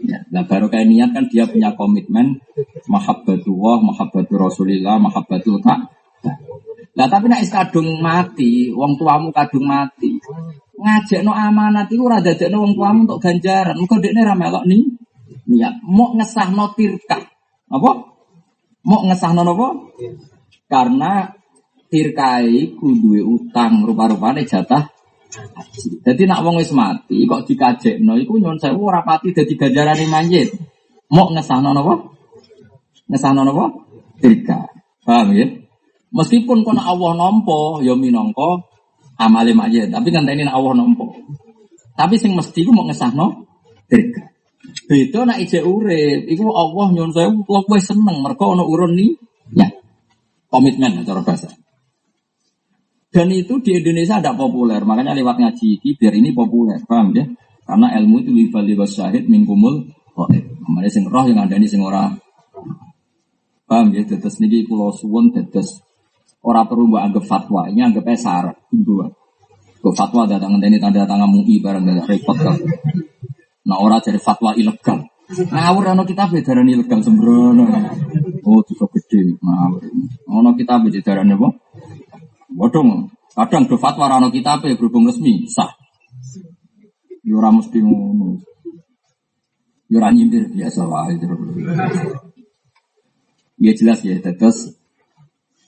[0.00, 2.40] Ya, nah baru kayak niat kan dia punya komitmen
[2.88, 5.92] mahabbatullah, mahabbatul Rasulillah, mahabbatul tak.
[6.96, 10.16] Nah tapi nak kadung mati, wong tuamu kadung mati.
[10.80, 13.76] Ngajak no amanat itu rada no wong tuamu untuk ganjaran.
[13.76, 14.88] Muka dekne ra melok nih
[15.52, 15.84] niat.
[15.84, 17.20] Mau ngesah no tirka.
[17.68, 17.90] Apa?
[18.88, 19.68] Mau ngesah no apa?
[20.64, 21.28] Karena
[21.92, 24.88] tirkai kudu utang rupa-rupanya jatah
[26.00, 30.50] jadi nak wong wis mati kok dikajekno iku nyuwun sewu ora pati dadi ganjarane manjit.
[31.10, 31.94] Mok ngesahno napa?
[33.10, 33.64] Ngesahno napa?
[34.18, 34.66] Tiga.
[35.06, 35.46] Paham ya?
[36.10, 38.66] Meskipun kono Allah nampa ya minangka
[39.18, 41.06] amale manjit, tapi ngenteni nek Allah nampa.
[41.94, 43.46] Tapi sing mesti ku mok ngesahno
[43.86, 44.30] tiga.
[44.86, 49.14] Beda nak ije urip, iku Allah nyuwun sewu kowe seneng mergo ana urun ni
[49.54, 49.66] ya.
[50.50, 51.46] Komitmen cara bahasa.
[53.10, 57.26] Dan itu di Indonesia tidak populer, makanya lewat ngaji ini biar ini populer, paham ya?
[57.66, 60.46] Karena ilmu itu libal libas syahid mingkumul khair.
[60.46, 62.06] Kemarin sing roh yang ada ini sing ora.
[63.66, 64.06] Paham ya?
[64.06, 65.82] Tetes niki pulau suwon tetes
[66.46, 67.82] ora perlu mbak anggap fatwa, ini
[68.14, 69.10] syarat himbauan.
[69.80, 72.56] Kok fatwa datang ini tanda tangan MUI barang gak repot kan.
[73.66, 75.02] Nah ora jadi fatwa ilegal.
[75.30, 77.64] Ngawur ono kita beda ilegal sembrono.
[78.44, 79.38] Oh, itu gede.
[80.26, 81.48] Ono kita beda apa?
[82.50, 85.70] Bodong, kadang do fatwa rano berhubung resmi sah.
[87.22, 88.42] Yura ya mesti ngono.
[89.86, 91.14] Yura ya nyindir biasa wae.
[93.60, 94.74] Ya jelas ya, terus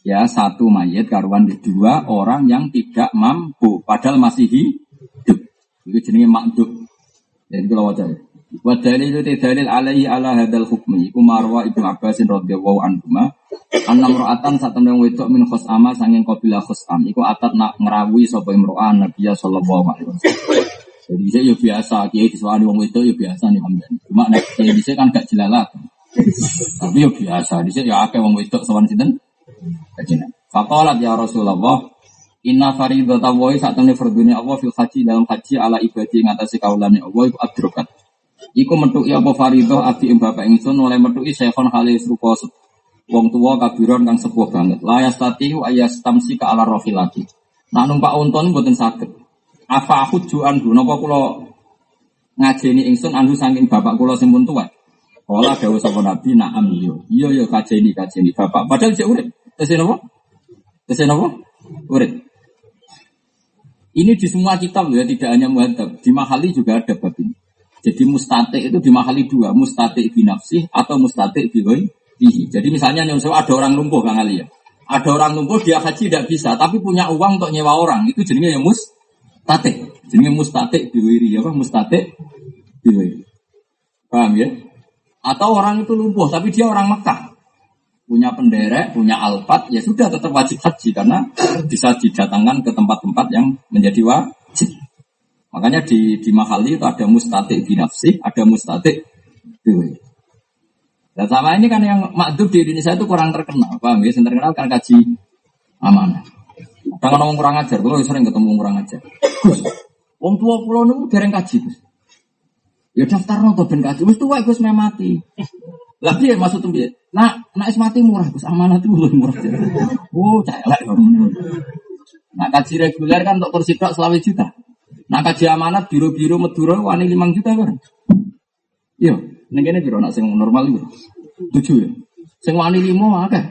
[0.02, 5.38] ya satu mayat karuan di dua orang yang tidak mampu padahal masih hidup.
[5.86, 6.88] Itu jenenge makduk.
[7.52, 8.08] Jadi kalau wajah
[8.60, 13.08] Wa dalilu te dalil alaihi ala hadal hukmi iku marwa Ibnu Abbas radhiyallahu anhu
[13.88, 19.00] anna mra'atan satemene wedok min khusama sanging qabila khusam iku atat nak ngrawuhi sapa imro'an
[19.00, 20.68] Nabi sallallahu alaihi wasallam.
[21.02, 23.92] Jadi saya ya biasa, kiai diswani wong wedok ya biasa nih hamdan.
[24.06, 25.66] Cuma nek kiai dhisik kan gak jelalat.
[26.78, 29.18] Tapi ya biasa, dhisik ya akeh wong wedok sowan sinten?
[29.98, 30.30] Kajian.
[30.52, 31.90] Faqalat ya Rasulullah,
[32.42, 36.98] Inna faridata wa saat temne fardune Allah fil haji dalam haji ala ibadi ngatasi kaulane
[36.98, 37.86] Allah iku adrokat.
[38.52, 42.36] Iku metuki apa faridah abi ing bapak ingsun oleh metuki syekhon halis rupa
[43.08, 44.84] wong tua kabiron kang sepuh banget.
[44.84, 47.24] La yastati ayas tamsi ka ala rohilati.
[47.72, 49.08] Nak numpak unta niku mboten saged.
[49.68, 51.48] Apa aku juan du napa kula
[52.36, 54.68] ngajeni ingsun andu saking bapak kula sing pun tuwa.
[55.24, 56.94] Kala dawuh sapa Nabi na'am iya.
[57.08, 58.68] Iya ya kajeni kajeni bapak.
[58.68, 59.26] Padahal cek urip.
[59.56, 59.96] Tesih napa?
[60.84, 61.40] Tesih napa?
[61.88, 62.12] Urip.
[63.92, 66.00] Ini di semua kitab ya, tidak hanya muhadzab.
[66.00, 67.31] Di mahali juga ada bab ini.
[67.82, 72.46] Jadi mustate itu di mahali dua, mustate binafsi atau mustate bihi.
[72.46, 74.46] Jadi misalnya yang ada orang lumpuh Kang Ali ya.
[74.86, 78.06] Ada orang lumpuh dia haji tidak bisa, tapi punya uang untuk nyewa orang.
[78.06, 79.90] Itu jadinya yang mustate.
[80.06, 81.50] Jadinya mustate biwiri apa?
[81.50, 82.14] Mustate
[82.86, 83.26] biwiri.
[84.06, 84.46] Paham ya?
[85.22, 87.32] Atau orang itu lumpuh, tapi dia orang Mekah
[88.12, 91.24] punya penderek, punya alpat, ya sudah tetap wajib haji karena
[91.64, 94.41] bisa didatangkan ke tempat-tempat yang menjadi wajib.
[95.52, 99.04] Makanya di di mahali itu ada mustatik binafsi, ada mustatik
[99.60, 100.00] biwi.
[101.12, 104.16] Dan sama ini kan yang makdub di Indonesia itu kurang terkenal, paham ya?
[104.16, 104.96] Yang terkenal kan kaji
[105.84, 106.24] amanah.
[107.04, 109.00] Kadang ngomong kurang ajar, kalau sering ketemu kurang ajar.
[110.16, 111.76] Wong tua pulau itu dereng kaji, Gus.
[112.96, 115.20] Ya daftar nonton ben kaji, wis tua Gus mati.
[116.00, 116.96] Lah piye maksud piye?
[117.12, 118.48] Nak nak es mati murah, Gus.
[118.48, 119.36] Amanah itu lebih murah.
[120.16, 120.96] Oh, celek kok.
[122.40, 124.48] Nak kaji reguler kan untuk kursi tok selawe juta.
[125.12, 127.76] Nak kaji amanat biru-biru Madura wani 5 juta kan.
[128.96, 129.14] Iya,
[129.52, 130.80] ning kene piro nak sing normal iku?
[131.52, 131.90] 7 ya.
[132.40, 133.44] Sing wani 5 akeh.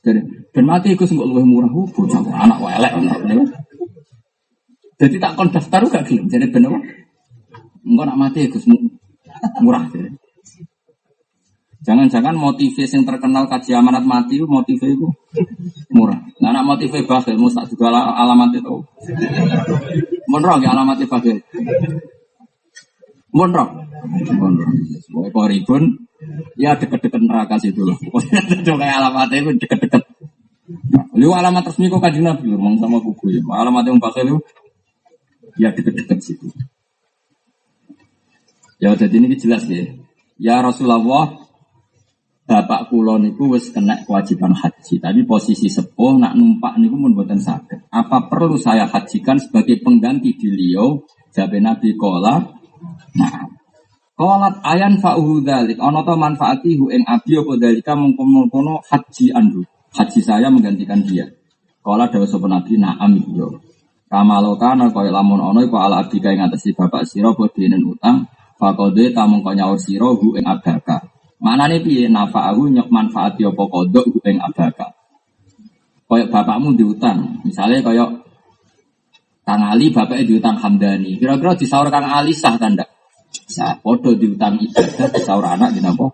[0.00, 0.20] Jadi,
[0.54, 1.68] ben mati Gus kok luwih murah.
[1.68, 2.92] Oh, bocah anak welek
[5.00, 6.28] Jadi tak kon daftar gak gelem.
[6.28, 6.78] Jadi ben apa?
[7.84, 8.64] Engko nak mati Gus
[9.60, 9.84] murah.
[11.80, 15.08] Jangan-jangan motivasi yang terkenal kaji amanat mati itu motivasi itu
[15.88, 16.20] murah.
[16.36, 18.76] Nah, anak motivasi bagus, mau tak juga alamat itu.
[20.30, 21.42] Monro ya alamat bagus.
[23.34, 23.64] Monro,
[24.38, 24.66] monro.
[25.10, 26.06] Mau ribun,
[26.58, 27.98] ya deket-deket neraka situ loh.
[28.66, 30.02] Coba alamatnya itu deket-deket.
[31.18, 33.42] Lu alamat resmi kok kaji nabi, ngomong sama kuku ya.
[33.42, 34.38] Alamat yang pakai itu,
[35.58, 36.46] ya deket-deket situ.
[38.78, 39.94] Ya jadi ini jelas ya.
[40.40, 41.36] Ya Rasulullah,
[42.50, 44.98] bapak kulo niku wis kena kewajiban haji.
[44.98, 47.86] Tapi posisi sepuh nak numpak niku mun boten sakit.
[47.94, 51.06] Apa perlu saya hajikan sebagai pengganti di Leo?
[51.30, 52.42] Jabe Nabi kola.
[53.14, 53.46] Nah,
[54.18, 55.78] kolat ayan fa'uhu dalik.
[55.78, 59.62] Ono to manfaatihu ing abi apa dalika mengkono haji andu.
[59.94, 61.30] Haji saya menggantikan dia.
[61.78, 63.62] Kola dawa sapa Nabi na'am yo.
[64.10, 68.26] Kamalo kana kaya lamun ono iku ala abdi ing ngatasi bapak sira bodenen utang.
[68.58, 71.19] Fakode tamung kaya sira hu ing abdaka.
[71.40, 74.92] Mana nih piye nafa'ahu nyok manfaat apa kodok ing abaka.
[76.04, 78.10] Koyok bapakmu diutang, misalnya koyok
[79.40, 81.16] Kang Ali bapaknya diutang Hamdani.
[81.16, 82.86] Kira-kira disaur Kang Ali sah ndak?
[83.50, 83.80] Sah.
[83.80, 86.06] Podo diutang ibadah disaur anak di napa?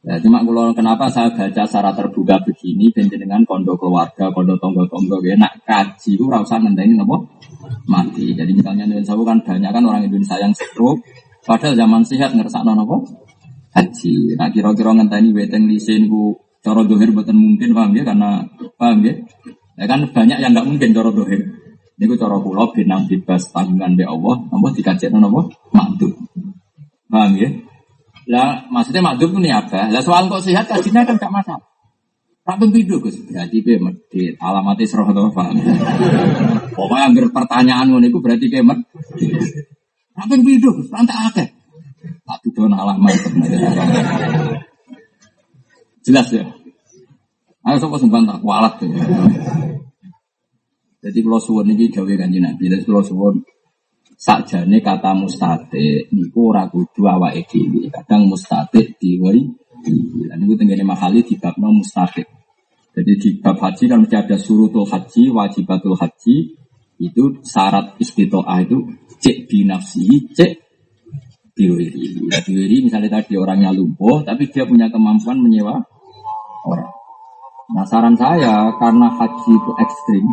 [0.00, 5.36] Ya, cuma kalau kenapa saya baca secara terbuka begini, dengan kondo keluarga, kondo tonggo-tonggo, ya
[5.36, 7.28] nak kaji itu rasa ngenteni nopo
[7.84, 8.32] mati.
[8.32, 11.04] Jadi misalnya Indonesia kan banyak kan orang Indonesia yang stroke,
[11.44, 13.28] padahal zaman sehat ngerasa nopo
[13.74, 14.36] haji.
[14.36, 18.44] Nah kira-kira ngenteni weteng lisin ku cara dohir buatan mungkin paham ya karena
[18.76, 19.14] paham ya.
[19.80, 21.40] Ya kan banyak yang nggak mungkin cara dohir.
[22.00, 25.40] Ini ku cara pulau binang bebas tanggungan be Allah, apa dikajet apa
[25.76, 26.12] makdum.
[27.10, 27.48] Paham ya?
[28.30, 29.88] Lah maksudnya makdum ini apa?
[29.88, 31.66] Lah soal kok sehat kajinya kan gak masalah.
[32.40, 35.60] Tak pembidu Gus, berarti be medit, alamatnya serah atau paham.
[36.72, 38.88] Pokoknya ambil pertanyaan itu berarti be medit.
[40.16, 41.59] Tak pembidu Gus, tak akeh.
[42.00, 43.12] Tak tuduh alamat.
[46.00, 46.44] Jelas ya.
[47.60, 49.04] Ayo sapa sumban tak kualat ya.
[51.00, 53.40] Jadi kalau suwun ini gawe kanji Nabi, jadi kalau suwun
[54.20, 57.88] sakjane kata mustate niku ora kudu awake dhewe.
[57.92, 59.44] Kadang mustate diwei
[60.28, 62.24] lan niku tengene mahali di bab mustate.
[62.96, 66.52] Jadi di bab haji kan mesti ada surutul haji, wajibatul haji,
[67.00, 70.69] itu syarat istitoah itu cek binafsi, cek
[71.60, 72.24] diwiri.
[72.32, 75.76] Nah, diwiri misalnya tadi orangnya lumpuh, tapi dia punya kemampuan menyewa
[76.64, 76.88] orang.
[77.70, 80.24] Nah saran saya karena haji itu ekstrim,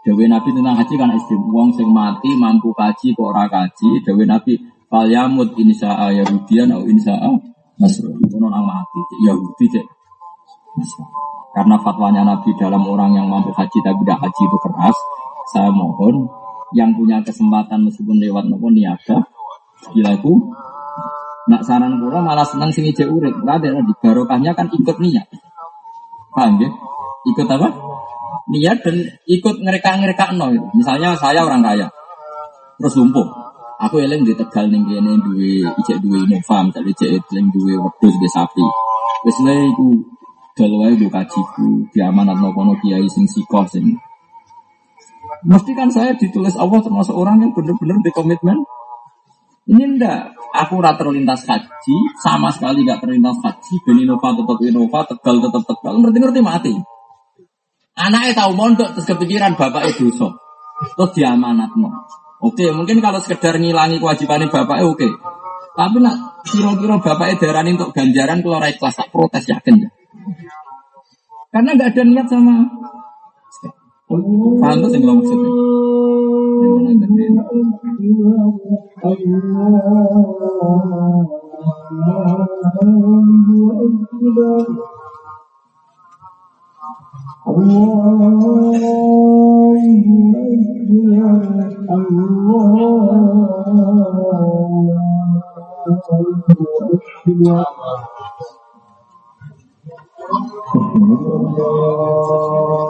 [0.00, 1.42] Dewi Nabi tentang haji kan ekstrim.
[1.52, 4.00] Uang sing mati mampu kaji kok ora kaji.
[4.00, 4.56] Dewi Nabi
[4.88, 7.30] falyamut insa'a Yahudian atau insa'a
[7.76, 8.24] Nasrani.
[8.24, 9.86] Itu orang mati Yahudi cek.
[11.52, 14.96] Karena fatwanya Nabi dalam orang yang mampu haji tapi tidak haji itu keras.
[15.52, 16.24] Saya mohon
[16.72, 19.20] yang punya kesempatan meskipun lewat maupun niaga
[19.90, 20.52] Gilaku
[21.50, 23.32] nak saran kula malah senang sing ijek urip.
[23.42, 25.26] Ada di barokahnya kan ikut niat.
[26.30, 26.70] Paham ya?
[27.26, 27.68] Ikut apa?
[28.50, 28.96] niat dan
[29.30, 30.66] ikut ngereka-ngereka no gitu.
[30.74, 31.86] Misalnya saya orang kaya,
[32.82, 33.26] terus lumpuh.
[33.80, 38.12] Aku eling di Tegal ning kene duwe ijek duwe Innova, misalnya ijek eling duwe wedhus
[38.12, 38.66] duwe sapi.
[39.24, 39.88] Wis le iku
[40.52, 43.96] dol wae do kajiku, diamanatno kono kiai sing sikoh sing
[45.40, 48.60] Mesti kan saya ditulis Allah termasuk orang yang benar-benar di komitmen.
[49.70, 55.00] Ini ndak, aku rata terlintas haji, sama sekali nggak terlintas haji, ben Innova tetap Innova,
[55.06, 56.74] Tegal tetap Tegal, ngerti-ngerti mati.
[57.94, 60.34] Anaknya tahu mondok terus kepikiran bapak itu so,
[60.98, 61.86] terus diamanat no.
[62.42, 65.06] Oke, mungkin kalau sekedar ngilangi kewajiban bapak oke.
[65.76, 69.90] Tapi nak kira-kira bapak darani untuk ganjaran rakyat kelas tak protes yakin ya.
[71.54, 72.66] Karena nggak ada niat sama
[74.10, 75.50] Paham tuh yang maksudnya?
[102.70, 102.89] Allah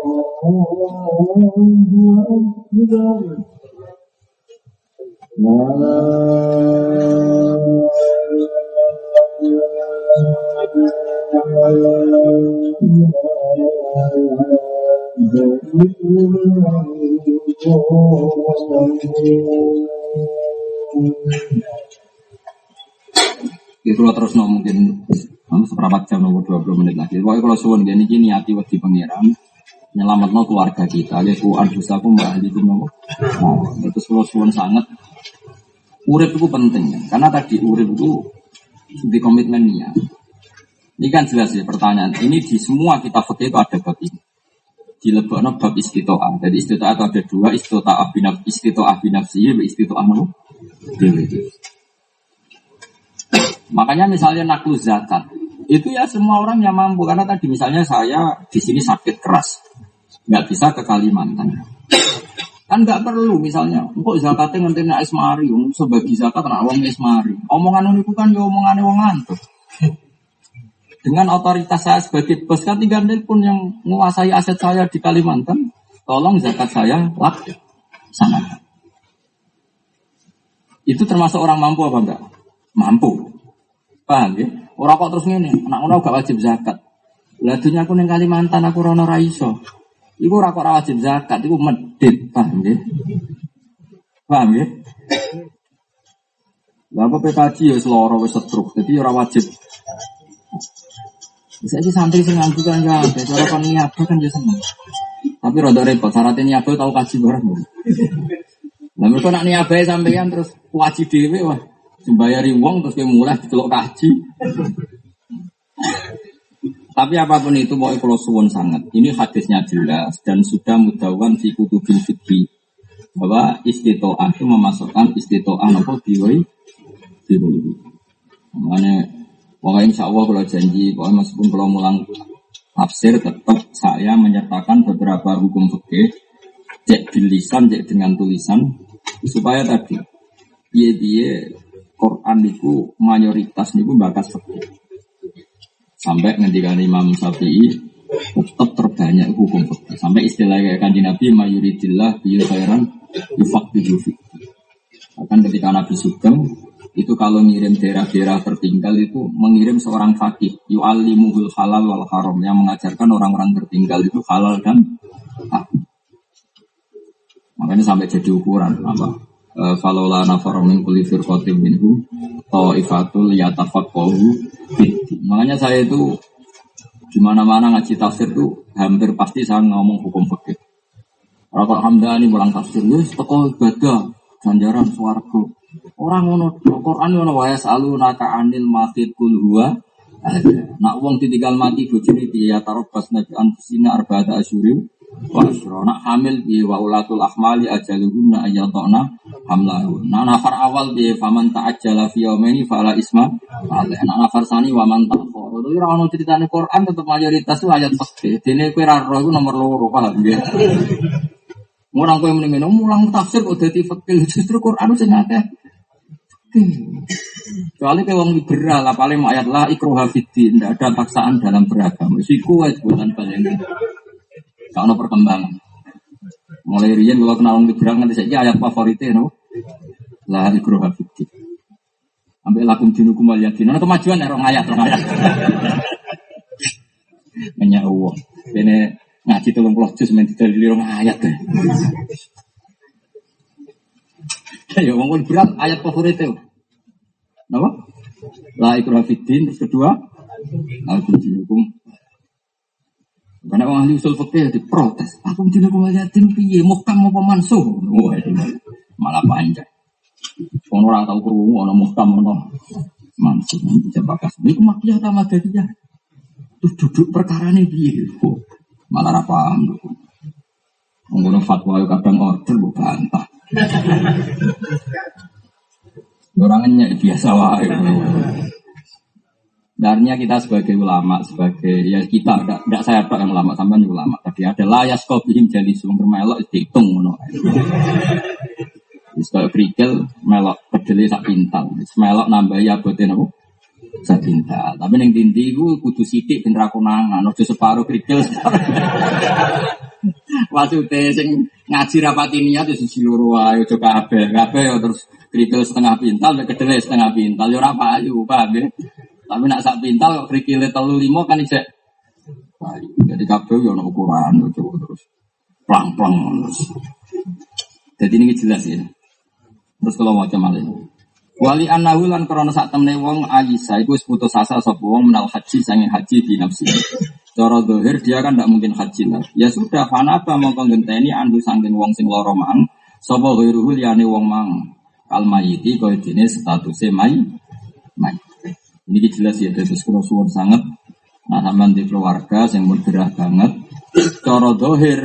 [0.41, 0.49] Itu
[24.09, 25.05] terus no mungkin
[25.45, 27.21] seperempat jam nomor 20 menit lagi.
[27.21, 29.37] Pokoknya kalau suwon gini hati waktu pangeran
[29.91, 31.19] nyelamat no keluarga kita.
[31.23, 32.87] Ya ku aku mbak itu nopo.
[33.19, 34.87] Nah, itu suwon sangat
[36.07, 36.99] urip itu penting ya.
[37.11, 38.09] Karena tadi urip itu
[39.07, 39.89] di komitmen ya.
[41.01, 42.13] Ini kan jelas ya pertanyaan.
[42.13, 44.19] Ini di semua kita fakir itu ada bab ini.
[45.01, 46.37] Di lebokno bab istitoah.
[46.37, 47.47] Jadi istitoah itu ada dua.
[47.51, 50.29] Istitoah binaf, istitoah binafsi, istitoah nopo.
[53.71, 55.31] Makanya misalnya naklu zakat,
[55.71, 59.63] itu ya semua orang yang mampu karena tadi misalnya saya di sini sakit keras,
[60.27, 61.47] nggak bisa ke Kalimantan.
[62.67, 67.39] Kan nggak perlu misalnya, kok zakatnya nanti naik esmari, sebagai zakat nak wong esmari.
[67.47, 69.39] Omongan itu kan ya omongan wong ngantuk.
[71.01, 75.71] Dengan otoritas saya sebagai bos kan tinggal pun yang menguasai aset saya di Kalimantan,
[76.03, 76.99] tolong zakat saya
[78.11, 78.59] sana.
[80.83, 82.21] Itu termasuk orang mampu apa enggak?
[82.75, 83.31] Mampu.
[84.03, 84.60] Paham ya?
[84.81, 86.81] Orang kok terus ngene, anak ngono gak wajib zakat.
[87.45, 89.61] Lah dunya aku ning Kalimantan aku rono ra iso.
[90.17, 92.73] Iku ora kok wajib zakat, iku medit, paham ya?
[94.25, 94.65] Paham ya?
[96.97, 99.45] Lah apa PKJ ya seloro wis setruk, jadi ora wajib.
[101.61, 102.49] Bisa aja santri sing kan
[102.81, 104.57] ya, cara kon niaba kan ya seneng.
[105.41, 107.45] Tapi rada repot, syaratnya niaba tau kaji bareng.
[108.97, 111.61] Lah mereka nak niaba sampeyan terus wajib dhewe wah.
[112.01, 114.09] Sembayari wong terus kayak mulai celok kaji.
[116.91, 118.83] Tapi apa pun itu mau kalau suwon sangat.
[118.91, 122.49] Ini hadisnya jelas dan sudah mudawan si kutubil fikri
[123.15, 126.41] bahwa istitoah itu memasukkan istitoah apa diwai
[127.29, 127.59] diwai.
[128.51, 129.21] Makanya
[129.61, 131.97] Pokoknya insya Allah kalau janji, pokoknya meskipun kalau mulang
[132.73, 136.09] tafsir tetap saya menyertakan beberapa hukum fikih
[136.89, 138.57] cek tulisan, cek dengan tulisan
[139.21, 140.01] supaya tadi
[140.73, 141.29] dia dia
[142.01, 144.65] Quran itu mayoritas niku bakas fikih
[145.93, 147.69] sampai ngendikan Imam Syafi'i
[148.33, 152.89] tetap terbanyak hukum fikih sampai istilah kayak kanji Nabi mayoritillah bi khairan
[153.37, 154.49] yufaqihu fikih
[155.21, 156.49] akan ketika Nabi Sugeng
[156.91, 163.07] itu kalau ngirim daerah-daerah tertinggal itu mengirim seorang fakih yu'allimuhul halal wal haram yang mengajarkan
[163.07, 164.99] orang-orang tertinggal itu halal dan
[165.47, 165.87] haram.
[167.55, 169.30] Makanya sampai jadi ukuran apa?
[169.51, 171.99] E, Falola nafarum min kulli firqatin minhu
[172.47, 174.15] ta'ifatul yatafaqahu
[175.27, 176.15] Makanya saya itu
[177.11, 180.55] di mana-mana ngaji tafsir itu hampir pasti saya ngomong hukum fikih.
[181.51, 184.07] Rokok Hamdani pulang tafsir, wis teko ibadah,
[184.39, 185.41] ganjaran swarga.
[185.99, 189.75] Orang ngono Quran ngono wae salu naka anil mahid kul huwa.
[190.79, 194.87] Nak wong ditinggal mati bojone piye ya tarobas nabi anfusina arba'ata asyurim
[195.31, 195.83] wa asyra.
[195.83, 199.11] Nak hamil piye wa ulatul ahmali ajaluhunna ayatona
[199.45, 200.03] hamlahu.
[200.07, 203.27] Nak nafar awal piye faman ta'ajjala fi yaumaini fala isma.
[203.69, 205.57] Nak nafar sani wa man ta'khara.
[205.61, 208.41] Itu ora ono critane Quran tetep mayoritas ayat fikih.
[208.41, 210.39] Dene kowe ra roh iku nomor loro paham ya.
[211.91, 213.83] Orang kowe mendingin mulang tafsir kok dadi
[214.25, 215.43] justru Quran sing akeh
[216.51, 222.19] Kecuali ke wong liberal, paling ayat lah ikroh hafidin, tidak ada paksaan dalam beragama.
[222.19, 223.39] Siku kuat bukan paling
[224.71, 225.51] Kalau perkembangan.
[226.67, 229.35] Mulai rian kalau kenal wong liberal nanti saja ayat favoritnya, no?
[230.31, 231.27] Lah ikroh hafidin.
[232.41, 233.69] Ambil lakum dinukum wal yakin.
[233.69, 235.01] Nah, kemajuan ya, orang ayat, orang ayat.
[237.91, 238.15] Uang.
[238.55, 238.95] Ini
[239.27, 241.19] ngaji tolong puluh juz main di orang ayat.
[244.71, 246.31] Ya wong berat ayat favorit itu.
[247.51, 247.91] Napa?
[248.55, 249.99] La ikrah terus kedua
[250.87, 251.75] Aku hukum.
[253.51, 255.19] Karena orang ahli usul fikih diprotes.
[255.27, 256.63] Aku dinukum yatim piye?
[256.63, 257.59] Muhkam apa mansuh?
[257.83, 258.31] Wah, itu
[258.95, 259.67] malah panjang.
[260.71, 262.47] Orang tahu kerungu, orang muhkam, orang
[263.19, 263.59] mansuh.
[263.59, 264.39] Bisa bakas.
[264.39, 265.67] Ini kemakiyah sama ya.
[266.63, 268.07] Terus duduk perkara ini piye?
[268.87, 269.59] Malah apa?
[271.11, 272.79] Menggunakan fatwa kadang order, bukan
[273.11, 273.27] bantah.
[276.39, 277.67] Orangnya biasa wae.
[279.81, 284.13] Darnya kita sebagai ulama, sebagai ya kita, tidak saya pak yang ulama, sampai ulama.
[284.21, 287.17] Tadi ada layas bihim jadi sumber melok dihitung ngono.
[289.17, 291.73] Wis krikil melok pedele sak pintal.
[291.97, 293.25] Melok nambah ya boten apa?
[294.05, 294.77] Sak pintal.
[294.77, 298.21] Tapi ning dindi iku kudu sithik ben ra konangan, separo krikil.
[300.53, 304.05] Maksudnya sing ngaji rapati niat itu sisi loro ayo coba.
[304.05, 307.49] Kabeh ya terus krikil setengah pintal, kedelai setengah pintal.
[307.49, 308.69] Ya ora payu, paham ya?
[309.31, 311.63] Tapi nak sak pintal krikile telu limo kan isek.
[313.07, 315.01] Jadi kabeh ya ono ukuran ya terus
[315.63, 316.43] plang-plang
[317.95, 318.83] Jadi ini jelas ya.
[319.79, 320.67] Terus kalau mau malih.
[321.39, 325.25] Wali anahu lan krana sak temne wong Aisyah iku wis putus asa sapa wong menal
[325.31, 326.67] haji sange haji di nafsi.
[327.31, 329.23] Cara dohir dia kan tidak mungkin haji lah.
[329.33, 332.67] Ya sudah, fanaba mongko ngenteni andu sangking wong sing loro mang.
[332.99, 334.75] Sapa ghairuhu liyane wong mang.
[335.07, 337.15] Kal mayiti kaya dene statuse may.
[337.95, 338.13] May.
[338.91, 340.59] Ini jelas ya terus kula suwun sangat.
[341.31, 343.55] Nah sampean di keluarga sing bergerah banget.
[344.19, 344.99] Cara dohir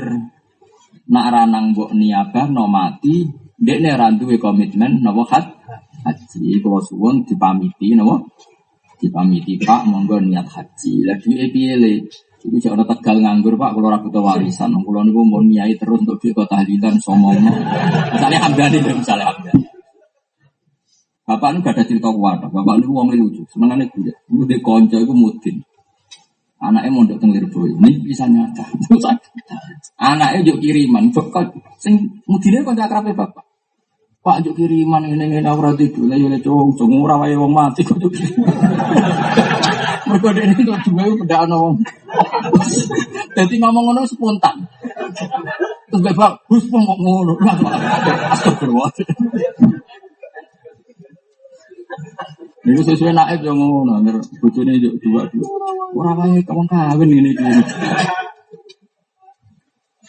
[1.07, 5.47] nak ranang mbok niabah no mati, dekne ra duwe komitmen napa hat
[6.03, 6.59] haji.
[6.59, 8.27] Kalau suwon dipamiti nopo?
[8.99, 11.07] Dipamiti pak monggo niat haji.
[11.07, 12.11] Lagi piye le?
[12.43, 14.75] Itu jangan tegal nganggur pak kalau ragu warisan.
[14.75, 17.39] Kalau niku mau niai terus untuk di kota tahlilan somong
[18.15, 19.76] misalnya hamdani misalnya hamdani
[21.27, 24.95] Bapak ini gak ada cerita wadah, bapak ini uang lucu, senengannya gue, itu di konco
[24.95, 25.59] itu mudin.
[26.63, 28.63] Anaknya mau untuk tenglir boy, ini bisa nyata.
[30.15, 31.51] Anaknya juga kiriman, kok
[31.83, 33.43] sing mudinnya kok akrabnya bapak.
[34.27, 37.87] Pak juk kiriman ini ini ora itu lah yo cowok cowok ora wae wong mati
[37.87, 38.11] kok juk.
[40.11, 41.79] Mergo dene kok duwe pendak ana wong.
[43.39, 44.67] Dadi ngomong ngono spontan.
[45.95, 46.11] Terus
[46.51, 47.39] hus pun kok ngono.
[48.35, 48.91] Astagfirullah.
[52.67, 55.47] Ini sesuai naib yang ngono, nggak bojone yo dua dua.
[55.95, 57.47] Ora wae kawan kawin ini iki.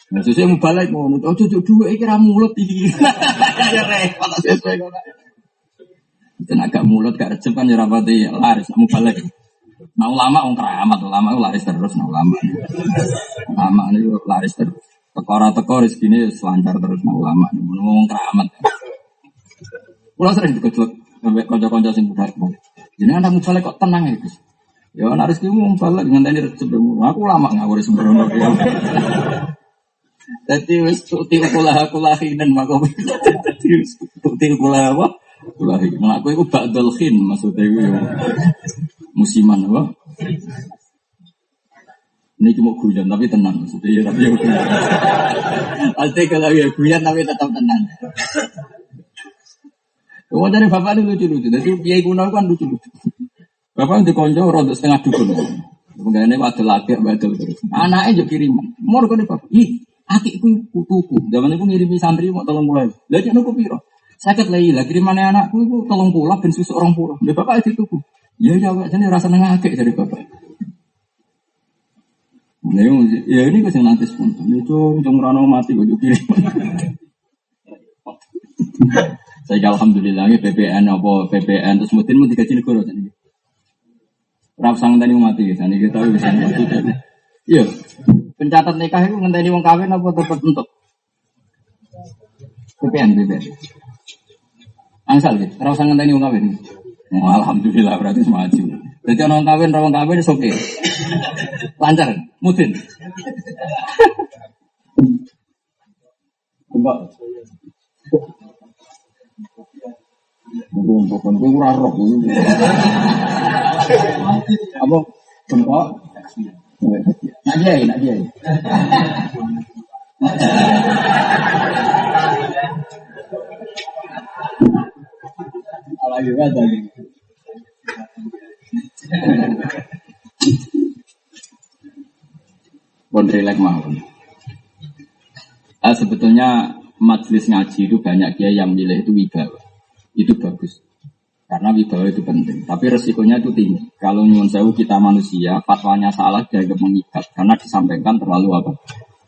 [0.08, 2.90] Nah, sesuai mau balik ngono, oh cucu dua iki ra mulut iki.
[3.78, 4.98] Ya repot sesuai ngono.
[6.50, 9.22] Dan agak mulut gak recep kan ya rapati laris, mau balik.
[9.94, 12.38] Nah ulama orang keramat, ulama laris terus, nah ulama.
[13.54, 14.82] Ulama ini laris terus.
[15.14, 17.54] Tekora teko rezeki selancar terus, nah ulama.
[17.54, 18.50] Ngomong keramat.
[20.18, 20.90] Pulau sering dikejut,
[21.22, 22.34] sampai konco-konco sing budar.
[22.98, 24.36] Jadi anda mubalek kok tenang ya Gus.
[24.98, 28.26] Ya anak rezeki mau mubalek dengan tadi rezeki Aku lama ngawur sembrono.
[30.50, 32.82] Jadi wis tuti kulah kulahinan mako.
[33.46, 35.22] Jadi wis tuti kulah apa?
[35.54, 36.02] Kulahin.
[36.02, 37.78] Nah aku itu ba'dal khin maksudnya itu
[39.14, 39.94] musiman apa?
[42.38, 44.30] Ini cuma guyon tapi tenang maksudnya ya tapi ya.
[46.34, 47.82] Kalau ya guyon tapi tetap tenang.
[50.28, 51.48] Kamu dari bapak ini lucu-lucu.
[51.48, 52.90] Jadi kiai kuno kan lucu-lucu.
[53.72, 55.32] Bapak di konco rodok setengah dukun.
[55.98, 57.64] Ini waktu lagi, waktu terus.
[57.72, 58.76] Anaknya juga kiriman.
[58.84, 59.48] Mau kan bapak.
[59.56, 61.32] Ih, akikku kutuku.
[61.32, 62.92] Zaman itu ngirimi santri mau tolong mulai.
[63.08, 63.80] Lagi nuku piro.
[64.18, 66.92] Sakit lagi lah kirimannya anakku itu tolong pulang ben susu orang.
[67.24, 67.98] Dia bapak itu tuku.
[68.38, 70.20] Ya ya jadi rasa nengah akik dari bapak.
[72.68, 72.84] Nah,
[73.32, 74.52] ya ini kasih nanti spontan.
[74.52, 76.20] Itu jong rano mati gue kirim.
[79.48, 83.08] Saya alhamdulillah ini PPN apa PPN terus mungkin mau dikaji negara tadi.
[84.60, 86.64] Rap sang tadi mati ya, tadi kita bisa mati.
[87.48, 87.64] Iya,
[88.36, 90.68] pencatat nikah itu ngenteni wong kawin apa tetap untuk
[92.84, 93.44] PPN PPN.
[95.08, 96.52] Angsal gitu, rap sang ngenteni wong kawin.
[97.16, 98.64] Oh, alhamdulillah berarti semaju.
[99.08, 100.52] Jadi orang kawin, orang kawin oke.
[101.80, 102.12] Lancar,
[102.44, 102.76] mudin.
[106.68, 107.08] Coba
[110.72, 111.94] Bukan gue kurang roh.
[114.84, 114.98] Apa?
[115.48, 115.88] Bengkok?
[117.48, 118.16] Nak dia, nak dia.
[126.08, 126.80] Lagi ada lagi.
[133.08, 133.26] Pun.
[135.82, 139.67] Ah, sebetulnya majelis ngaji itu banyak dia yang milih itu wibawa
[140.18, 140.82] itu bagus.
[141.48, 142.68] Karena wibawa itu penting.
[142.68, 143.80] Tapi resikonya itu tinggi.
[143.96, 147.24] Kalau nyuwun sewu kita manusia, fatwanya salah dianggap mengikat.
[147.32, 148.72] Karena disampaikan terlalu apa?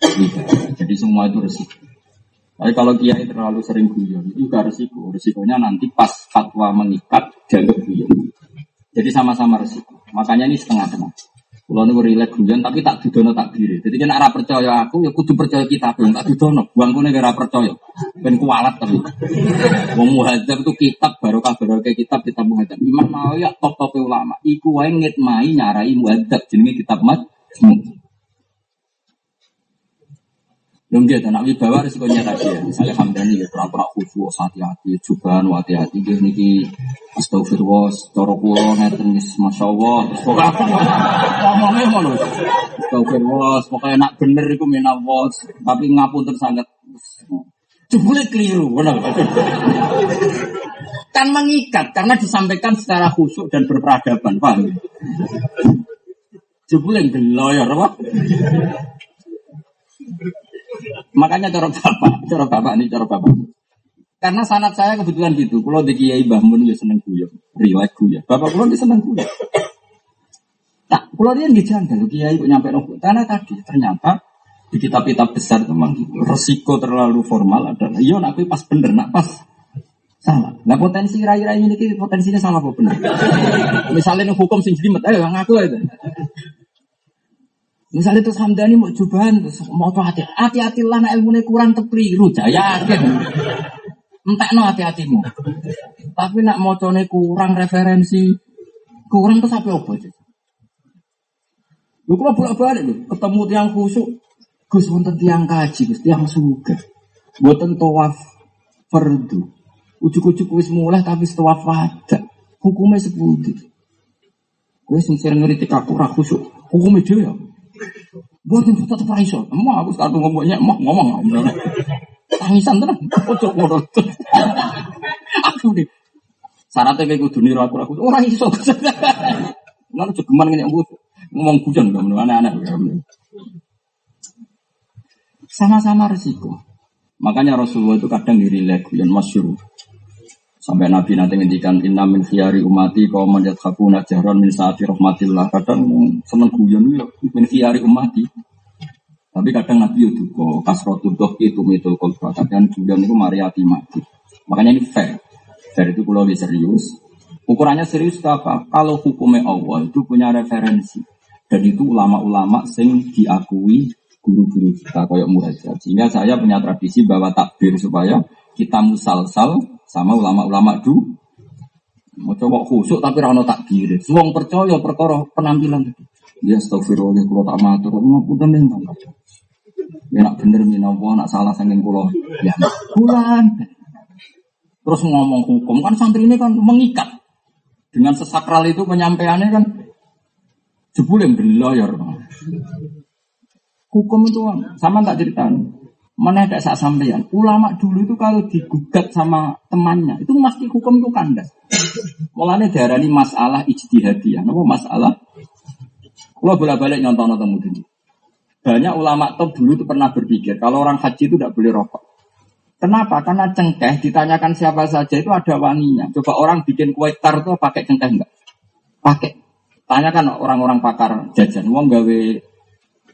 [0.03, 0.75] Wibawa.
[0.75, 1.79] Jadi semua itu resiko.
[2.59, 5.15] Tapi kalau kiai terlalu sering guyon, itu juga resiko.
[5.15, 8.11] Resikonya nanti pas fatwa mengikat, dianggap guyon.
[8.91, 10.03] Jadi sama-sama resiko.
[10.11, 11.38] Makanya ini setengah-tengah.
[11.69, 13.77] Kalau nih rilek guyon tapi tak didono tak diri.
[13.77, 16.65] Jadi kan arah percaya aku ya kudu percaya kita pun tak didono.
[16.73, 17.69] Buangku nih gara percaya.
[18.17, 18.97] Ben kualat tapi.
[19.93, 22.81] Wong muhadzab itu kitab baru kabar kayak kitab kitab muhadzab.
[22.81, 24.33] Imam ya top top ulama.
[24.41, 27.21] Iku wae ngitmai nyarai muhadzab jenenge kitab mat.
[30.89, 32.65] Yang gitu, nak wibawa risikonya tadi ya.
[32.65, 36.01] Misalnya Hamdani ya, pura-pura khusyuk, hati-hati, jubahan, hati-hati.
[36.01, 36.65] Gini niki,
[37.13, 40.09] astagfirullah, coro kulo, ngeten, masya Allah.
[40.17, 40.63] Pokoknya apa
[41.45, 42.11] ngomongnya ngono.
[42.81, 45.29] Astagfirullah, pokoknya nak bener itu minawat.
[45.61, 46.65] Tapi ngapun tersangat.
[47.89, 48.73] Jebule keliru,
[51.13, 54.73] kan mengikat, karena disampaikan secara khusyuk dan berperadaban, paham?
[56.69, 57.87] Jebule geloyor, apa?
[61.19, 63.33] Makanya cara bapak, cara bapak nih, cara bapak.
[64.19, 65.59] Karena sanat saya kebetulan gitu.
[65.63, 68.23] Kalau di Kiai Bahmun ya seneng guyon, relax guyon.
[68.23, 69.27] Bapak kalau dia seneng guyon.
[70.87, 72.95] Tak, kalau dia nggak janggal, Kiai kok nyampe nopo.
[72.99, 74.23] Karena tadi ternyata
[74.69, 76.23] di kitab-kitab besar memang gitu.
[76.23, 79.27] Resiko terlalu formal adalah, iya nak pas bener, nak pas
[80.19, 80.51] salah.
[80.67, 82.95] Nah potensi rai-rai ini potensinya salah apa benar?
[83.95, 85.79] Misalnya hukum sing jelimet, ayo ngaku aja.
[87.89, 91.73] Misalnya itu Hamdani mau cobaan terus mau tuh hati hati hati lah nak ilmu kurang
[91.73, 92.85] terkeliru jaya.
[92.85, 93.01] Yakin
[94.29, 95.19] entek no hati hatimu
[96.13, 96.77] tapi nak mau
[97.09, 98.29] kurang referensi
[99.09, 100.09] kurang tuh sampai apa aja
[102.09, 104.07] lu kalau bolak balik lu ketemu tiang khusuk
[104.69, 106.77] gus wonten tiang kaji gus tiang suga
[107.39, 108.17] buatan tawaf
[108.91, 109.55] fardu.
[109.99, 112.23] Ujuk-ujuk wis mulai tapi tawaf wajah
[112.63, 113.35] hukumnya sepuluh
[114.89, 116.41] gue sing sering ngeritik aku rakusuk
[116.71, 117.29] hukumnya dia
[118.65, 119.45] itu tetap raiso.
[119.53, 121.21] Emang aku sekarang ngomongnya emang ngomong.
[122.29, 122.99] Tangisan tenang.
[123.29, 123.77] Ojo ngono.
[125.55, 125.87] Aku nih.
[126.69, 128.45] Syaratnya kayak gue dunia aku aku orang iso.
[129.97, 130.85] Lalu jogeman ngene aku
[131.33, 132.53] ngomong hujan gak menurut anak-anak.
[135.49, 136.61] Sama-sama resiko.
[137.19, 139.57] Makanya Rasulullah itu kadang diri lagi yang masyur.
[140.69, 145.49] Sampai Nabi nanti ngendikan inna min khiyari umati kau manjat hakuna jahran min saati rahmatillah.
[145.49, 145.81] Kadang
[146.29, 146.93] seneng guyon
[147.33, 148.21] min khiyari umati.
[149.33, 152.37] Tapi kadang Nabi itu kok kasrotul doh itu mitul kolba.
[152.37, 153.97] Kadang guyon itu mariati mati.
[154.45, 155.17] Makanya ini fair.
[155.73, 157.01] Fair itu kalau serius.
[157.49, 158.69] Ukurannya serius itu apa?
[158.69, 161.01] Kalau hukumnya Allah itu punya referensi.
[161.49, 163.89] Dan itu ulama-ulama sing diakui
[164.21, 165.73] guru-guru kita kayak muhajir.
[165.81, 168.21] Sehingga saya punya tradisi bahwa takbir supaya
[168.53, 171.17] kita musalsal sama ulama-ulama du.
[172.19, 173.97] Mau coba khusuk tapi rano takbir.
[174.03, 176.03] Suang percaya perkara penampilan itu.
[176.45, 178.83] Ya astagfirullah kalau tak matur ngapunten ning bang.
[180.13, 182.11] Ya nak bener minawa nak salah saking kula.
[182.45, 182.53] Ya
[182.93, 183.65] bulan.
[184.83, 187.07] Terus ngomong hukum kan santri ini kan mengikat.
[187.89, 189.63] Dengan sesakral itu penyampaiannya kan
[190.93, 191.95] jebule belayar.
[193.89, 194.39] Hukum itu
[194.77, 195.78] sama tak ceritain.
[196.19, 197.31] Mana ada saat sampeyan.
[197.31, 201.47] Ulama dulu itu kalau digugat sama temannya, itu pasti hukum itu kandas.
[202.35, 204.43] Mulanya darah ini masalah ijtihadiyah.
[204.43, 205.15] Apa masalah?
[206.35, 207.75] Kalau bolak-balik nyontoh nonton mudin.
[208.59, 212.03] Banyak ulama top dulu itu pernah berpikir kalau orang haji itu tidak boleh rokok.
[212.79, 213.23] Kenapa?
[213.23, 216.11] Karena cengkeh ditanyakan siapa saja itu ada wanginya.
[216.15, 218.31] Coba orang bikin kue tar itu pakai cengkeh enggak?
[218.99, 219.39] Pakai.
[219.87, 222.19] Tanyakan orang-orang pakar jajan, wong gawe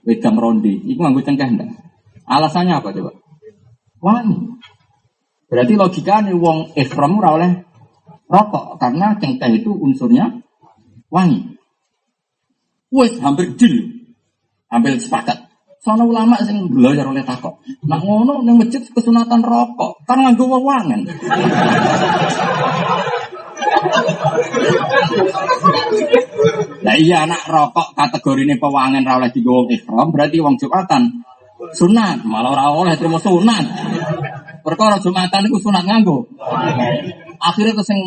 [0.05, 1.84] wedang ronde, itu nganggo cengkeh enggak?
[2.25, 3.11] Alasannya apa coba?
[4.01, 4.37] Wangi.
[5.45, 7.51] Berarti logikanya wong ihram ora oleh
[8.25, 10.41] rokok karena cengkeh itu unsurnya
[11.13, 11.55] wangi.
[12.89, 13.93] Wes hampir deal.
[14.69, 15.45] Hampir sepakat.
[15.85, 17.61] Soalnya ulama sing belajar oleh takok.
[17.85, 21.05] Nak ngono ning masjid kesunatan rokok, kan nganggo wewangen.
[26.81, 31.21] Nah iya anak rokok kategori ini pewangen ra oleh digowo ihram berarti wong Jumatan
[31.55, 33.65] sunat, malah ora oleh terima sunat.
[34.65, 36.27] Perkara Jumatan itu sunat nganggo.
[37.39, 38.01] Akhirnya terus yang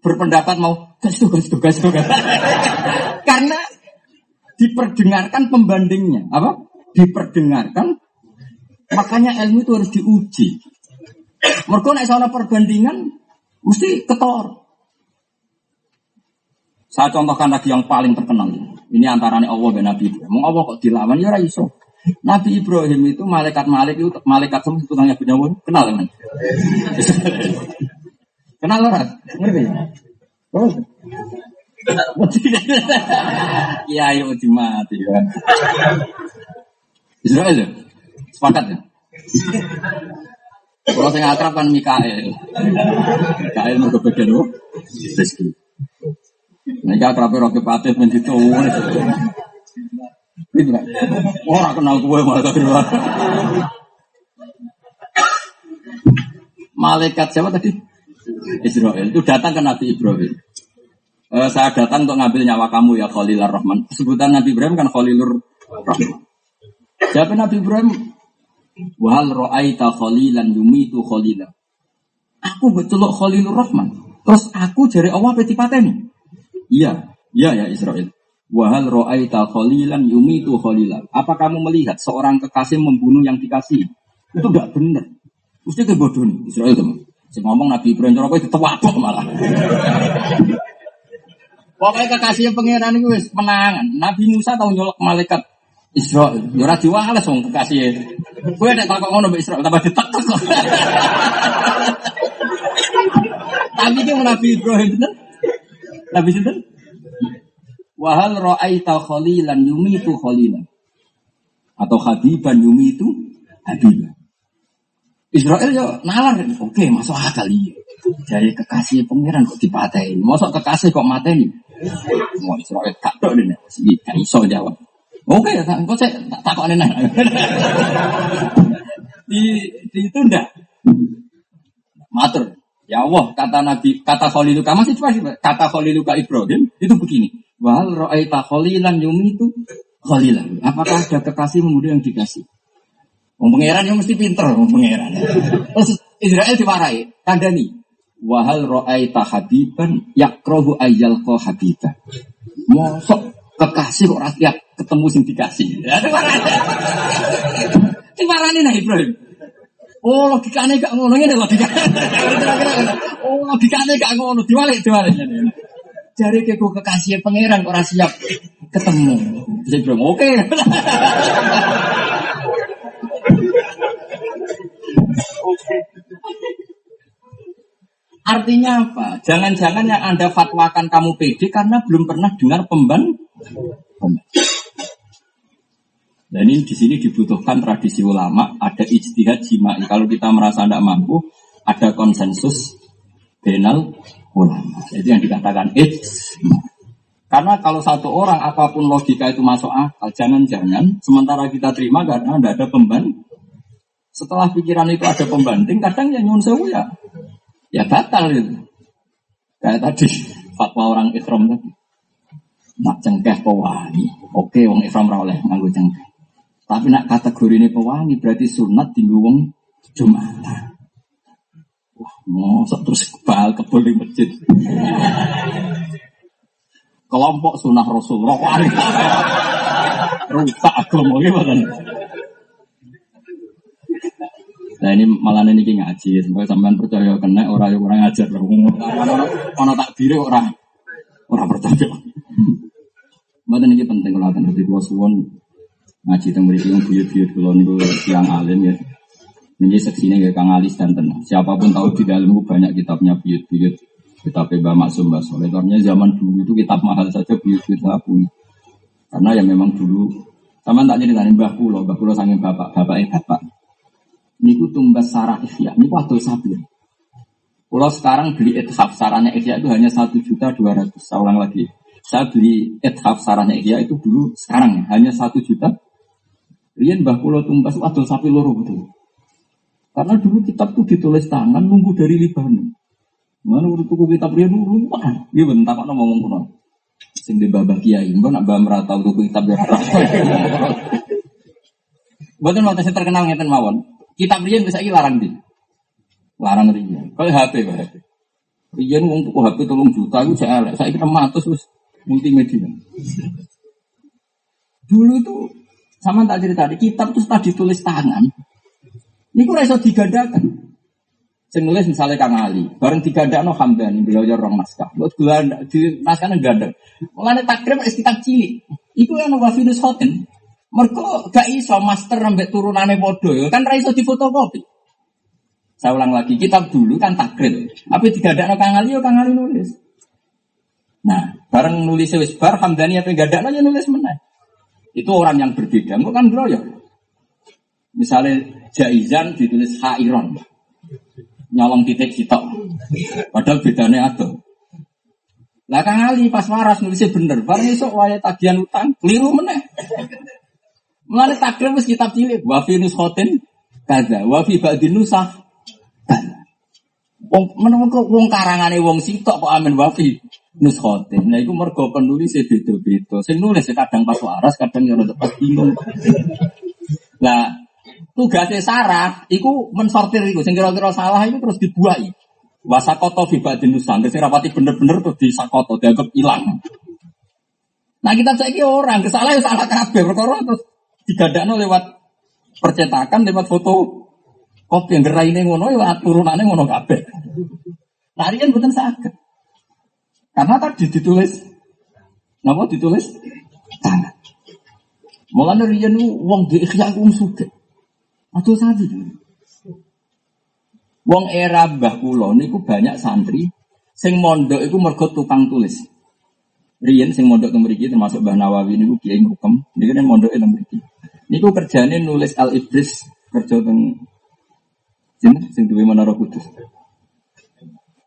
[0.00, 1.92] berpendapat mau tuh gas tuh
[3.28, 3.58] Karena
[4.60, 6.66] diperdengarkan pembandingnya, apa?
[6.92, 7.96] Diperdengarkan
[8.90, 10.48] makanya ilmu itu harus diuji.
[11.40, 13.16] Mereka naik soal perbandingan
[13.64, 14.60] mesti ketor.
[16.90, 18.50] Saya contohkan lagi yang paling terkenal.
[18.90, 20.10] Ini antaranya Allah dan Nabi.
[20.26, 21.79] Mau Allah kok dilawan ya raiso.
[22.24, 26.06] Nabi Ibrahim itu malaikat malik itu malaikat semua tukangnya punya kenal kan?
[28.60, 29.04] kenal lah,
[29.36, 29.62] ngerti?
[30.56, 30.70] Oh.
[33.90, 35.24] Iya, ayo mati kan.
[37.24, 37.66] Israel ya?
[38.36, 38.78] Sepakat ya?
[40.90, 42.36] Kalau saya akrab kan Mikael.
[43.40, 44.44] Mikael mau kebagian apa?
[45.16, 45.46] Rizki.
[46.84, 48.36] Nah, akrab roke patih menjitu.
[51.46, 52.60] Orang kenal gue malah tadi.
[56.74, 57.76] Malaikat siapa tadi?
[58.64, 60.32] Israel itu datang ke Nabi Ibrahim.
[61.30, 63.86] Uh, saya datang untuk ngambil nyawa kamu ya Khalilur Rahman.
[63.94, 66.26] Sebutan Nabi Ibrahim kan Khalilur Rahman.
[67.00, 67.88] Siapa Nabi Ibrahim?
[68.96, 71.52] Wahal ro'aita khalilan yumitu khalila.
[72.40, 73.92] Aku betul Khalilur Rahman.
[74.24, 76.10] Terus aku jari Allah peti pateni.
[76.70, 78.08] Iya, iya ya Israel.
[78.50, 81.06] Wahal ro'aita khalilan yumitu khalilan.
[81.14, 83.86] Apa kamu melihat seorang kekasih membunuh yang dikasih?
[84.34, 85.06] Itu gak benar.
[85.62, 86.98] Mesti kebodohan Israel teman.
[87.30, 89.22] Saya ngomong Nabi Ibrahim cara itu tewabok malah.
[91.78, 93.86] Pokoknya kekasih pangeran itu wis menangan.
[93.86, 95.46] Nabi Musa tahu nyolok malaikat
[95.94, 96.42] Israel.
[96.58, 98.02] Ya ora diwales wong kekasih.
[98.58, 100.24] Kowe nek takok ngono mbek Israel tambah ditekek.
[103.78, 105.12] Tapi ki Nabi Ibrahim bener.
[106.10, 106.69] Nabi sinten?
[108.00, 110.64] Wahal ra'aita khalilan yumitu khalilan.
[111.76, 113.04] Atau habiban yumitu
[113.68, 114.16] habiban.
[115.30, 117.76] Israel ya nalar, oke masuk akal iya.
[118.26, 120.18] Jadi kekasih pengiran kok dipatahin.
[120.24, 121.52] Masuk kekasih kok mateni.
[122.40, 123.54] Mau Israel tak tahu ini,
[124.02, 124.74] gak iso jawab.
[125.28, 126.80] Oke, ya, kok saya tak takut aneh
[129.30, 129.42] di,
[129.94, 130.50] di itu ndak.
[132.10, 132.59] Matur.
[132.90, 137.30] Ya Allah, kata Nabi, kata Khaliluka, masih cuma kata Khaliluka Ibrahim, itu begini.
[137.62, 139.46] Wal ro'aita khalilan yumi itu
[140.02, 140.58] khalilan.
[140.64, 142.42] Apakah ada kekasih muda yang dikasih?
[143.36, 145.12] Wong pangeran yang mesti pinter, wong pangeran.
[145.70, 147.78] Terus Israel diwarai, kandani.
[148.20, 151.94] Wahal ro'aita habiban yakrohu ayyal ko habiban.
[152.68, 155.68] Mosok kekasih kok rakyat ketemu sing dikasih.
[158.16, 159.29] Dimarani nah Ibrahim.
[160.00, 161.84] Oh logikanya gak ngono ini logikanya.
[163.20, 165.12] Oh logikanya gak ngono diwalik diwalik.
[166.16, 168.12] Jari ke kekasih pangeran kok siap
[168.72, 169.16] ketemu.
[169.68, 170.30] Saya bilang oke.
[178.20, 179.18] Artinya apa?
[179.26, 183.16] Jangan-jangan yang Anda fatwakan kamu pede karena belum pernah dengar pemban.
[186.30, 189.82] Dan ini di sini dibutuhkan tradisi ulama, ada ijtihad jima'i.
[189.90, 191.26] Kalau kita merasa tidak mampu,
[191.66, 192.78] ada konsensus
[193.42, 193.90] benal
[194.30, 194.78] ulama.
[194.94, 196.58] Itu yang dikatakan ijma.
[197.30, 202.38] Karena kalau satu orang apa pun logika itu masuk akal, jangan-jangan sementara kita terima karena
[202.38, 203.06] tidak ada pemban.
[204.10, 206.90] Setelah pikiran itu ada pembanding, kadang yang nyun sewu ya,
[207.70, 208.58] ya batal itu.
[209.62, 210.06] Kayak tadi
[210.58, 211.70] fatwa orang ikhram tadi.
[212.82, 214.10] Nak cengkeh pewangi.
[214.34, 215.38] Oke, wong ikhram rawleh
[215.70, 216.09] cengkeh.
[216.70, 219.50] Tapi nak kategori ini pewangi berarti sunat di wong
[219.90, 220.78] Jumatan.
[221.98, 224.28] Wah, mosok terus kebal kebal di masjid.
[227.10, 228.38] Kelompok sunah Rasulullah.
[230.30, 231.58] Rusak agama gimana?
[234.80, 238.40] Nah ini malah ini ngaji, semoga sampean percaya kena orang yang orang ngajar lah.
[239.58, 240.54] Ono tak diri orang
[241.34, 241.90] orang percaya.
[243.50, 245.39] Mbak ini penting kalau di dua suwon
[246.00, 248.74] ngaji tentang mriki yang buyut-buyut kula niku siang alim ya.
[249.60, 251.20] Ini seksinya ya Kang Alis dan tenang.
[251.20, 253.76] Siapa pun tahu di dalam banyak kitabnya buyut-buyut.
[254.20, 255.52] Kitab Mbak Maksum Mbak Soleh.
[255.52, 258.28] Karena zaman dulu itu kitab mahal saja buyut-buyut saya punya.
[259.12, 260.08] Karena ya memang dulu
[260.64, 263.40] sama tak jadi tanya Mbah Kulo, Mbah Kulo sangin bapak, bapak eh bapak.
[264.40, 266.56] Niku tumbas sarah ikhya, niku atau sabir.
[267.68, 271.04] Kulo sekarang beli ethaf sarahnya ikhya itu hanya satu juta dua ratus.
[271.04, 271.68] Saya ulang lagi.
[272.00, 275.68] Saya beli ethaf sarahnya ikhya itu dulu sekarang ya, hanya satu juta
[276.78, 278.90] Rian Mbah Kulo Tumbas adol sapi loro betul.
[279.90, 282.70] Karena dulu kitab itu ditulis tangan nunggu dari Libanon.
[283.42, 285.26] Mana urut tuku kitab Rian dulu mana?
[285.32, 286.40] Dia bentar kok ngomong kuno.
[287.16, 289.56] Sing di babah kiai, mbak nak mbak merata untuk kitab ya.
[292.40, 293.84] Bukan mau saya terkenal ngeten mawon.
[294.16, 295.28] Kitab Rian bisa larang di.
[296.40, 297.12] Larang Rian.
[297.16, 297.92] Kalau HP pak HP.
[298.78, 300.78] Rian uang tuku HP tolong juta itu saya elek.
[300.78, 301.44] Saya kira matus
[302.06, 302.64] multimedia.
[304.90, 305.34] Dulu itu
[306.00, 308.24] sama tak cerita di kitab itu setelah ditulis tangan.
[309.36, 310.44] Ini kok iso digandakan.
[311.50, 313.02] Sing nulis misalnya Kang Ali, bareng
[313.42, 314.86] no Hamdan, beliau orang naskah.
[314.94, 316.70] Buat gula di naskahnya ganda.
[317.10, 318.62] Mulane takrib es kitab cilik.
[318.94, 320.30] Iku yang Wafinus Hoten.
[320.70, 323.50] Mereka gak iso master nambah turunannya bodoh, ya.
[323.50, 324.62] kan raiso di fotokopi.
[325.74, 327.66] Saya ulang lagi, kitab dulu kan takrib.
[327.66, 329.74] Tapi no Kang Ali, ya Kang Ali nulis.
[331.02, 334.19] Nah, bareng nulis wis bar Hamdani apa gadakno nulis meneh.
[335.00, 335.96] Itu orang yang berbeda.
[335.96, 336.60] Enggak kan bro ya.
[337.96, 340.36] Misalnya Jaizan ditulis Hairon.
[341.50, 342.44] Nyolong titik sitok.
[343.34, 344.28] Padahal bedanya ada.
[345.70, 347.46] Lah Kang Ali pas waras nulisnya bener.
[347.46, 349.70] Barang esok waya tagihan utang, keliru meneh.
[351.06, 352.42] Mulane takrim wis kitab cilik.
[352.42, 353.42] Wa fi nushotin
[353.86, 355.40] kaza, wa ba'din nusah
[357.30, 360.18] Wong menawa wong karangane wong sitok kok amin wafi
[360.60, 361.26] nuskhotin.
[361.26, 363.24] Nah iku mergo penulis e beda-beda.
[363.24, 365.72] Sing nulis e kadang pas waras, kadang yo rada pas bingung.
[367.24, 367.56] Lah
[368.12, 372.12] tugasnya sarah iku mensortir iku sing kira-kira salah iku terus dibuai.
[372.60, 374.04] Wasakoto fi ba'din nusan.
[374.12, 376.60] Sing rapati bener-bener terus disakoto dianggap ilang.
[378.00, 380.64] Nah kita saiki orang kesalahan ya salah kabeh perkara terus
[381.04, 382.00] digadakno lewat
[382.60, 384.08] percetakan lewat foto
[384.68, 387.00] kopi yang gerai ini ngono ya turunannya ngono kabeh.
[388.16, 389.19] Tarian bukan sakit.
[390.30, 391.42] Karena tadi ditulis,
[392.46, 393.06] napa ditulis
[393.82, 394.14] tangan.
[395.34, 397.50] Mulane riyen wong di ikhya wong sugih.
[398.34, 398.86] Aduh sapi.
[401.06, 403.50] Wong era Mbah kula niku banyak santri
[403.96, 405.82] sing mondok iku mergo tukang tulis.
[406.80, 410.54] Riyen sing mondok teng mriki termasuk Mbah Nawawi niku kiai hukum, niku kan mondoke teng
[410.54, 410.78] mriki.
[411.30, 414.06] Niku kerjane nulis Al Ibris kerja teng
[415.20, 416.46] sing duwe menara kudus.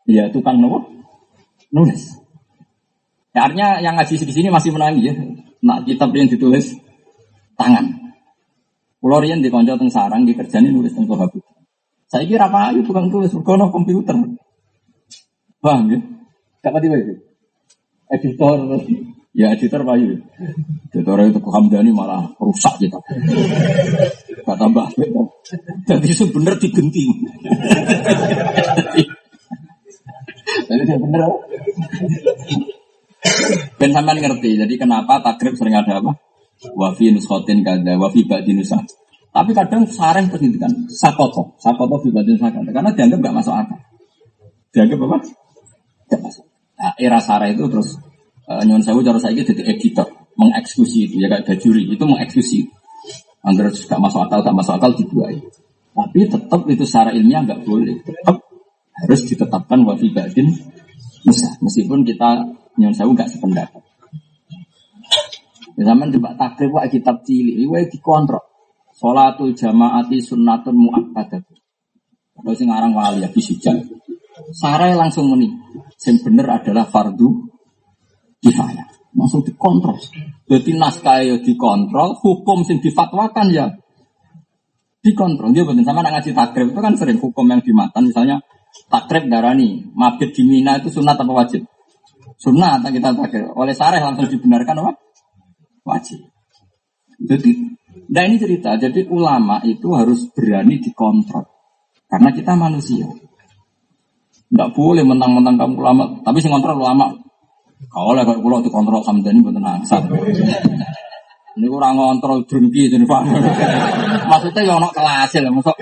[0.04, 0.93] Iya, tukang nopo?
[1.74, 2.22] Nulis.
[3.34, 5.14] Ya, artinya yang ngaji di sini masih menangi ya.
[5.66, 6.78] Nak kitab yang ditulis
[7.58, 8.14] tangan.
[9.02, 11.42] Pulau Rian di konco teng sarang dikerjani nulis teng Kohabut.
[12.06, 14.14] Saya kira apa itu tukang tulis berkono komputer.
[15.58, 15.98] Bang ya?
[16.62, 17.14] Siapa tiba itu?
[18.14, 18.58] Editor
[19.34, 20.14] Ya editor Pak Yu.
[20.94, 23.02] Editor itu Hamdani malah rusak kita.
[24.46, 24.86] Gak tambah.
[25.90, 27.10] Jadi sebenar digenting.
[30.62, 31.20] Jadi dia bener.
[33.80, 34.50] Ben sampean ngerti.
[34.60, 36.12] Jadi kenapa takrib sering ada apa?
[36.74, 38.78] Wafi nuskotin kada, wafi ba'di nusa.
[39.34, 43.78] Tapi kadang sarang pendidikan sakoto, sakoto fi ba'di nusa karena dianggap gak masuk akal.
[44.70, 45.16] Dianggap apa?
[46.14, 46.44] Gak masuk.
[46.78, 47.98] Nah, era sarah itu terus
[48.46, 50.06] uh, nyuwun sewu cara saya jadi editor,
[50.38, 52.58] mengeksekusi itu ya kayak bajuri itu mengeksekusi.
[53.44, 55.36] Angger gak masuk akal, gak masuk akal dibuai.
[55.94, 57.94] Tapi tetap itu secara ilmiah nggak boleh.
[58.02, 58.43] Tetap
[59.02, 60.54] harus ditetapkan wafi badin
[61.24, 61.56] Musa.
[61.64, 62.46] Meskipun kita
[62.78, 63.82] nyon sewu gak sependapat.
[65.74, 68.44] Ya zaman coba takrib wa kitab cilik, ini dikontrol.
[68.94, 71.42] Salatul jamaati sunnatun muakkadat.
[72.34, 73.82] Kalau sing aran wali ya bisijan.
[74.54, 75.50] Sarai langsung muni.
[75.98, 77.26] Yang benar adalah fardu
[78.38, 78.86] kifayah.
[79.18, 79.98] Langsung dikontrol.
[80.46, 83.66] Jadi naskah ya dikontrol, hukum sing difatwakan ya
[85.02, 85.50] dikontrol.
[85.50, 88.14] Dia betul sama ngaji takrib itu kan sering hukum yang dimatan.
[88.14, 88.38] Misalnya
[88.90, 91.62] takrib darani, mabit di Mina itu sunat apa wajib?
[92.38, 93.54] Sunat kita takrib.
[93.54, 94.92] Oleh sareh langsung dibenarkan apa?
[95.86, 96.20] Wajib.
[97.24, 97.50] Jadi,
[98.10, 98.74] nah ini cerita.
[98.76, 101.46] Jadi ulama itu harus berani dikontrol.
[102.10, 103.06] Karena kita manusia.
[104.50, 106.04] Tidak boleh mentang-mentang kamu ulama.
[106.22, 107.10] Tapi sing kontrol ulama.
[107.90, 110.02] Kalau kalau pulau dikontrol sama ini betul nangsat.
[111.54, 113.22] Ini kurang ngontrol drengki jadi pak.
[114.30, 115.76] Maksudnya ya ono kelas ya, masuk.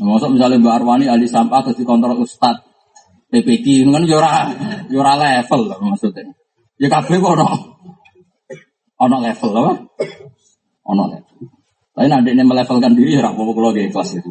[0.00, 2.64] Masuk misalnya Mbak Arwani ahli sampah atau dikontrol Ustad
[3.28, 4.44] PPD kan yora ya
[4.88, 6.24] yora ya level lah maksudnya.
[6.80, 7.46] Ya kabeh kok ono
[8.96, 9.72] ono level apa?
[10.88, 11.36] Ono level.
[11.92, 14.28] Tapi nanti ini melevelkan diri ya apa-apa kalau kelas itu.